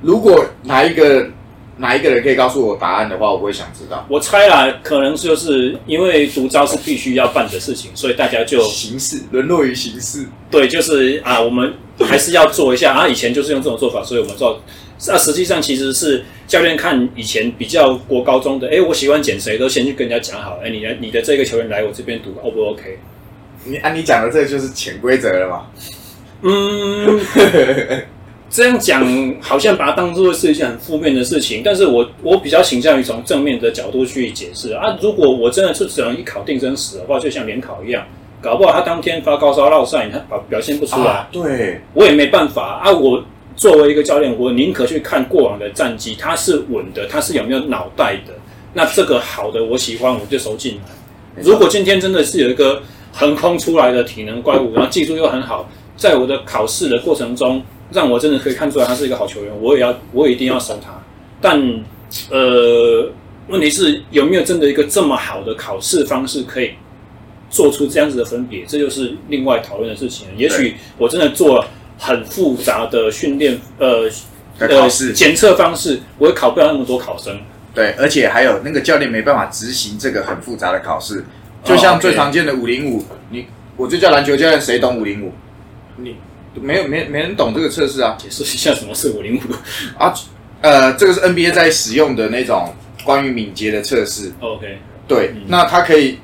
[0.00, 1.28] 如果哪一个。
[1.76, 4.06] 哪一个人可以告诉我答案的话，我会想知道。
[4.08, 10.24] 我猜啦，可能就是因为独招是必须要办的事情，所以大家就形式沦落于形式。
[10.52, 13.06] 对，就是啊，我们还是要做一下啊。
[13.06, 14.60] 以前就是用这种做法，所以我们做。
[15.06, 22.98] 那，实际上其实是教练看以前比较国高中的，哎，我喜欢捡谁，都先去跟人家讲好，哎，你来，你的这个球员来我这边读，O 不 OK？
[23.64, 25.66] 你按、啊、你讲的这个就是潜规则了嘛？
[26.42, 27.20] 嗯。
[28.50, 29.04] 这样讲
[29.40, 34.96] 好像把它当做是一件很负面的事情，但是我我比较倾向于从正面的角度去解释啊。
[35.02, 38.06] 如果我真的是只能一考定生死的话，就像联考一样，
[38.44, 42.92] 搞不好他当天发高烧落赛，他表表现不出来，啊、对，我也没办法啊。
[42.92, 43.24] 我
[43.56, 48.34] 作为一个教练，我宁可去看过往的战绩，他是稳的，他是有没有脑袋的。
[48.74, 51.42] 那这个好的我喜欢，我就收进来。
[51.42, 55.66] 如果今天真的是有一个横空出来的体能怪物，然后技术又很好，
[55.96, 57.62] 在我的考试的过程中。
[57.92, 60.90] 让我真的可以看出来他是一个好球员，我也要，我也一定要收他。
[61.40, 61.62] 但，
[62.30, 63.08] 呃，
[63.46, 66.70] 问题是有没有真的一个这么好的考试方式可以
[67.54, 70.26] 做出这样子的分别，这就是另外讨论的事情。
[70.36, 74.10] 也许我真的做了很复杂的训练，呃，
[74.58, 77.40] 考试检测方式，我也考不了那么多考生。
[77.72, 81.24] 对，而且还有那个教练没办法执行这个很复杂的考试，
[81.62, 85.32] 就像最常见的五零五，你我就叫篮球教练，谁懂五零五？
[85.98, 86.16] 你
[86.60, 88.16] 没有没没人懂这个测试啊？
[88.18, 89.40] 解释一下什么是五零五
[89.96, 90.12] 啊？
[90.60, 92.74] 呃，这个是 NBA 在使用的那种
[93.04, 94.32] 关于敏捷的测试。
[94.40, 96.18] OK，对，嗯、那它可以啊、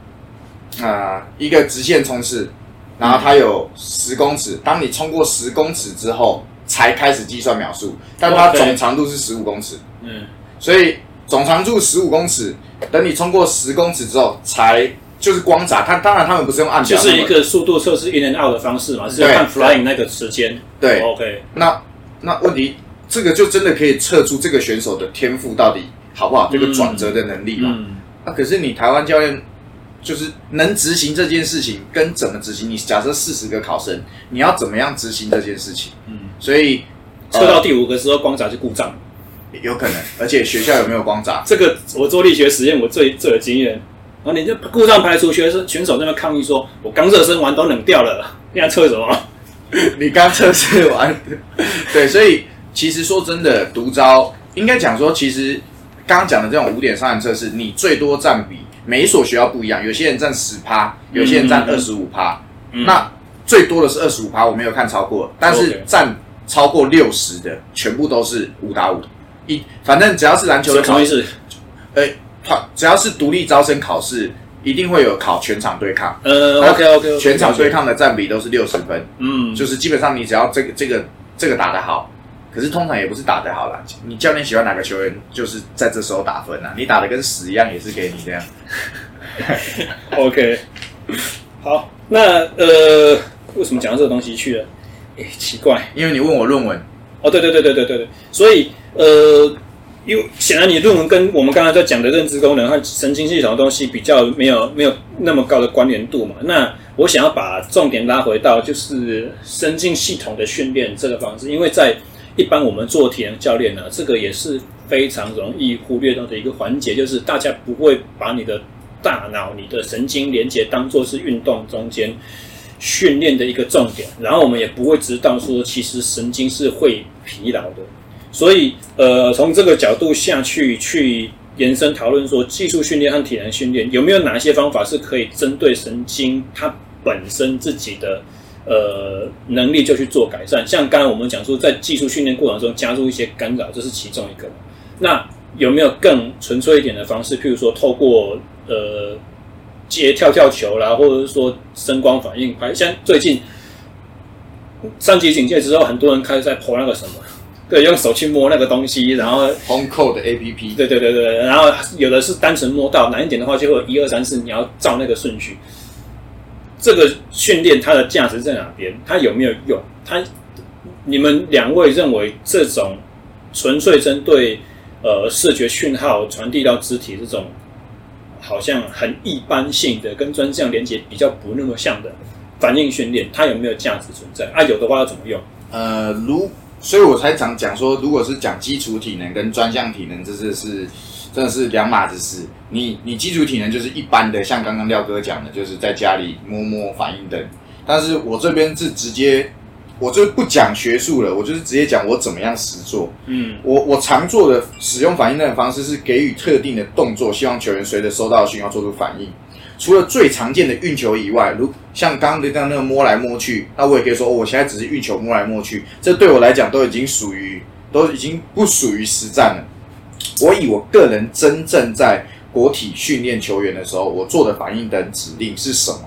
[0.81, 2.51] 呃、一个直线冲刺，
[2.99, 9.77] 然后它有十公尺，当你冲过十公尺之后才开始计算秒数，但它总长度是十五公尺。
[10.03, 10.23] 嗯，
[10.59, 10.97] 所以。
[11.27, 12.53] 总长度十五公尺，
[12.91, 14.91] 等你冲过十公尺之后，才
[15.21, 15.83] 就是光闸。
[15.83, 20.61] 它当然他们不是用按表，就是一个速度测试 in and out 的方式嘛，是看 flying 那个时间。
[20.81, 21.45] 对，OK。
[21.55, 21.81] 那
[22.23, 22.75] 那问题，
[23.09, 25.85] 这个就真的可以测出这个选手的天赋到底
[26.17, 27.77] 好不好，这个转折的能力嘛。
[27.79, 27.95] 嗯。
[28.25, 29.41] 那、啊、可是你台湾教练
[30.03, 32.71] 就是能执行这件事情，跟怎么执行？
[32.71, 35.93] 你假设四十个考生，你要怎么样执行这件事情？
[36.07, 36.19] 嗯。
[36.39, 36.85] 所以
[37.31, 38.95] 测到第五个时候，光闸就故障。
[39.63, 41.43] 有可能，而且学校有没有光闸？
[41.45, 43.81] 这个我做力学实验，我最最有经验。
[44.23, 49.19] 然后你就故障排除，学生选手在那边抗议说：“我刚热身完都冷掉了，现在测什么？”
[49.99, 51.19] 你刚测试完，
[51.93, 52.45] 对，所以
[52.75, 55.61] 其实说真的，独招应该讲说，其实
[56.07, 58.57] 刚刚讲的这种五点上篮测试，你最多占比，
[58.87, 62.41] 每一所学校不一样，有些人占十趴，有些人占二十五趴，
[62.73, 63.11] 嗯、那
[63.47, 66.15] 最多的是二十五趴，我没有看超过，但是占
[66.47, 69.01] 超过六十的，全部都是五打五。
[69.47, 71.25] 一反正只要是篮球的考试，
[71.95, 72.07] 呃，
[72.45, 74.31] 他只要是独立招生考试，
[74.63, 76.21] 一定会有考全场对抗。
[76.23, 79.07] 呃，OK OK，全场对抗的占比都是六十分。
[79.19, 81.05] 嗯，就是基本上你只要这个这个
[81.37, 82.11] 这个打得好，
[82.55, 83.83] 可是通常也不是打得好啦。
[84.07, 86.75] 你教练喜欢哪个球员，就是在这时候打分啊。
[86.77, 88.43] 你打的跟屎一样，也是给你这样。
[90.17, 90.59] OK，
[91.63, 93.19] 好，那呃，
[93.55, 94.65] 为什么讲到这个东西去了？
[95.19, 96.81] 哎，奇怪，因为你问我论文。
[97.23, 98.73] 哦，对对对对对对对，所以。
[98.93, 99.57] 呃，
[100.05, 106.35] 因为显然你论文跟我们刚才在讲的认知功能和神经系统的东西比较没有没有那么高的关联度嘛。
[106.41, 111.95] 那我想要把重点拉回到就是神经系统的训练这个方式，因为在
[112.41, 114.59] 一般我们做体能教练呢，这个也是
[114.89, 118.61] 非常容易忽略到的一个环节，就是大家不会把你的
[119.03, 122.13] 大脑、你的神经连接当做是运动中间
[122.79, 127.77] 训练的一个重点，然后我们也不会知道说其实神经是会疲劳的。
[128.33, 138.23] 所以，呃，从这个角度下去去延伸讨论说，技术训练和体能训练有没有哪些方法是可以针对神经它本身自己的
[138.71, 140.65] 呃能力就去做改善？
[140.65, 144.49] 像刚才我们讲说，在技术训练过程中加入一些干扰，这是其中一个。
[145.01, 147.37] 那有没有更纯粹一点的方式？
[147.37, 148.39] 譬如说，透过
[148.69, 149.19] 呃
[149.89, 153.41] 接跳跳球啦，或者是说声光反应拍，像最近
[155.01, 157.15] 三级警戒之后，很多人开始在 po 那个什么。
[157.69, 160.77] 对，用手去摸那个东西，然后 Home Code APP。
[160.77, 165.57] 对对对对，然后有的是单纯摸到，难一点的话就会有一二三四，你要照那个顺序。
[166.81, 168.93] 这个训练它的价值在哪边？
[169.05, 169.81] 它有没有用？
[170.05, 170.23] 它
[171.05, 172.97] 你们两位认为这种
[173.53, 174.59] 纯粹针对
[175.03, 177.47] 呃视觉讯号传递到肢体这种，
[178.41, 182.11] 好像很一般性的跟专项连接比较不那么像的
[182.59, 184.51] 反应训练，它有没有价值存在？
[184.55, 185.41] 啊，有的话要怎么用？
[185.71, 186.51] 呃，如。
[186.83, 190.87] 所以我才常讲说，如果是讲基础体能跟专项体能，这是是
[191.33, 192.47] 真的是两码子事。
[192.71, 197.43] 你你基础体能就是一般的，像刚刚廖哥讲的，就是在家里摸摸反应灯。
[197.87, 199.51] 但是我这边是直接，
[199.99, 203.13] 我就不讲学术了，我就是直接讲我怎么样实做。
[203.27, 209.29] 嗯，我我常做的使用反应灯的方式是给予特定的动作，希望球员随着收到的讯号做出反应。
[209.77, 219.65] 除了最常见的运球以外，如像刚刚的这样那个摸来摸去，那我也可以说，哦，我现在只是运球摸来摸去，这对我来讲都已经属于，都已经不属于实战了。
[220.43, 225.99] 我以我个人真正在国体训练球员的时候，我做的反应等指令是什么？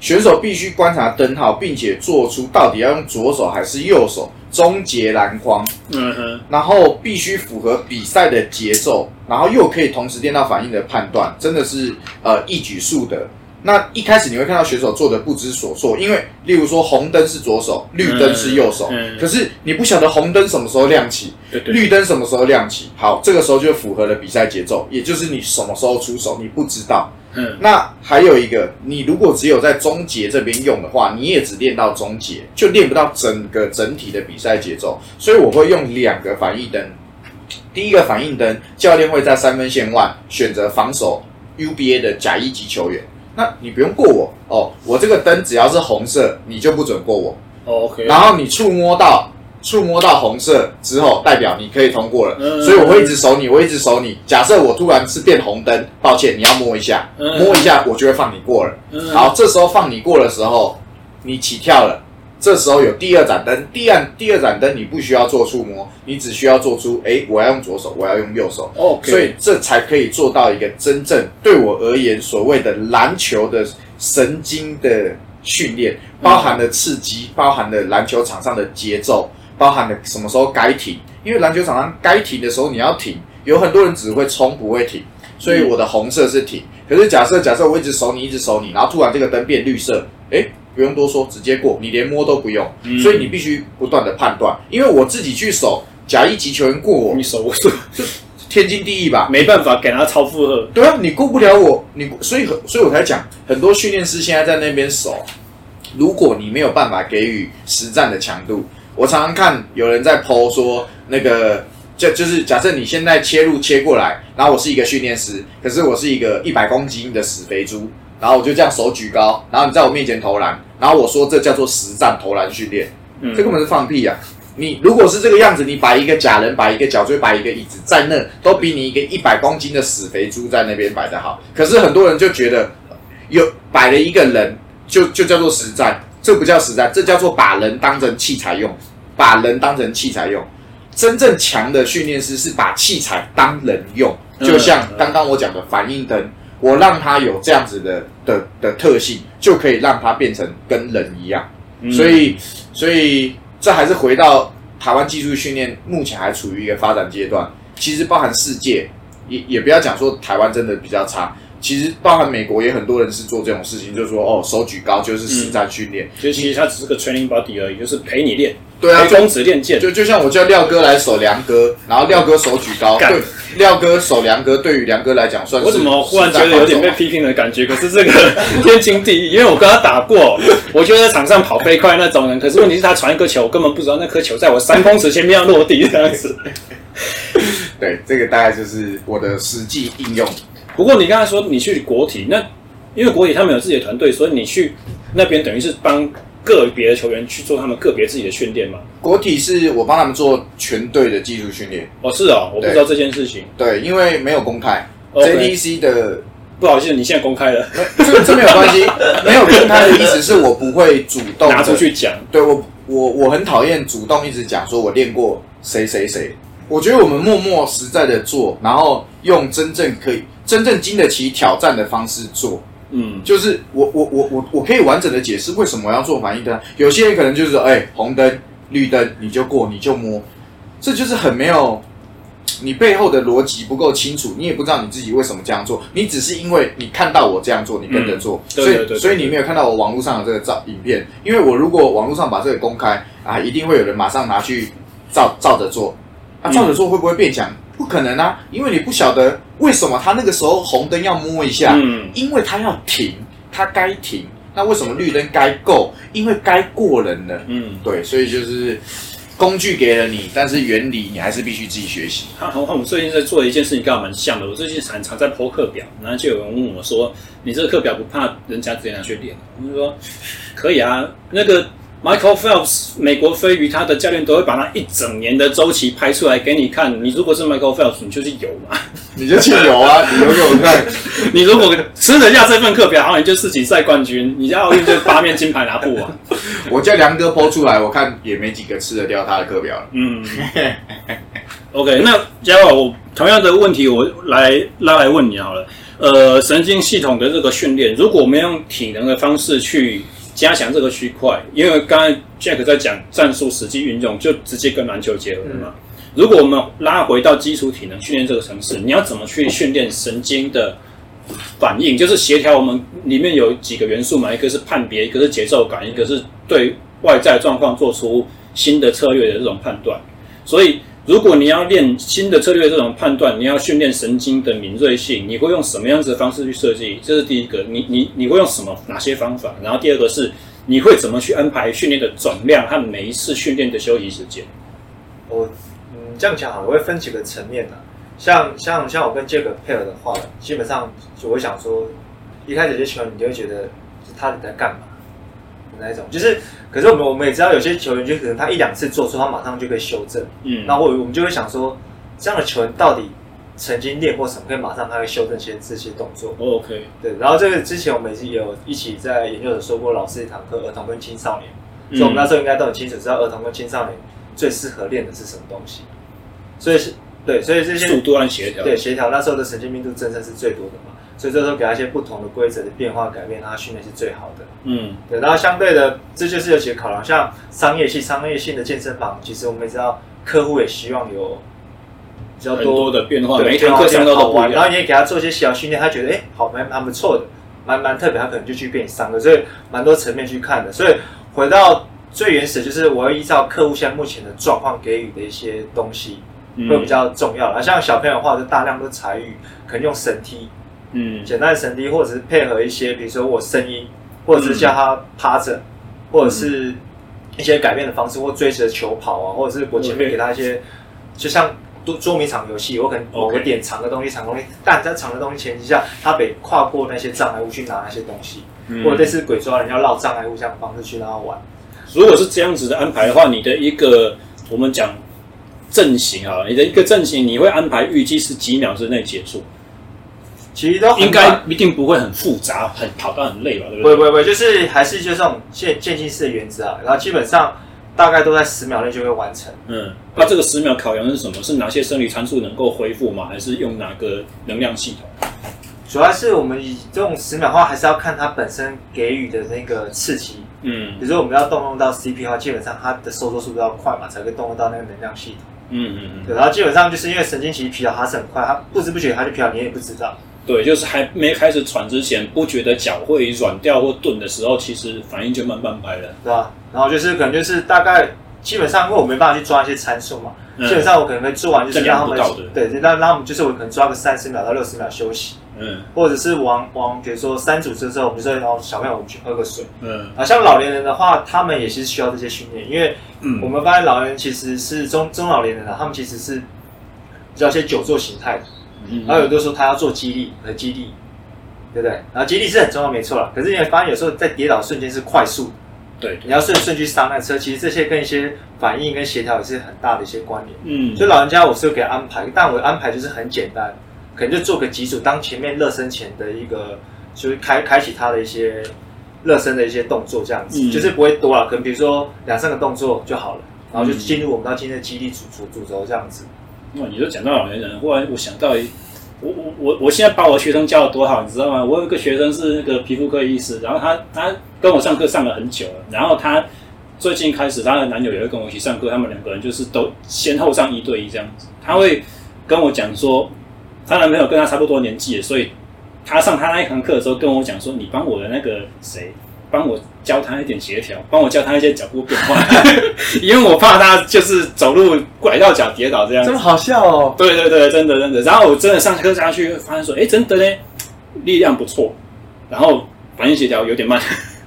[0.00, 4.30] 选手必须观察灯号，并且做出到底要用左手还是右手。
[4.52, 11.94] 终结篮筐，嗯哼，然后必须符合比赛的节奏，然后又可以同时练到反应的判断，真的是
[12.24, 13.28] 呃一举数得。
[13.62, 27.12] 那一开始你会看到选手做的不知所措，因为例如说红灯是左手，绿灯是右手，嗯嗯、可是你不晓得红灯什么时候亮起，对对对，绿灯什么时候亮起，好，这个时候就符合了比赛节奏，也就是你什么时候出手，你不知道。
[27.34, 34.98] 嗯，那还有一个，你如果只有在终结这边用的话，你也只练到终结，就练不到整个整体的比赛节奏。
[35.16, 36.84] 所以我会用两个反应灯。
[37.72, 41.22] 第一个反应灯，教练会在三分线外选择防守
[41.56, 43.00] UBA 的甲一级球员。
[43.40, 47.34] 那你不用过我哦，我这个灯只要是红色，你就不准过我。
[47.64, 49.30] 哦、OK，然后你触摸到
[49.62, 52.36] 触摸到红色之后，代表你可以通过了。
[52.38, 54.18] 嗯、所以我会一直守你，我一直守你。
[54.26, 58.74] 假设我突然是变红灯，抱歉，你要摸一下，嗯、摸一下，我就会放你过了。
[58.90, 60.78] 嗯、好，这时候放你过的时候，
[61.22, 62.02] 你起跳了。
[62.40, 68.72] 这时候有第二盏灯，第二第二盏灯你不需要做触摸，你只需要做出，哎，我要用左手，我要用右手。
[68.76, 73.62] OK，所以这才可以做到一个真正对我而言所谓的篮球的
[73.98, 80.98] 神经的训练，包含了刺激，包含了篮球场上的节奏，包含了什么时候该停。
[81.22, 85.02] 因为篮球场上该停的时候你要停，有很多人只会冲不会停，
[85.38, 86.62] 所以我的红色是停。
[86.88, 90.42] 可是假设假设我一直守你，一直守你，然后突然这个灯变绿色，哎。
[90.74, 94.56] 不用多说，直接过，你连摸都不用，嗯、所以你必须不断的判断。
[94.70, 98.04] 因为我自己去守假一级球员过我，你守不住，就
[98.48, 100.68] 天经地义吧，没办法给他超负荷。
[100.74, 105.24] 对啊，你过不了我，你所以所以我才讲，很多训练师现在在那边守，
[105.96, 108.64] 如果你没有办法给予实战的强度，
[108.96, 111.64] 我常常看有人在 po 说那个
[111.96, 117.90] 就就是假设你现在切入切过来，然后我是一个训练师，可是我是一个一百公斤的死肥猪。
[118.20, 122.92] 然后我就这样手举高，然后你在我面前投篮，然后我说这叫做实战投篮训练，
[123.22, 124.14] 嗯、这根本是放屁啊！
[124.56, 131.40] 你如果是这个样子，你摆一个假人，摆一个脚锥，摆一个椅子在那，都比你一个一百公斤的死肥猪在那边摆的好。
[131.54, 132.70] 可是很多人就觉得
[133.30, 133.42] 有
[133.72, 134.54] 摆了一个人
[134.86, 138.76] 就就叫做实战，这不叫实战，这叫做把人当成器材用，
[139.16, 140.44] 把人当成器材用。
[140.94, 146.30] 真正强的训练师是把器材当人用，就像刚刚我讲的反应灯。
[146.60, 151.48] 我让它有这样子的的的特性，就可以让它变成跟人一样。
[151.80, 152.36] 嗯、所以，
[152.72, 157.50] 所以这还是回到台湾技术训练，目前还处于一个发展阶段。
[157.76, 158.88] 其实包含世界，
[159.28, 161.34] 也也不要讲说台湾真的比较差。
[161.60, 168.56] 其实包含美国也很多人是做这种事情，就是说哦，手举高就是实战训练，就、嗯、其实它只是个 training body 而已，就是陪你练。
[168.80, 173.20] 对啊，公子练剑，就就像我叫廖哥来守梁哥，然后廖哥手举高，对，
[173.58, 175.66] 廖哥守梁哥，对于梁哥来讲算是。
[175.66, 177.66] 我怎么忽然觉得有点被批评的感觉？
[177.66, 178.10] 可是这个
[178.62, 180.40] 天经地义，因为我跟他打过，
[180.72, 186.34] 我觉得在场上跑飞快那种人，可是问题是他传一个球，我根本不知道那颗球在我三公尺前面要落地这样子。
[187.78, 190.26] 对，这个大概就是我的实际应用。
[190.76, 192.44] 不过你刚才说你去国体，那
[192.94, 194.72] 因为国体他们有自己的团队，所以你去
[195.14, 196.08] 那边等于是帮。
[196.42, 198.78] 个别的球员去做他们个别自己的训练嘛？
[199.02, 201.86] 国体是我帮他们做全队的技术训练。
[202.00, 203.44] 哦，是哦，我不知道这件事情。
[203.58, 204.88] 对，因为没有公开。
[205.14, 206.18] JDC 的，
[206.58, 207.68] 不好意思，你现在公开了。
[207.98, 208.86] 这这没有关系，
[209.22, 212.14] 没有公开的意思是我不会主动拿出去讲。
[212.32, 216.34] 对我，我我很讨厌主动一直讲说我练过谁谁谁。
[216.68, 222.60] 我觉得我们默默实在的做，然后用真正可以、真正经得起挑战的方式做。
[222.90, 226.58] 嗯，就是我我我我我可以完整的解释为什么我要做反应灯。
[226.76, 228.38] 有些人可能就是说，哎、欸，红灯、
[228.70, 230.20] 绿灯你就过，你就摸，
[230.80, 231.80] 这就是很没有
[232.62, 244.70] 你背后的逻辑不够清楚，你也不知道你自己为什么这样做，你只是因为你看到我这样做，你跟着做，所以所以你没有看到我网络上的这个照影片，因为我如果网络上把这个公开啊，一定会有人马上拿去
[245.12, 245.94] 照照着做，
[246.42, 247.48] 啊，照着做会不会变强？
[247.80, 253.14] 不可能啊，因为你不晓得为什么他那个时候红灯要摸一下，嗯，因为他要停，
[253.50, 254.26] 他该停。
[254.54, 255.94] 那为什么绿灯该够？
[256.12, 258.78] 因为该过人了，嗯，对，所以就是
[259.38, 262.26] 工具给了你，但是原理你还是必须自己学习。
[262.54, 264.46] 我们最近在做的一件事情，跟我蛮像的。
[264.46, 267.10] 我最近常常在 po 课表，然后就有人问我说
[267.42, 269.96] ：“你这个课表不怕人家直接拿去练？”我就说
[270.54, 271.66] ：“可以啊，那个。”
[272.02, 277.04] Michael Phelps，美国飞鱼，他的教练都会把他一整年的周期拍出来给你看。
[277.04, 278.78] 你如果是 Michael Phelps，你就去游嘛，
[279.14, 280.82] 你就去游啊， 你游给我看。
[281.34, 286.18] 你如果吃得下这份课表，好，你就世锦赛冠军，你在奥运就八面金牌拿不完。
[286.70, 289.86] 我叫梁哥播出来，我看也没几个吃得掉他的课表了。
[289.92, 290.24] 嗯
[291.72, 295.66] ，OK，那嘉宝，我同样的问题我来拉来问你好了。
[295.98, 300.02] 呃，神经系统的这个训练，如果我们用体能的方式去。
[300.40, 305.66] 加强这个区块，因为刚才 Jack 在讲战术实际运用，就直接跟篮球结合了嘛。
[305.66, 305.74] 嗯、
[306.14, 310.78] 如果我们拉回到基础体能训练这个层次，你要怎么去训练神经的
[311.58, 311.94] 反应？
[311.94, 320.00] 就是协调我们里面有几个元素嘛，一个是判别，一个是节奏感，一个是对外在状况做出新的策略的这种判断。
[320.46, 320.80] 所以。
[321.10, 327.00] 如果你要练新的策略，这种判断，你要训练神经的敏锐性，你会用什么样子的方式去设计？
[327.02, 329.52] 这是第一个，你你你会用什么哪些方法？
[329.60, 330.30] 然后第二个是，
[330.66, 334.44] 你会怎么去安排训练的总量和每一次训练的休息时间？
[335.28, 335.48] 我
[335.92, 337.72] 嗯这样讲啊，我会分几个层面的。
[338.16, 341.88] 像像像我跟杰克配合的话，基本上就我想说，
[342.46, 343.68] 一开始有些球员，你就会觉得
[344.16, 344.86] 他在干嘛
[345.80, 346.38] 那一种，就是，
[346.70, 350.22] 可是我们我们也知道有些球员，就可能他一两次做错，他马上就可以修正。
[350.44, 351.76] 嗯，那我我们就会想说，
[352.18, 353.10] 这样的球员到底
[353.56, 356.34] 曾经练过什么，可以马上他会修正些这些动作。
[356.38, 357.14] OK，对。
[357.18, 361.50] 然后这个之前我们也有一起在研究所说过，老师一堂课，儿童跟青少年，
[361.90, 363.96] 嗯、所以我们那时候应该都很清楚，知道儿童跟青少年
[364.36, 365.82] 最适合练的是什么东西。
[366.58, 366.92] 所以是，
[367.24, 370.89] 对，所以这些速度和协调，对协调，那时候的神经密度真正是最多的嘛。
[371.20, 374.44] 所以这时候给他一些不同的规则的变化改变，他训练是最好的。
[374.64, 375.20] 嗯，对。
[375.20, 381.36] 然后相对的，这就是有几个考量，像商业性、商业性的健身房，其实我们也知道，客户也希望有
[382.38, 384.50] 比较多，多的变化，对每一堂课上都好玩。
[384.50, 387.24] 然后你也给他做一些小训练，他觉得哎，好蛮蛮不错的，
[387.66, 389.20] 蛮蛮特别，他可能就去跟你上课。
[389.20, 389.40] 所以
[389.70, 390.72] 蛮多层面去看的。
[390.72, 390.94] 所以
[391.34, 396.20] 回到最原始，就是我要依照客户现在目前的状况给予的一些东西，
[396.56, 397.48] 会比较重要。
[397.48, 399.36] 啊，像小朋友的话，就大量的采育，
[399.66, 400.48] 可能用绳梯。
[400.92, 403.86] 嗯，简单的绳梯，或者是配合一些，比如说我声音，
[404.26, 405.62] 或者是叫他趴着，嗯、
[406.10, 406.74] 或者是
[407.36, 410.60] 一些改变的方式，或追着球跑啊，或者是我前面给他一些
[411.16, 421.38] 就像捉捉迷藏游戏，我可能某个点藏个东西，藏东西，但在藏的东西前提下，他得跨过那些障碍物去拿那些东西，嗯、或者类似鬼抓人要绕障碍物这样的方式去让他玩。
[421.94, 424.16] 如果是这样子的安排的话，你的一个
[424.48, 424.94] 我们讲
[425.70, 429.42] 阵型啊，你的一个阵型，你会安排预计是几秒之内结束？
[430.60, 433.64] 其实都应该一定不会很复杂，很跑到很累吧？
[433.70, 433.96] 对不对？
[433.96, 436.78] 不不不，就是还是就这种渐渐进式的原则啊。
[436.84, 437.56] 然后基本上
[437.96, 439.50] 大概都在十秒内就会完成。
[439.68, 441.42] 嗯，那这个十秒考量是什么？
[441.42, 443.26] 是哪些生理参数能够恢复吗？
[443.30, 445.30] 还是用哪个能量系统？
[445.88, 450.44] 主要是我们以这种十秒的话，还是要看它本身给予的那个刺激。
[450.60, 455.38] 嗯，比如说我们要动用到 CP 的话，基本上它的收缩速度要快嘛，才会动用到那个能量系统。
[455.70, 456.26] 嗯嗯嗯。
[456.26, 460.18] 对，然后基本上就是因为神经其实疲劳它是很快，它不知不觉它就疲劳，你也不知道。
[460.46, 466.50] 对，就是还没开始喘之前，不觉得脚会软掉或钝的时候，其实反应就慢半拍了，对啊？
[466.72, 468.08] 然后就是可能就是大概
[468.42, 472.18] 基本上，因为我没办法去抓一些参数嘛，嗯、基本上我可能会做完就是让他们
[472.54, 482.96] 对，让让他们就是我可能抓个三十秒到六十秒休息，嗯，或者是往往比如说三组之后，比如说然后小朋友我们去喝个水，嗯，啊，像老年人的话，他们也是需要这些训练，因为
[483.42, 488.44] 我们发现老人其实是中中老年人啊，他们其实是比较一些久坐形态的。
[489.06, 490.90] 然后有的时候他要做激励和激励，
[491.72, 492.00] 对不对？
[492.12, 493.32] 然后激励是很重要，没错了。
[493.34, 495.52] 可是你会发现有时候在跌倒瞬间是快速，
[495.98, 500.58] 对，你要顺顺去刹那车，其实这些跟一些反应跟协调也是很大的一些关联。
[500.64, 503.74] 嗯，所以老人家我是给安排，但我的安排就是很简单，
[504.14, 506.78] 可能就做个几组，当前面热身前的一个，
[507.14, 508.62] 就是开开启他的一些
[509.22, 513.42] 热身的一些动作，这样子，嗯、就是不会多了，可能比如说两三个动作就好了，
[513.72, 516.24] 然后就进入我们到今天的肌力主主主轴这样子。
[516.76, 518.68] 哇，你都讲到老年人，忽然我想到一，
[519.20, 521.64] 我我我我现在把我学生教的多好，你知道吗？
[521.64, 526.44] 我有一个学生是那个皮肤科医师，然后他他跟我上课上了很久了，然后他
[526.98, 531.48] 最近开始他的男友也会跟我一起上课，他们两个人就是都先后上一对一这样子。
[531.60, 532.04] 他会
[532.46, 533.28] 跟我讲说，
[533.86, 535.50] 他男朋友跟他差不多年纪，所以
[536.06, 539.12] 他上他那一堂课的时候跟我讲说，你帮我的那个谁。
[539.50, 542.36] 帮我教他一点协调，帮我教他一些脚步变化，
[543.20, 546.30] 因为我怕他就是走路拐到脚跌倒这样子。
[546.30, 547.14] 这么好笑哦！
[547.18, 548.20] 对对对，真的真的。
[548.22, 550.56] 然后我真的上课下去，发现说，哎，真的呢，
[551.24, 551.92] 力量不错，
[552.48, 552.86] 然后
[553.16, 554.00] 反应协调有点慢。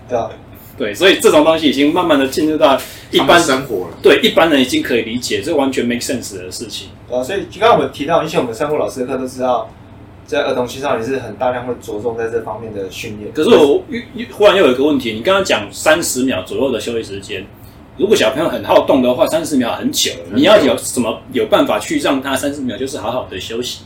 [0.07, 0.29] 对啊，
[0.77, 2.79] 对，所以这种东西已经慢慢的进入到
[3.11, 3.97] 一般生活了。
[4.01, 6.89] 对，一般人已经可以理解，这完全 make sense 的事情。
[7.11, 9.69] 啊，所以就刚刚我们提到，以前我们上过老师的课都知道。
[10.25, 13.31] 在儿童青少年是很大量会着重在这方面的训练。
[13.33, 13.83] 可是我
[14.31, 17.45] 忽然又有一个问题，你刚刚讲三十秒左右的休息时间，
[17.97, 23.83] 如果小朋友很好动的话，三十秒很久，很久，你要有什么有办法去让他三十秒就是好好的休息？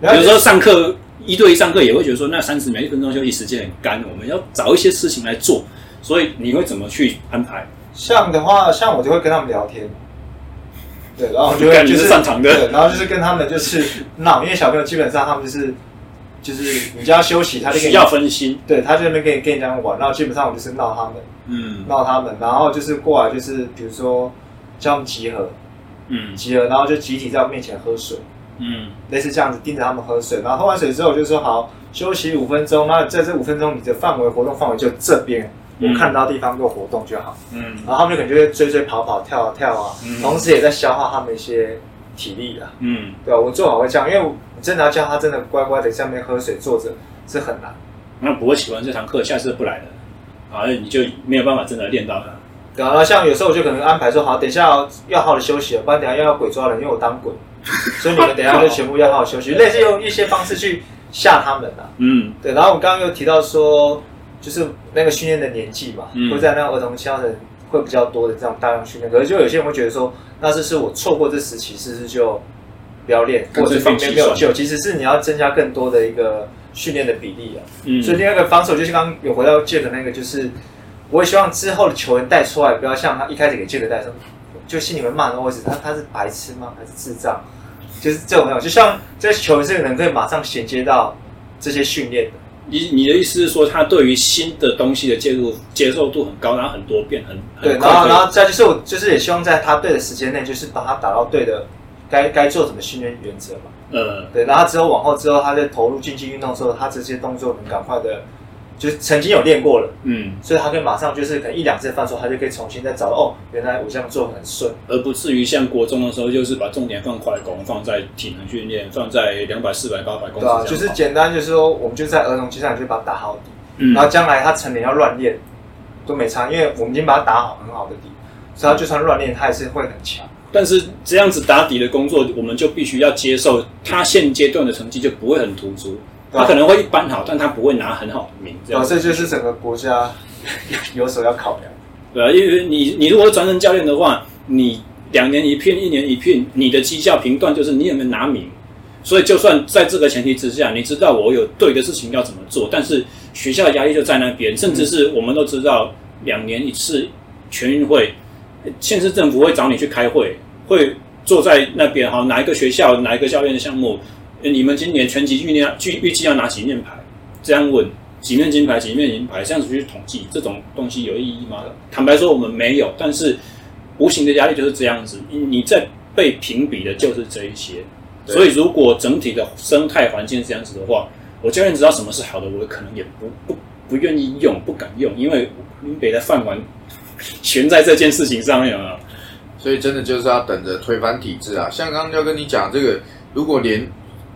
[0.00, 0.94] 比如说上课
[1.26, 5.62] 一对一上课也会觉得说，那三十秒一分钟休息时间很干，我们要找一些事情来做，
[6.00, 7.66] 所以你会怎么去安排？
[7.92, 9.90] 像的话，像我就会跟他们聊天。
[11.20, 13.84] 对，然后就会就是擅长的，对，然后就是跟他们就是
[14.16, 15.74] 闹，因为小朋友基本上他们就是
[16.40, 21.14] 就是你叫他休息，他就需要分心，对，他就在那边跟你跟你这样玩，然后基本上我就是闹他们，
[21.48, 24.32] 嗯，闹他们，然后就是过来就是比如说
[24.78, 25.50] 叫他们集合，
[26.08, 28.16] 嗯，集合，然后就集体在我面前喝水，
[28.58, 35.52] 嗯，类似这样子盯着他们喝水，然后喝完水之后就说好休息五分钟，那在这五分钟你的范围活动范围就这边。
[35.80, 41.78] 我看到地方做活动就好，嗯，然后他们可能就会追追跑跑跳跳啊，嗯、同时也在消耗他们一些
[42.16, 43.40] 体力啊，嗯，对吧？
[43.40, 46.90] 我做好会这样，因为我真的要叫他真的乖乖的在上面喝水坐着
[47.26, 47.74] 是很难。
[48.20, 52.26] 那不会喜欢这堂课，下次不来了，啊，你就没有办法真的练到他。
[52.76, 57.32] 对啊，像有时候我就可能安排说好，等一下要好好的休息了，不然等下又要鬼抓人，因为我当鬼，
[58.02, 61.88] 所以你们等一下就全部要好好休息，类似用一些方式去吓他们啊。
[61.96, 62.52] 嗯，对。
[62.52, 64.02] 然后我们刚刚又提到说，
[64.40, 67.36] 就是那个训练的年纪嘛，嗯、会在那个儿童青少年
[67.70, 69.12] 会比较多的这种大量训练。
[69.12, 72.40] 可是就有些人会觉得说，那这是我错过这时期，是不是就
[73.06, 74.52] 不要练，或者方面没有救？
[74.52, 77.60] 其实是你要增加更多的一个训练的比例啊。
[77.84, 78.02] 嗯。
[78.02, 80.50] 所以第二个防守就是刚刚有回到 Jack 那个，就是
[81.10, 84.12] 我也希望之后的球员带出来，不要像他一开始给 Jack 带上。
[84.66, 86.72] 就心里面骂那位置，他他是白痴吗？
[86.78, 87.40] 还是智障？
[88.00, 91.16] 就是这种样，就像这球员是能可以马上衔接到
[91.58, 92.30] 这些训练的。
[92.66, 101.66] 你你的意思是说，他对于新的东西的介入接受度很高，然后很多变很对，然后然后再就是我就是也希望在他对的时间内，就是把他打到对的
[102.08, 103.62] 该该做什么训练原则嘛。
[103.92, 108.22] 嗯，对，然后之后往后之后，他在投入竞技运动的时候，他这些动作能赶快的。
[108.80, 120.46] 就是曾经有练过了，嗯，所以他可以马上就是可能一两次犯错，他就可以重新再找到哦，原来我这样做很顺，而不至于像国中的时候，就是把重点放快攻，放在体能训练，放在两百、四百、八百公尺。
[120.46, 125.38] 对啊，就是简单，就是说我们就在儿童期上就把它打好底，嗯，然后将来他成年要乱练
[126.06, 128.08] 都没差，因为我们已经把它打好很好的底，
[128.54, 130.26] 所以他就算乱练，他也是会很强。
[130.50, 135.98] 但是这样子打底的工作，我们就必须要接受，他现阶段的成绩就不会很突出。
[136.32, 138.54] 他可能会一般好，但他不会拿很好的名。
[138.66, 140.10] 这样，这就是整个国家
[140.94, 141.72] 有所要考量。
[142.14, 144.82] 对啊，因为你你如果是专任教练的话，你
[145.12, 148.48] 两年一聘，一年一聘，你的绩效评断就是你有没有拿名。
[149.02, 154.56] 所以就算在这个前提之下，你知道我有对的事情要怎么做，但是学校的压力就在那边。
[154.56, 155.92] 甚至是我们都知道，
[156.24, 157.08] 两年一次
[157.50, 158.12] 全运会，
[158.78, 160.36] 县市政府会找你去开会，
[160.68, 160.94] 会
[161.24, 163.98] 坐在那边哈，哪一个学校哪一个教练的项目。
[164.42, 166.92] 你们今年全级预练预预计要拿几面牌？
[167.42, 167.88] 这样问
[168.20, 171.64] 几面金牌、几面银牌，这样子去统计，这种东西有意义吗？
[171.90, 172.92] 坦白说，我们没有。
[172.98, 173.36] 但是
[173.98, 177.84] 无形的压力就是这样子，你你在被评比的就是这一些。
[178.26, 181.08] 所以，如果整体的生态环境是这样子的话，
[181.42, 183.58] 我教练知道什么是好的，我可能也不不
[183.88, 185.50] 不愿意用，不敢用，因为
[185.82, 186.58] 林北的饭碗
[187.42, 189.00] 悬在这件事情上面啊。
[189.58, 191.68] 所以，真的就是要等着推翻体制啊！
[191.70, 193.00] 像刚刚要跟你讲这个，
[193.34, 193.90] 如果连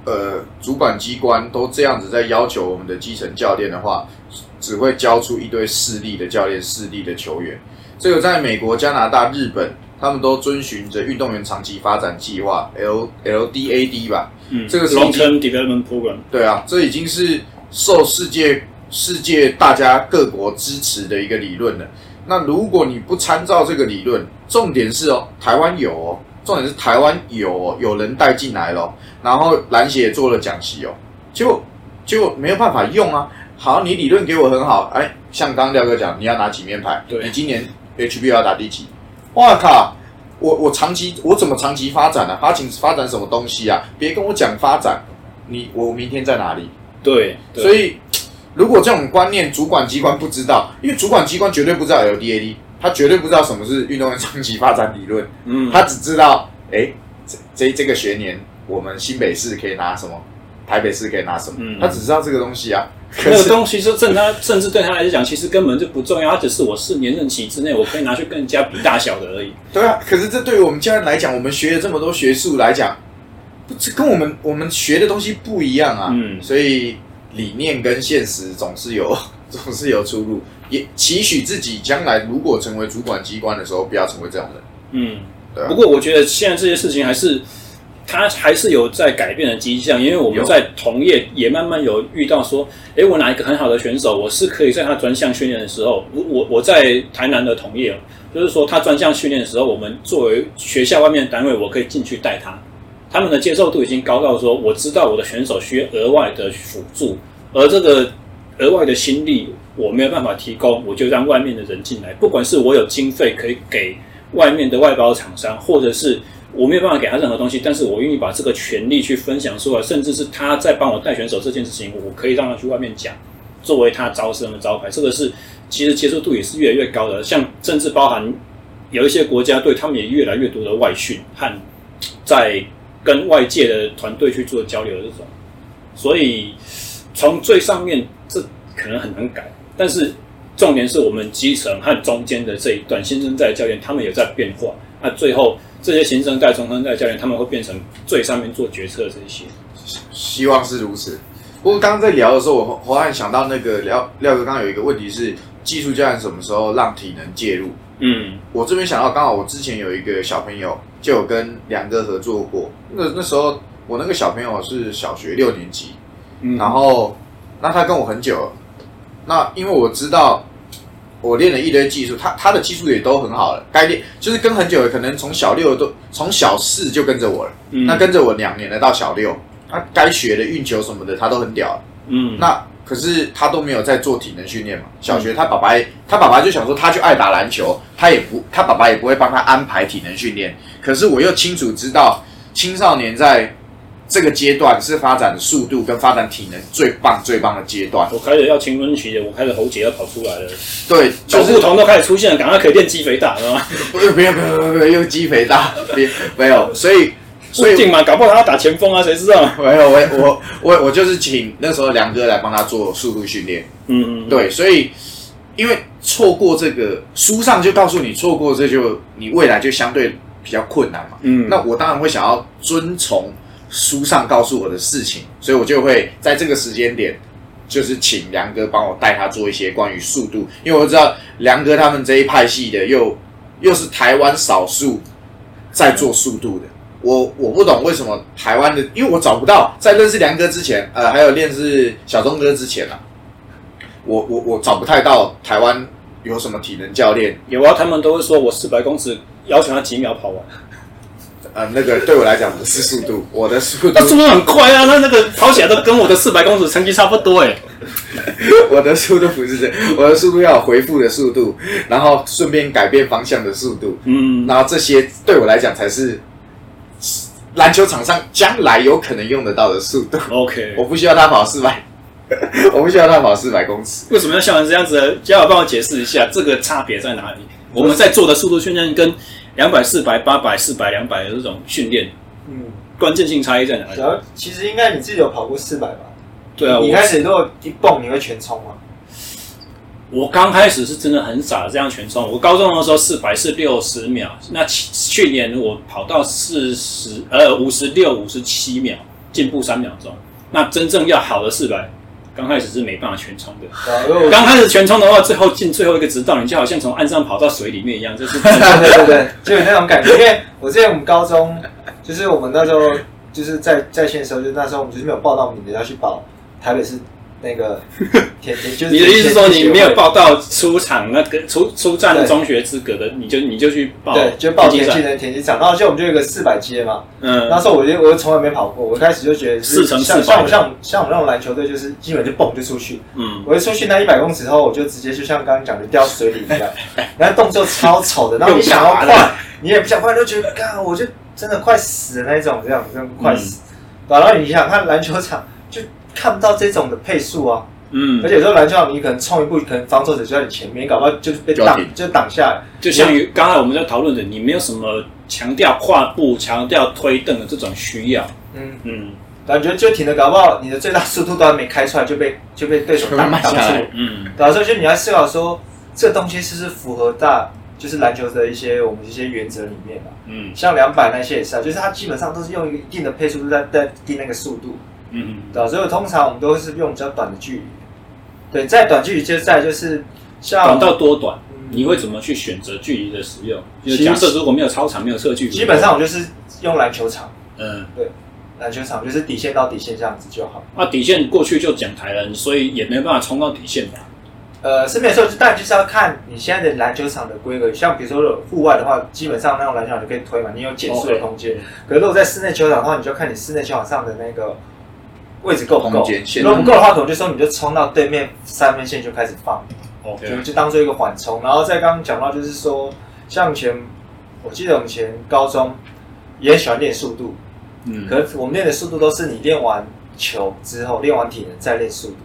[0.05, 4.07] 呃，主管机关都这样子在要求我们的基层教练的话，
[4.61, 7.59] 只会教出一堆势力的教练、势力的球员。
[7.99, 14.31] 这个在美国、加拿大、日本，他们都遵循着运动员长期发展计划 （L L D A D） 吧。
[14.51, 16.19] 嗯，这个是 Long Term Development Program。
[16.31, 17.41] 对啊，这已经是
[17.71, 21.87] 受世界世界大家各国支持的一个理论了。
[22.27, 26.19] 那如果你不参照这个理论，重点是哦，台湾有哦。
[26.45, 28.93] 重点是台湾有有人带进来了，
[29.23, 30.91] 然后篮协也做了讲习哦，
[31.33, 31.63] 就
[32.05, 33.29] 就没有办法用啊。
[33.57, 37.03] 好，你理论给我很好，哎，像刚刚廖哥讲，你要拿几面牌？
[37.09, 37.67] 对，你今年
[37.97, 38.87] HBL 要打第几？
[39.35, 39.97] 哇靠！
[40.41, 42.39] 我我长期我怎么长期发展呢、啊？
[42.43, 43.83] 发展发展什么东西啊？
[43.99, 45.03] 别跟我讲发展，
[45.49, 46.69] 你我明天在哪里？
[47.03, 47.97] 对，对所以
[48.55, 52.57] 如果这种观念主管机关不知道，因为主管机关绝对不知道 LDAD。
[52.85, 56.93] 他绝对不知道什么是运动员长期发展理论，嗯，他只知道，哎，
[57.27, 60.23] 这这这个学年我们新北市可以拿什么，
[60.67, 62.87] 台北市可以拿什么，嗯，他只知道这个东西啊。
[63.25, 69.53] 那个东西是，正他甚至对他来讲，其实根本就不重要，他只是我四年任期之内我可以拿去跟人家比大小的而已。
[69.73, 72.97] 对啊，可是这对于我们家人来讲，我们学了这么多学术来讲，
[73.67, 76.09] 不，这跟我们我们学的东西不一样啊。
[76.13, 76.97] 嗯，所以
[77.35, 79.17] 理念跟现实总是有
[79.49, 80.43] 总是有出入。
[80.75, 84.65] 也期许自己将来如果成为主管机关的时候，不要成为这样的人。
[84.93, 85.21] 嗯，
[85.55, 85.65] 对。
[85.69, 87.41] 不过我觉得现在这些事情还是，
[88.07, 97.99] 它还是有在改变的迹象，因为我们在同业也慢慢有遇到说，哎，我哪一个很好的选手，我是可以在他专项训练的时候，我我我在台南的同业，
[98.35, 102.61] 就是说他专项训练的时候，我们作为学校外面的单位，我可以进去带他，
[103.11, 107.17] 他们的接受度已经高到说，我知道我的选手需要额外的辅助，
[107.53, 108.13] 而这个
[108.59, 109.49] 额外的心力。
[109.77, 112.13] 我没有办法提供，我就让外面的人进来。
[112.15, 113.97] 不管是我有经费可以给
[114.33, 116.21] 外面的外包厂商，或者是
[116.53, 123.13] 我没有办法给他任何东西，但是我愿意把这个权利去分享出来，甚至是他在帮我带选手这件事情，我可以让他去外面讲，
[123.63, 124.89] 作为他招生的招牌。
[124.89, 125.33] 这个是
[125.69, 128.33] 其实接受度也是越来越高的，像甚至包含
[128.93, 131.53] 有一些国家队，他们也越来越多的外训和
[132.25, 132.65] 在
[133.03, 135.27] 跟外界的团队去做交流的这种。
[135.97, 136.55] 所以
[137.13, 138.41] 从最上面这
[138.77, 139.53] 可能很难改。
[139.77, 140.13] 但是
[140.57, 144.69] 重点是我们基层和中间的这一段新生代教练，他们也在变化。
[145.03, 149.45] 那最后这些新生代、中生代教练，他们会变成最上面做决策的这些。
[150.13, 151.19] 希望是如此。
[151.63, 157.71] 不过刚刚在聊的时候，我忽然想到那个廖廖哥刚刚有一个问题是，技术教练什么时候让体能介入？
[157.99, 162.71] 嗯，我这边想到刚好我之前有一个小朋友就有跟梁哥合作过。
[162.93, 165.91] 那那时候我那个小朋友是小学六年级。
[166.41, 167.17] 嗯，然后
[167.61, 168.53] 那他跟我很久了，
[169.27, 170.45] 那因为我知道
[171.21, 179.35] 我练了一堆技术，他他的技术也都很好了，该练就是跟很久了，可能从小六都从小四就跟着我了，嗯那跟着我两年了到小六，
[179.71, 184.85] 他该学的运球什么的他都很屌了，嗯，那可是他都没有在做体能训练嘛。
[185.01, 190.55] 小学他爸爸也他爸爸就想说他就爱打篮球，他也不他爸爸也不会帮他安排体能训练。
[190.83, 192.23] 可是我又清楚知道
[192.53, 193.57] 青少年在
[194.15, 198.09] 这个阶段是发展速度跟发展体能最棒最棒的阶段。
[198.13, 200.49] 我开始要青春期了，我开始喉结要跑出来了，
[200.89, 203.63] 对，就是小不同都开始出现了，赶快可以练肌肥大，知道吗？
[203.91, 207.11] 不是不要不要不要不要又肌肥大，别没有，所以
[207.51, 209.51] 所以不一定嘛，搞不好他要打前锋啊，谁知道？
[209.59, 213.69] 没有我我我我就是请那时候梁哥来帮他做速度训练。
[213.89, 214.93] 嗯嗯，对，所以
[215.57, 221.19] 因为错过这个书上就告诉你错过这就你未来就相对比较困难嘛。
[221.23, 223.33] 嗯，那我当然会想要遵从
[223.75, 227.19] 书上告诉我的事情，所以我就会在这个时间点，
[227.67, 233.19] 就是请梁哥帮我带他做一些关于速度，因为我知道梁哥他们这一派系的又
[233.61, 235.01] 又是台湾少数
[235.73, 236.67] 在做速度的。
[237.03, 243.01] 我我不懂为什么台湾的，因为我找不到在认识梁哥之前，呃，还有认识小钟哥之前啊，
[244.07, 245.85] 我我我找不太到台湾
[246.23, 250.43] 有什么体能教练，有啊，他们都会说我四百公尺要求他几秒跑完，
[251.55, 257.57] 呃，那个对我来讲不是速度，我的速度那速度很快啊，他那个跑起来都跟我的四百公尺成绩差不多哎。
[258.71, 261.57] 我的速度不是这，我的速度要有回复的速度，
[261.89, 266.21] 然后顺便改变方向的速度，嗯，然后这些对我来讲才是
[267.55, 270.19] 篮球场上将来有可能用得到的速度。
[270.31, 271.85] OK， 我不需要他跑四百，
[272.75, 274.07] 我不需要他跑四百公尺。
[274.11, 275.15] 为什么要像人这样子呢？
[275.23, 277.39] 嘉宝帮我解释一下这个差别在哪里？
[277.73, 279.13] 我们在做的速度训练跟
[279.57, 282.11] 两百、四百、八百、四百、两百的这种训练，
[282.49, 282.65] 嗯，
[282.99, 284.01] 关键性差异在哪里？
[284.01, 286.01] 然后其实应该你自己有跑过四百吧？
[286.57, 288.73] 对啊，我你开始如果一蹦，你会全冲吗？
[290.11, 292.31] 我刚开始是真的很傻，这样全冲。
[292.31, 298.97] 我高中的时候四百是六十秒，那去年我跑到四十呃五十六、五十七秒，
[299.33, 300.15] 进步三秒钟。
[300.53, 301.91] 那真正要好的四百，
[302.37, 304.31] 刚开始是没办法全冲的。
[304.31, 310.13] 刚开始全冲的话，最后进最后一个直道，你就好像从岸上跑到水里面一样，就是对 对对对，就有那种感觉。
[310.13, 311.63] 因为我之前我们高中，
[312.03, 312.81] 就是我们那时候
[313.33, 316.25] 就是在在线的时候，就是那时候我们就是没有报到名的要去报
[316.61, 316.99] 台北市
[317.45, 317.81] 那个
[318.43, 320.15] 田田，就是你的意思是说你没有报？
[320.15, 327.03] 到出场那个出出战的中学资格的，你就你就去报对，就报田田径的田径场，然后就我们就有一个四百阶嘛。
[327.21, 333.01] 嗯，那时候我就我就从来没跑过，我一开始就觉得是四乘400像像我像像我们那种篮球队，就是基本就蹦就出去。
[333.17, 336.71] 嗯，我一出去那一百公尺后，我就直接就像刚刚讲的掉水里一样，
[337.19, 339.31] 然后动作超丑的，然后你想要快，
[339.63, 341.05] 你也不想快，就觉得，干，我就
[341.35, 343.61] 真的快死的那种，这样这样快死。
[344.07, 345.54] 然后你想看篮球场，就
[346.15, 348.23] 看不到这种的配速啊，嗯。
[348.23, 352.63] 而，且有时候篮球场你可能冲一步，可能防守者就在你前面，搞不好就是被挡就挡下来。
[352.81, 358.27] 就像于刚才我们在讨论的，你没有什么强调跨步、强调推蹬的这种需要。
[358.55, 359.11] 嗯，嗯。
[359.47, 363.59] 感觉就挺的，搞不好你的最大速度都还没开出来，就被就被对手挡挡住。
[363.93, 364.25] 嗯。
[364.37, 365.61] 对啊，所以就你要思考说，
[365.95, 370.09] 这东西是不是符合大就是篮球的一些我们一些原则里面啊？
[370.27, 370.51] 嗯。
[370.55, 374.79] 像两百那些也是啊，就是它基本上都是用一个一定的配速度在在定那个速度，
[375.11, 377.63] 嗯对啊，所以通常我们都是用比较短的距离。
[378.53, 380.05] 对，在短距离接在就是
[380.41, 381.39] 像短到多短？
[381.39, 381.41] 嗯
[381.71, 383.61] 你会怎么去选择距离的使用？
[383.85, 386.27] 就是假设如果没有操场、没有测距，基本上我就是
[386.61, 388.11] 用篮球场，嗯，对
[388.61, 390.63] 篮球场就是底线到底线这样子就好。
[390.77, 393.99] 那底线过去就讲台了，所以也没办法冲到底线吧？
[394.63, 397.73] 呃，是没错，就但就是要看你现在的篮球场的规格。
[397.73, 401.57] 像比如说户外的话，基本上那种篮球场就可以推嘛，你有减速的空间。
[401.89, 404.57] 可是如果在室内球场的话，你就看你室内球场上的那个
[405.45, 406.05] 位置够不够
[406.43, 409.65] 如果不够的话，可能就说你就冲到对面三分线就开始放，
[410.21, 411.41] 就就当做一个缓冲。
[411.43, 412.93] 然后再刚刚讲到就是说，
[413.29, 413.75] 像以前
[414.43, 415.75] 我记得我们以前高中
[416.41, 417.35] 也很喜欢练速度，
[417.85, 422.17] 嗯，可是我们练的速度都是你练完球之后，练完体能再练速度。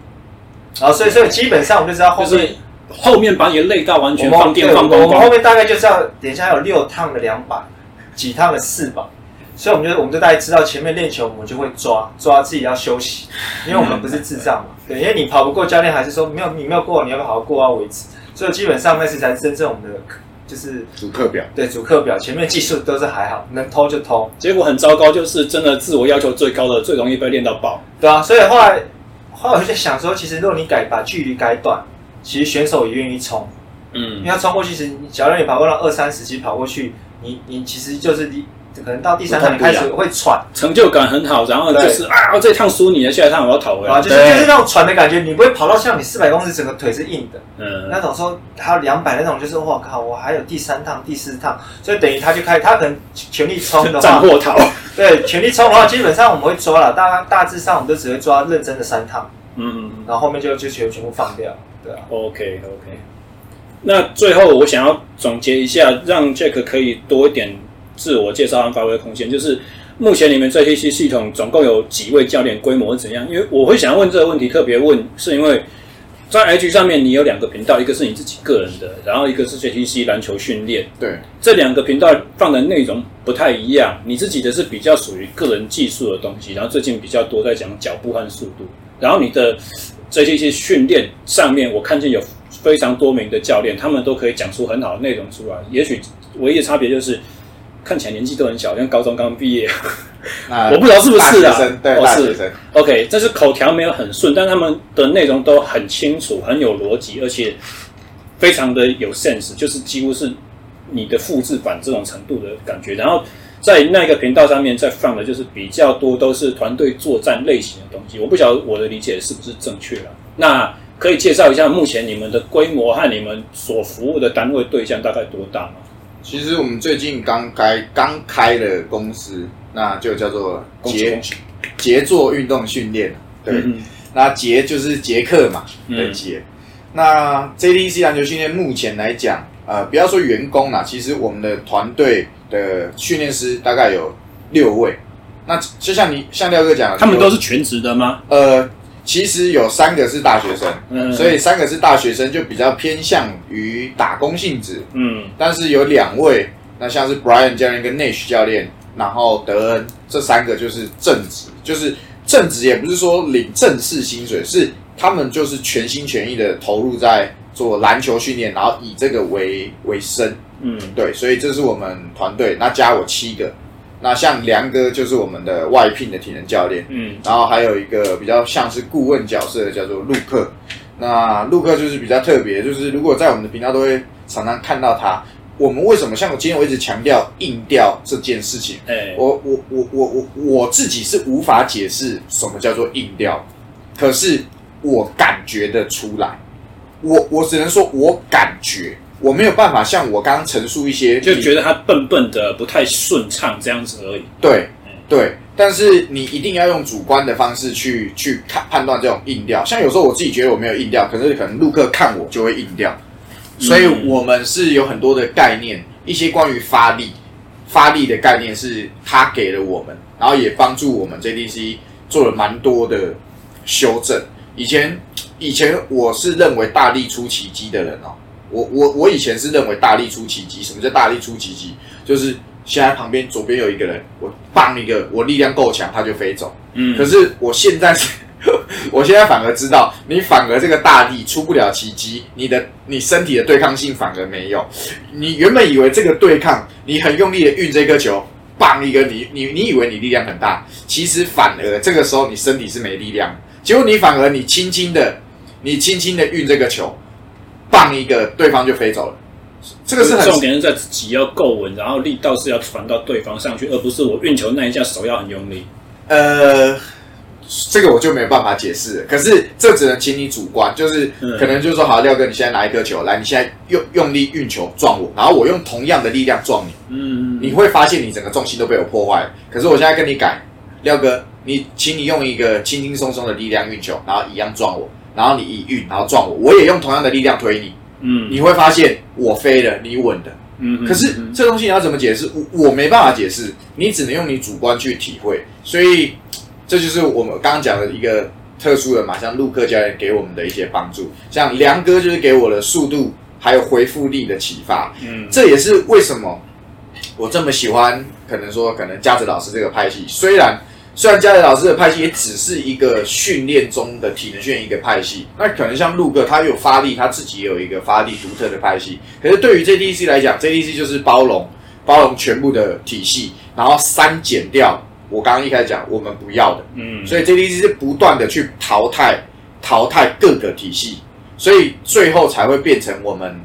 [0.79, 2.55] 然后所以所以基本上我们就知道后面。
[2.91, 7.55] 后面把你累到完全放电对放光光，我们后面大概就知道等一下有六趟的两百，
[8.15, 9.03] 几趟的四百，
[9.59, 13.27] 所以我们就我们就大概知道前面练球我们就会抓抓自己要休息，
[13.67, 19.99] 因为我们不是智障嘛，对，因为你跑不过教练还是说没有你没有过你要不要好好过啊为止，所以基本上那次才是真正我们的
[20.47, 21.43] 就是主课表。
[21.53, 27.83] 对主课表前面技术都是还好，能偷就偷，结果很糟糕，就是真的自我要求最高的，最容易被练到爆。
[27.99, 28.81] 对啊，所以后来
[29.33, 31.83] 后来我就在想说，其实如果你改把距离改短，
[32.23, 33.45] 其实选手也愿意冲。
[33.91, 38.45] 嗯因嗯为他冲过去，其实假如你跑过了二三十级跑过去，你你其实就是离
[38.85, 54.55] 可能到第三趟你开始会喘，成就感很好，然后就是啊，这趟输你了，下一趟我要讨回来，啊就是就是那种喘的感觉，你不会跑到像你四百公尺整个腿是硬的，嗯，那种说还有两百那种，就是我靠，我还有第三趟、第四趟，所以等于他就开，他可能全力冲的话， 战货逃，
[54.95, 61.51] 对，全力冲的话，基本上我们会抓了，大大致上我们都只会抓认真的三趟，嗯，然后后面就就全全部放掉，
[61.83, 62.99] 对啊，OK OK，
[63.81, 67.57] 那最后我想要总结一下，让 Jack 可以多一点。
[67.99, 69.59] 自我介绍和发挥空间，就是
[69.97, 73.27] 目前你们 JTC 系统总共有几位教练，规模是怎样？
[73.29, 75.61] 因为我会想要问这个问题，特别问是因为
[76.29, 80.87] 在 H 上面你有两个频道，一个是你自己个人的，然后一个是 JTC 篮球训练。
[80.97, 84.01] 对，这两个频道放的内容不太一样。
[84.05, 88.65] 你自己的是比较属于个人技术的东西，然后最近比较多在讲脚步和速度。
[89.01, 89.57] 然后你的
[90.09, 95.57] 这些些训练上面，我看见有非常多名的教练，他们都可以讲出很好的内容出来。
[95.71, 95.99] 也许
[96.37, 97.19] 唯一的差别就是。
[97.83, 99.69] 看起来年纪都很小，像高中刚毕业。
[100.49, 101.57] 我不知道是不是啊？
[101.81, 102.51] 对，大学生。
[102.73, 107.55] OK，但是口条没有很顺，但他们的内容都很清楚、很有逻辑，而且
[108.37, 110.31] 非常的有 sense，就是几乎是
[110.91, 112.95] 你的复制版这种程度的感觉。
[112.95, 113.23] 然后
[113.61, 118.19] 在那个频道上面再放的就是比较多都是团队作战类型的东西。
[118.19, 120.11] 我不晓得我的理解是不是正确了。
[120.35, 125.73] 那可以介绍一下目前你们的规模和你们所服务的单位对象大概多大吗？
[126.21, 131.19] 其实我们最近刚开刚开了公司，那就叫做杰
[131.77, 133.15] 杰作运动训练。
[133.43, 133.63] 对，
[134.13, 136.39] 那杰就是杰克嘛的杰。
[136.39, 136.43] 嗯、
[136.93, 144.15] 那 JDC 篮球训练目前来讲，呃，不要说员工啦，其实我们的团队的训练师大概有
[144.51, 144.97] 六位。
[145.45, 148.21] 那就像你像廖哥讲的，他们都是全职的吗？
[148.29, 148.69] 呃。
[149.09, 170.31] 其实有三个是大学生，嗯，所以三个是大学生就比较偏向于打工性质，嗯，但是有两位，那像是 Brian 教练跟 Nash 教练，然后德恩这三个就是正职，就是正职也不是说领正式薪水，是他们就是全心全意的投入在做篮球训练，然后以这个为为生，
[170.61, 173.51] 嗯，对，所以这是我们团队，那加我七个。
[174.01, 180.51] 那像梁哥就是我们的外聘的体能教练，嗯，然后还有一个比较像是顾问角色叫做陆克，
[180.99, 185.21] 那陆克就是比较特别，就是如果在我们的频道都会常常看到他。
[185.57, 188.77] 我们为什么像我今天我一直强调硬调这件事情？
[188.87, 193.45] 哎，我我我我我我自己是无法解释什么叫做硬调，
[193.97, 194.41] 可是
[194.81, 196.39] 我感觉得出来，
[197.01, 198.97] 我我只能说我感觉。
[199.21, 204.23] 我没有办法像我刚刚陈述一些，就觉得他笨笨的，不太顺畅这样子而已。
[204.39, 204.69] 对，
[205.09, 209.63] 对，但是你一定要用主观的方式去去看判断这种硬调。
[209.65, 212.95] 像有时候我自己觉得我没有硬调，可是可能陆客看我就会硬调。
[213.59, 217.11] 所以我们是有很多的概念，一些关于发力、
[217.67, 221.75] 发力的概念是他给了我们，然后也帮助我们 JDC
[222.07, 223.13] 做了蛮多的
[223.65, 224.21] 修正。
[224.55, 224.97] 以前
[225.39, 228.15] 以前我是认为大力出奇迹的人哦。
[228.51, 231.75] 我我我以前是认为大力出奇迹，什么叫大力出奇迹？
[232.05, 232.35] 就是
[232.65, 236.55] 现在旁边左边有一个人，我放一个，我力量够强，他就飞走。
[236.73, 238.09] 嗯，可是我现在是，
[238.91, 244.65] 我现在反而知道，你反而这个大力出不了奇迹，你的你身体的对抗性反而没有。
[245.13, 248.25] 你原本以为这个对抗，你很用力的运这颗球，
[248.57, 255.21] 棒一个你你你以为你力量很大，其实反而这个时候你身体是没力量，结果你反而你轻轻的，
[255.61, 256.97] 你轻轻的运这个球。
[257.71, 259.15] 放一个，对方就飞走了。
[259.85, 265.65] 这个是很重点，是在自己要够稳，然后力道是要传到对方上去，而不是我运球那一下手要很用力。
[266.07, 266.77] 呃，
[267.69, 269.05] 这个我就没有办法解释了。
[269.05, 279.31] 可是这只能请你主观，就是可能就是说，好，廖哥，你现在拿一颗球来，你现在用用力运球撞我，然后我用同样的力量撞你，嗯，你会发现你整个重心都被我破坏了。
[279.51, 280.41] 可是我现在跟你改，
[280.83, 284.89] 廖哥，你请你用一个轻轻松松的力量运球，然后一样撞我。
[285.15, 292.29] 然后你一运，然后撞我，我也用同样的力量推你，嗯，你会发现我飞了，你稳的，嗯，可是这东西你要怎么解释？
[292.33, 295.43] 我我没办法解释，你只能用你主观去体会。
[295.63, 296.13] 所以
[296.67, 306.39] 这就是我们刚刚讲的一个特殊的嘛，像陆克教练给我们的一些帮助，像梁哥就是给我的速度还有回复力的启发，嗯，这也是为什么
[307.17, 310.59] 我这么喜欢，可能说可能嘉泽老师这个派系，虽然。
[310.99, 318.99] 虽然嘉里老师的派系也只是一个训练中的体能训练一个派系，那可能像陆哥他有发力，他自己也有一个发力独特的派系。
[319.23, 321.49] 可是对于 JDC 来讲，JDC 就是包容
[321.85, 324.77] 包容全部的体系，然后删减掉
[325.09, 329.23] 我刚刚一开始讲我们不要的，嗯，所以 JDC 是不断的去淘汰
[329.61, 330.97] 淘汰各个体系，
[331.37, 333.39] 所以最后才会变成我们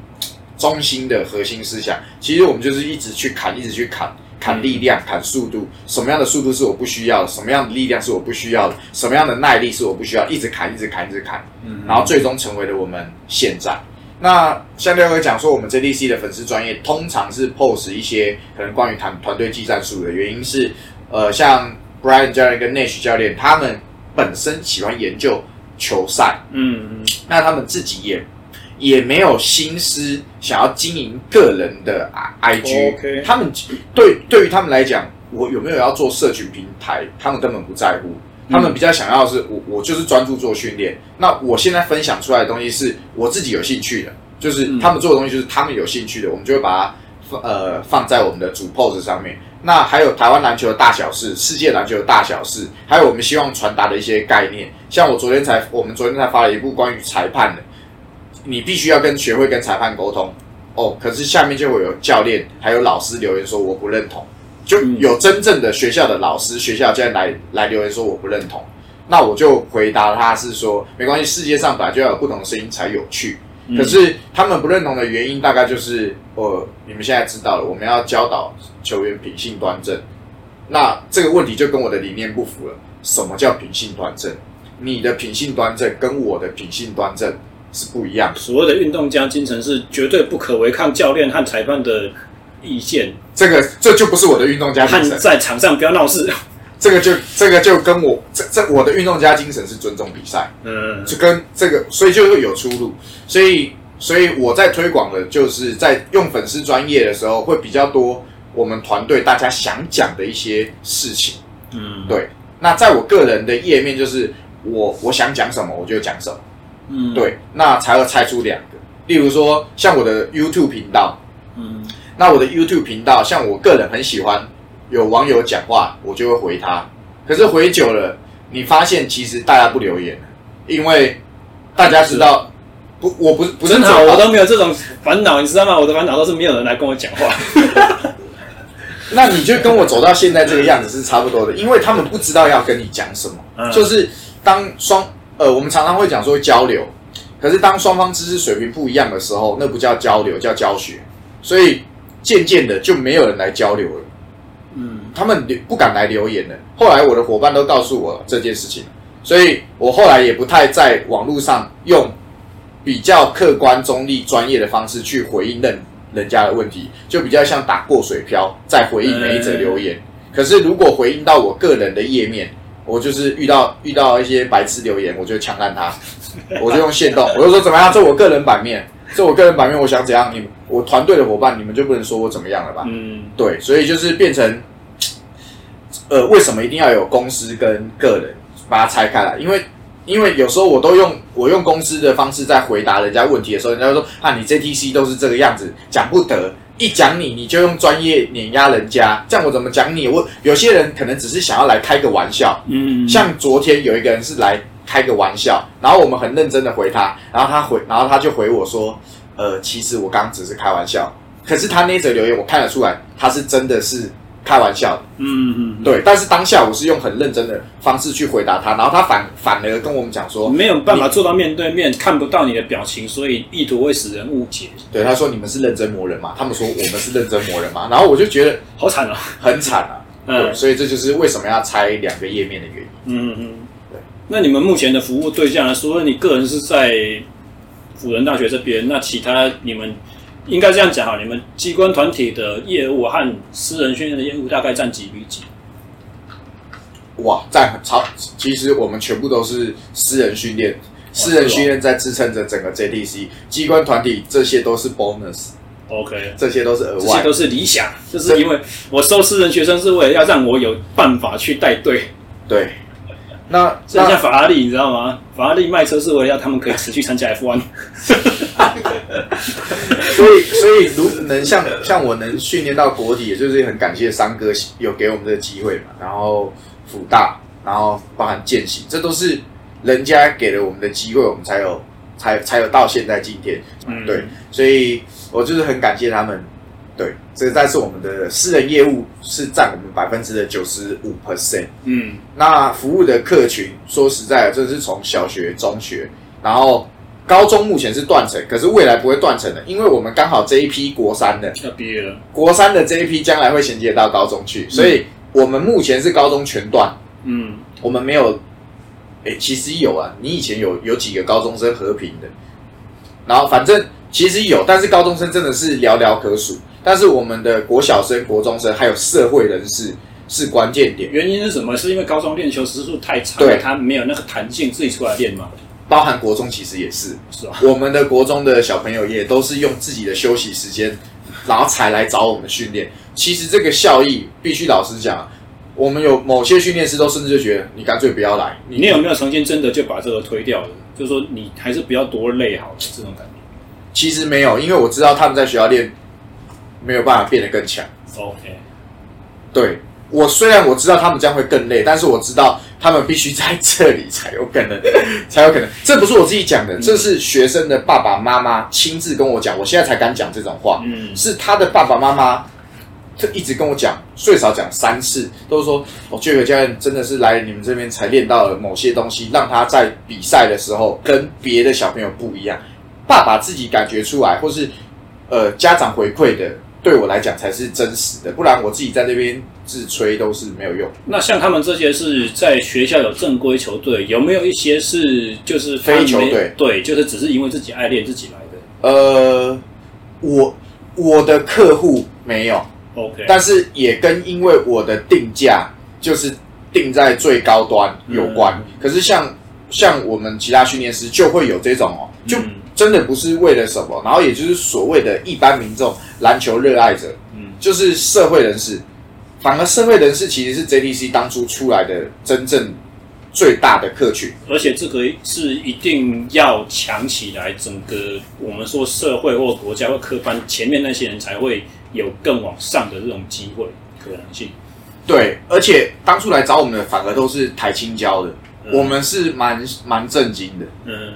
[0.59, 1.97] 中心的核心思想。
[2.19, 4.13] 其实我们就是一直去砍，一直去砍。
[4.41, 13.79] 砍力量、砍速度，什么样的速度是我不需要的，什么样的力量是我不需要的，什么样的耐力是我不需要，一直砍，一直砍，一直砍，嗯，然后最终成为了我们现在。
[14.21, 20.71] 那像廖哥讲说，我们 JDC 的粉丝专业通常是 pose 一些可能关于团团队技战术的原因是，
[21.11, 23.79] 呃，像 Brian 教练跟 Nash 教练，他们
[24.15, 25.43] 本身喜欢研究
[25.77, 28.25] 球赛，嗯嗯，那他们自己也
[28.85, 32.11] 也没有心思想要经营个人的
[32.43, 33.25] IG，、oh, okay.
[33.25, 33.51] 他们
[33.95, 38.15] 对对于他们来讲，我有没有要做社群平台，他们根本不在乎。
[38.51, 40.99] 他们比较想要的是我，我就是专注做训练。
[41.17, 46.95] 那我现在分享出来的东西是我自己有兴趣的，就是他们做的东西就是他们有兴趣的，我们就会把它
[47.31, 49.39] 放呃放在我们的主 pose 上面。
[49.63, 54.71] 那还有台湾篮球的大小事，世界篮球的大小事，还有我们希望传达的一些概念。
[54.91, 57.63] 像我昨天才，我们昨天才发了一部关于裁判的，
[58.45, 60.33] 你必须要跟学会跟裁判沟通
[60.75, 60.97] 哦。
[61.01, 64.25] 可是下面就会有教练还有老师留言说我不认同。
[64.65, 68.65] 就有真正的学校的老师、学校教练来来留言说我不认同，
[69.09, 73.37] 那我就回答他是说没关系，世界上本来就要有不同的声音才有趣。
[73.77, 80.01] 可是他们不认同的原因大概就是，呃，你们现在知道了，我们要教导球员品性端正。
[80.69, 82.75] 那这个问题就跟我的理念不符了。
[83.03, 84.35] 什么叫品性端正？
[84.81, 87.35] 你的品性端正跟我的品性端正
[87.75, 88.41] 是不一样的。
[88.41, 92.11] 所谓的运动家精神是绝对不可违抗教练和裁判的
[92.63, 95.19] 意见，这个这就不是我的运动家精神。
[95.19, 96.33] 在场上不要闹事。
[96.79, 102.93] 这个就这个就跟我这这我的运动家精神是尊重比赛，嗯，就跟这个所以就会有出入。
[103.27, 108.25] 所以所以我在推广的就是在用粉丝专业的时候会比较多
[108.55, 111.37] 我们团队大家想讲的一些事情，
[111.73, 112.29] 嗯，对。
[112.61, 114.33] 那在我个人的页面就是
[114.63, 116.39] 我我想讲什么我就讲什么，
[116.89, 117.39] 嗯，对。
[117.55, 121.19] 那才会拆出两个，例如说像我的 YouTube 频道，
[121.57, 121.85] 嗯。
[122.17, 124.47] 那我的 YouTube 频道，像我个人很喜欢
[124.91, 126.87] 有网友讲话，我就会回他。
[127.27, 128.17] 可是回久了，
[128.51, 130.23] 你发现其实大家不留言了，
[130.67, 131.21] 因为
[131.75, 132.51] 大家知道
[133.01, 135.77] 不，我不不是好，我都没有这种烦恼，你知道吗？
[135.79, 137.35] 我的烦恼都是没有人来跟我讲话。
[139.13, 143.35] 那你就跟我走到现在这个样子是差不多的，因为他们不知道要跟你讲什么。
[143.57, 144.09] 嗯、就是
[144.43, 145.05] 当双
[145.39, 146.87] 呃，我们常常会讲说交流，
[147.41, 151.01] 可是当双方知识水平不一样的时候，那不叫交流，叫教学。
[151.43, 151.83] 所以。
[152.25, 154.05] 渐渐的就没有人来交流了，
[154.77, 156.55] 嗯，他们不敢来留言了。
[156.75, 158.83] 后来我的伙伴都告诉我这件事情，
[159.23, 162.11] 所以我后来也不太在网络上用
[162.83, 165.79] 比较客观、中立、专业的方式去回应人
[166.15, 170.01] 人家的问题，就比较像打过水漂在回应每一则留言。
[170.33, 172.49] 可是如果回应到我个人的页面，
[172.85, 175.93] 我就是遇到遇到一些白痴留言，我就枪弹他，
[176.63, 178.89] 我就用线动，我就说怎么样，这我个人版面。
[179.17, 182.83] 这我个人版面，我想怎样，你我团队的伙伴，你们就不能说我怎么样了吧？
[182.89, 184.61] 嗯，对，所以就是变成，
[186.09, 188.35] 呃，为什么一定要有公司跟个人
[188.69, 189.39] 把它拆开来？
[189.39, 189.63] 因为
[190.05, 200.09] 因为有时候我都用我用公司的方式在回答人家问题的时候，人家说啊，你 JTC 都是这个样子，讲不得，一讲你你就用专业碾压人家，这样我怎么讲你？
[200.09, 204.61] 我有些人可能只是想要来开个玩笑，嗯，像昨天有一个人是来。
[204.87, 209.01] 开个玩笑，然后我们很认真的回他，然后他回，然后他就回我说，
[209.35, 211.11] 呃，其实我刚刚只是开玩笑，
[211.43, 214.11] 可是他那则留言我看得出来，他是真的是
[214.45, 224.67] 开玩笑的，嗯嗯嗯，对，但是当下我是用很认真的方式去回答他，然后他反反而跟我们讲说，没有办法做到面对面看不到你的表情，所以意图会使人误解。
[224.93, 233.37] 对，他说你们是认真磨人嘛，他们说我们是认真磨人嘛，然后我就觉得好惨啊，很惨啊，对，嗯，所以这就是为什么要拆两个页面的原因，嗯嗯。
[233.41, 233.49] 嗯。
[234.27, 235.75] 那你们目前的服务对象呢？
[235.75, 236.95] 除了你个人是在
[237.95, 239.95] 辅仁大学这边，那其他你们
[240.47, 245.43] 应该这样讲哈，你们机关团体的业务和私人训练的业务大概占几比几？
[247.19, 248.05] 哇，占很超！
[248.37, 250.77] 其实我们全部都是私人训练，
[251.13, 255.51] 私人训练在支撑着整个 JTC，机关团体这些都是 bonus。
[255.89, 258.59] OK，这些都是额外，这些都是理想，就是因为
[258.91, 262.09] 我收私人学生是为了要让我有办法去带队。
[262.49, 262.71] 对。
[263.51, 265.21] 那像法拉利，你知道吗？
[265.37, 267.61] 法拉利卖车是为了要他们可以持续参加 F1。
[270.17, 275.85] 所以，所以如能像像我能训练到国体，也就是很感谢三哥有给我们这个机会嘛。
[276.01, 276.53] 然后
[276.87, 279.39] 辅大，然后包含见习，这都是
[279.83, 281.83] 人家给了我们的机会，我们才有
[282.17, 283.61] 才才有到现在今天。
[283.87, 286.43] 嗯，对，所以我就是很感谢他们。
[286.97, 291.67] 对，这个但是我们的私人业务是占我们百分之的九十五 percent。
[291.83, 296.09] 嗯，那服务的客群，说实在的，这是从小学、中学，
[296.41, 296.89] 然后
[297.27, 306.95] 高中目前是断层，可是未来不会断层的，因为我们刚好这一批国三的要毕业了，国三的这一批将来会衔接到高中去，所以我们目前是高中全断。
[307.25, 308.39] 嗯，我们没有，
[309.25, 312.29] 哎、欸，其实有啊，你以前有有几个高中生和平的，
[313.27, 316.59] 然后反正其实有，但是高中生真的是寥寥可数。
[316.83, 319.95] 但是我们的国小生、国中生还有社会人士
[320.29, 321.11] 是关键点。
[321.11, 321.75] 原因是什么？
[321.75, 325.49] 是因为高中练球时数太长，对，他没有那个弹性自己出来练吗？
[325.89, 330.97] 包含国中其实也是，是啊，我们的国中的小朋友也都是用自己的休息时间，
[331.47, 332.91] 然后才来找我们训练。
[333.15, 335.31] 其实这个效益必须老实讲，
[335.75, 338.57] 我们有某些训练师都甚至就觉得你干脆不要来。
[338.69, 340.69] 你，你有没有曾经真的就把这个推掉了？
[340.99, 343.33] 就是说你还是不要多累好了这种感觉。
[343.93, 345.93] 其实没有，因为我知道他们在学校练
[346.85, 347.85] 没有办法变得更强。
[348.17, 348.59] OK，
[349.53, 349.79] 对。
[350.11, 354.79] 我虽然我知道他们将会更累，但是我知道他们必须在这里才有可能，
[355.27, 355.67] 才有可能。
[355.83, 360.83] 这不是我自己讲的，这是学生的爸爸妈妈亲自跟我讲，我现在才敢讲这种话。
[360.85, 362.45] 嗯，是他的爸爸妈妈，
[363.19, 372.59] 他一直跟我讲，最少讲三次，都是说，哦，Jack 教练真的是来你们这边才练到了某些东西，让他在比赛的时候跟别的小朋友不一样。
[373.07, 374.69] 爸爸自己感觉出来，或是
[375.31, 376.51] 呃家长回馈的。
[376.85, 380.89] 对我来讲才是真实的，不然我自己在那边自吹都是没有用。
[381.07, 386.53] 那像他们这些是在学校有正规球队，有没有一些是就是非球队？
[386.59, 388.89] 对，就是只是因为自己爱练自己来的。
[388.89, 389.59] 呃，
[390.21, 390.55] 我
[390.95, 392.61] 我的客户没有
[392.95, 395.71] ，OK，但是也跟因为我的定价
[396.03, 396.31] 就是
[396.71, 398.55] 定在最高端有关。
[398.59, 399.35] 嗯、可是像
[399.71, 402.39] 像我们其他训练师就会有这种哦，就。
[402.39, 408.81] 嗯真的不是为了什么，然后也就是所谓的一般民众、篮球热爱者，嗯，就是社会人士。
[409.41, 412.73] 反而社会人士其实是 JTC 当初出来的真正
[413.31, 423.67] 最大的客群，而且这个是一定要强起来，整个我们说社会或国家或科班前面那些人才会有更往上的这种机会
[424.03, 424.49] 可能性。
[425.07, 428.35] 对，而且当初来找我们的反而都是台青交的，
[428.65, 431.13] 嗯、我们是蛮蛮震惊的，嗯。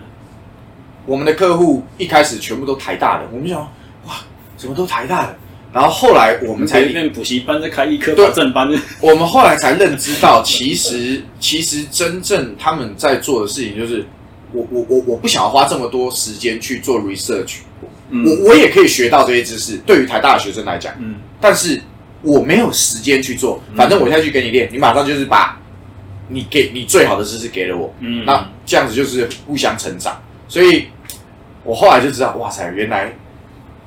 [1.08, 3.58] 我们的客户一开始全部都台大的，我们想，
[4.06, 4.16] 哇，
[4.58, 5.34] 怎么都台大的？
[5.72, 8.70] 然后后来我们才练补习班，在开一科保证班。
[9.00, 14.04] 我们后来才认知到，其实其实真正他们在做的事情，就是
[14.52, 17.60] 我我我我不想要花这么多时间去做 research，
[18.10, 19.78] 嗯、我我也可以学到这些知识。
[19.86, 21.80] 对于台大的学生来讲，嗯，但是
[22.20, 25.58] 我没有时间去做，反正我下去给你练，你马上就是把
[26.28, 30.86] 你给你最好的知识给了我，嗯，那这样子就是互相成长，所以。
[31.68, 33.12] 我后来就知道，哇塞，原来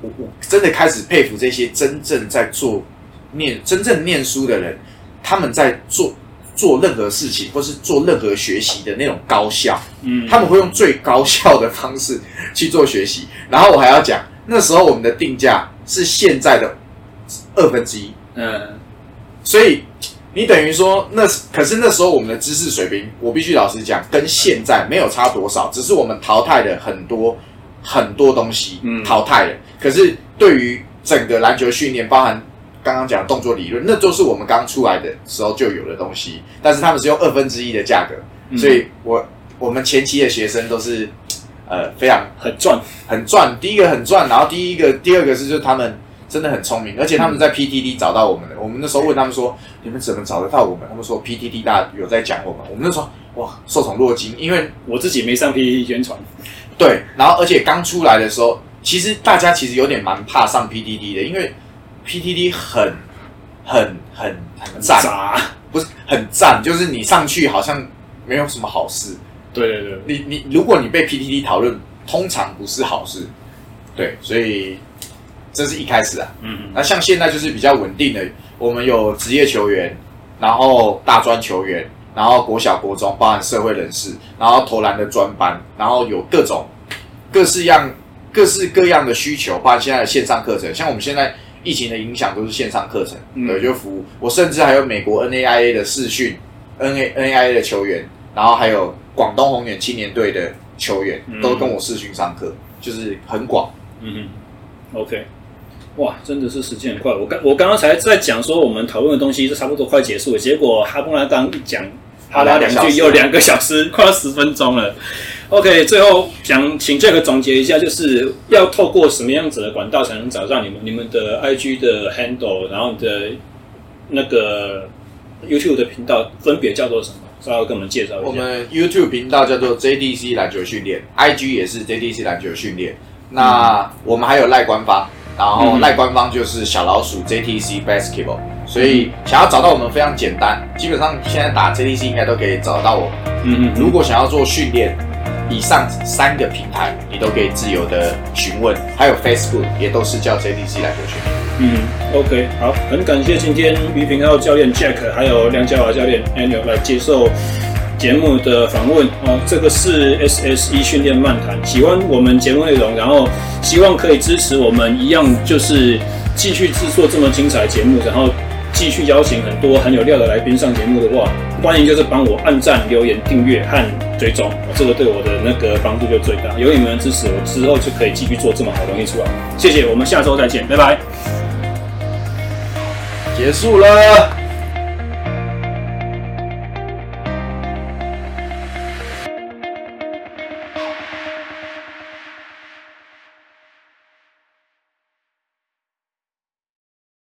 [0.00, 2.80] 我我真的开始佩服这些真正在做
[3.32, 4.78] 念真正念书的人，
[5.20, 6.14] 他们在做
[6.54, 12.20] 做任何事情或是做任何学习的那种高效，嗯，他们会用最高效的方式
[12.54, 13.26] 去做学习。
[13.50, 16.76] 然后我还要讲，那时候我们的定价是现在的
[17.56, 18.78] 二分之一，嗯，
[19.42, 19.82] 所以
[20.34, 27.36] 你等于说那可是那时候我们的知识水平，我必须老实讲，跟现在没有差多少，只是我们淘汰了很多。
[27.82, 32.40] 很多东西淘汰了，嗯、可是对于整个篮球训练，包含
[32.82, 36.40] 刚刚讲的动作理论，那都是我们刚出来的时候就有的东西。
[36.62, 38.14] 但是他们是用二分之一的价格，
[38.50, 39.24] 嗯、所以我
[39.58, 41.08] 我们前期的学生都是
[41.68, 43.56] 呃非常很赚很赚。
[43.60, 45.98] 第一个很赚，然后第一个第二个是就是他们
[46.28, 48.56] 真的很聪明，而且他们在 PTT 找到我们的。
[48.60, 56.18] 我们那时候问他们说：“你们怎么找得到我们？”他们说：“PTT 大家有在讲我们。”我们那时候哇受宠若惊，因为我自己没上 PTT 宣传。
[56.78, 61.52] 对，然后而且刚出来的时候，其实大家其实有点蛮怕上 PDD 的，因为
[62.06, 62.92] PDD 很
[63.64, 65.00] 很很很赞，
[65.70, 67.86] 不是很赞，就是你上去好像
[68.26, 69.16] 没有什么好事。
[69.52, 73.26] 对对对，你你如果你被 ptd 讨论，通常不是好事。
[73.94, 74.78] 对，所以
[75.52, 76.28] 这是一开始啊。
[76.40, 76.70] 嗯嗯。
[76.74, 78.24] 那像现在就是比较稳定的，
[78.58, 79.96] 我们有职业球员，
[80.40, 81.88] 然后大专球员。
[82.14, 86.66] 然后国小、国中，包含社会人士，然后投篮的专班，然后有各种
[87.32, 87.90] 各式样、
[88.32, 90.74] 各式各样的需求，包含现在的线上课程。
[90.74, 91.34] 像我们现在
[91.64, 94.04] 疫情的影响，都是线上课程，嗯、对，就服务。
[94.20, 96.36] 我甚至还有美国 NAIA 的视讯
[96.78, 103.72] ，NA NAIA 的球员，然后还有广东宏远青年队的球员，都跟我视讯上课，就是很广。
[104.00, 104.28] 嗯
[104.92, 105.24] 哼，OK。
[105.96, 107.12] 哇，真的是时间很快。
[107.12, 111.84] 我刚我刚刚才在讲说我们讨论的东西是差不多快结束了，结果哈布拉刚一讲，
[112.32, 114.94] 哈拉两句又两个小时，快要十分钟了。
[115.50, 120.78] OK，最后想请 Jack 总结一下，就是要透过什么样子的管道才能找到你们？
[120.82, 123.32] 你们的 IG 的 handle，然后你的
[124.08, 124.88] 那个
[125.46, 127.16] YouTube 的频道分别叫做什么？
[127.40, 128.26] 稍微跟我们介绍一下。
[128.28, 132.96] 我们 YouTube 频道叫做 JDC 篮球训练，IG 也是 JDC 篮球训练。
[133.30, 138.38] 那我们还有赖官方，然后赖官方就是小老鼠 JTC Basketball，
[138.72, 143.34] 所以想要找到我们非常简单，基本上现在打 JDC 应该都可以找到我们。
[143.44, 143.72] 嗯嗯。
[143.76, 144.96] 如果想要做训练，
[145.50, 151.32] 以上三个平台你都可以自由的询问，还有 Facebook 也都是叫 JDC 来做训练。
[151.58, 151.82] 嗯
[152.14, 157.28] ，OK，好，很感谢今天于平浩教练 Jack 还有梁家华教练 Annual 来接受
[157.98, 159.38] 节目的访问哦。
[159.46, 163.28] 这个是 SSE 训练漫谈，喜欢我们节目内容，然后
[163.60, 166.00] 希望可以支持我们一样，就是
[166.34, 168.30] 继续制作这么精彩节目，然后
[168.82, 171.30] 继续邀请很多很有料的来宾上节目的话，
[171.62, 173.80] 欢迎就是帮我按赞、留言、订阅和
[174.18, 176.52] 追踪，这个对我的那个帮助就最大。
[176.58, 179.26] 有你们的支持，我之后就可以继续做这么好东西出来。
[179.56, 180.98] 谢谢，我们下周再见，拜拜。
[183.38, 184.41] 结束了。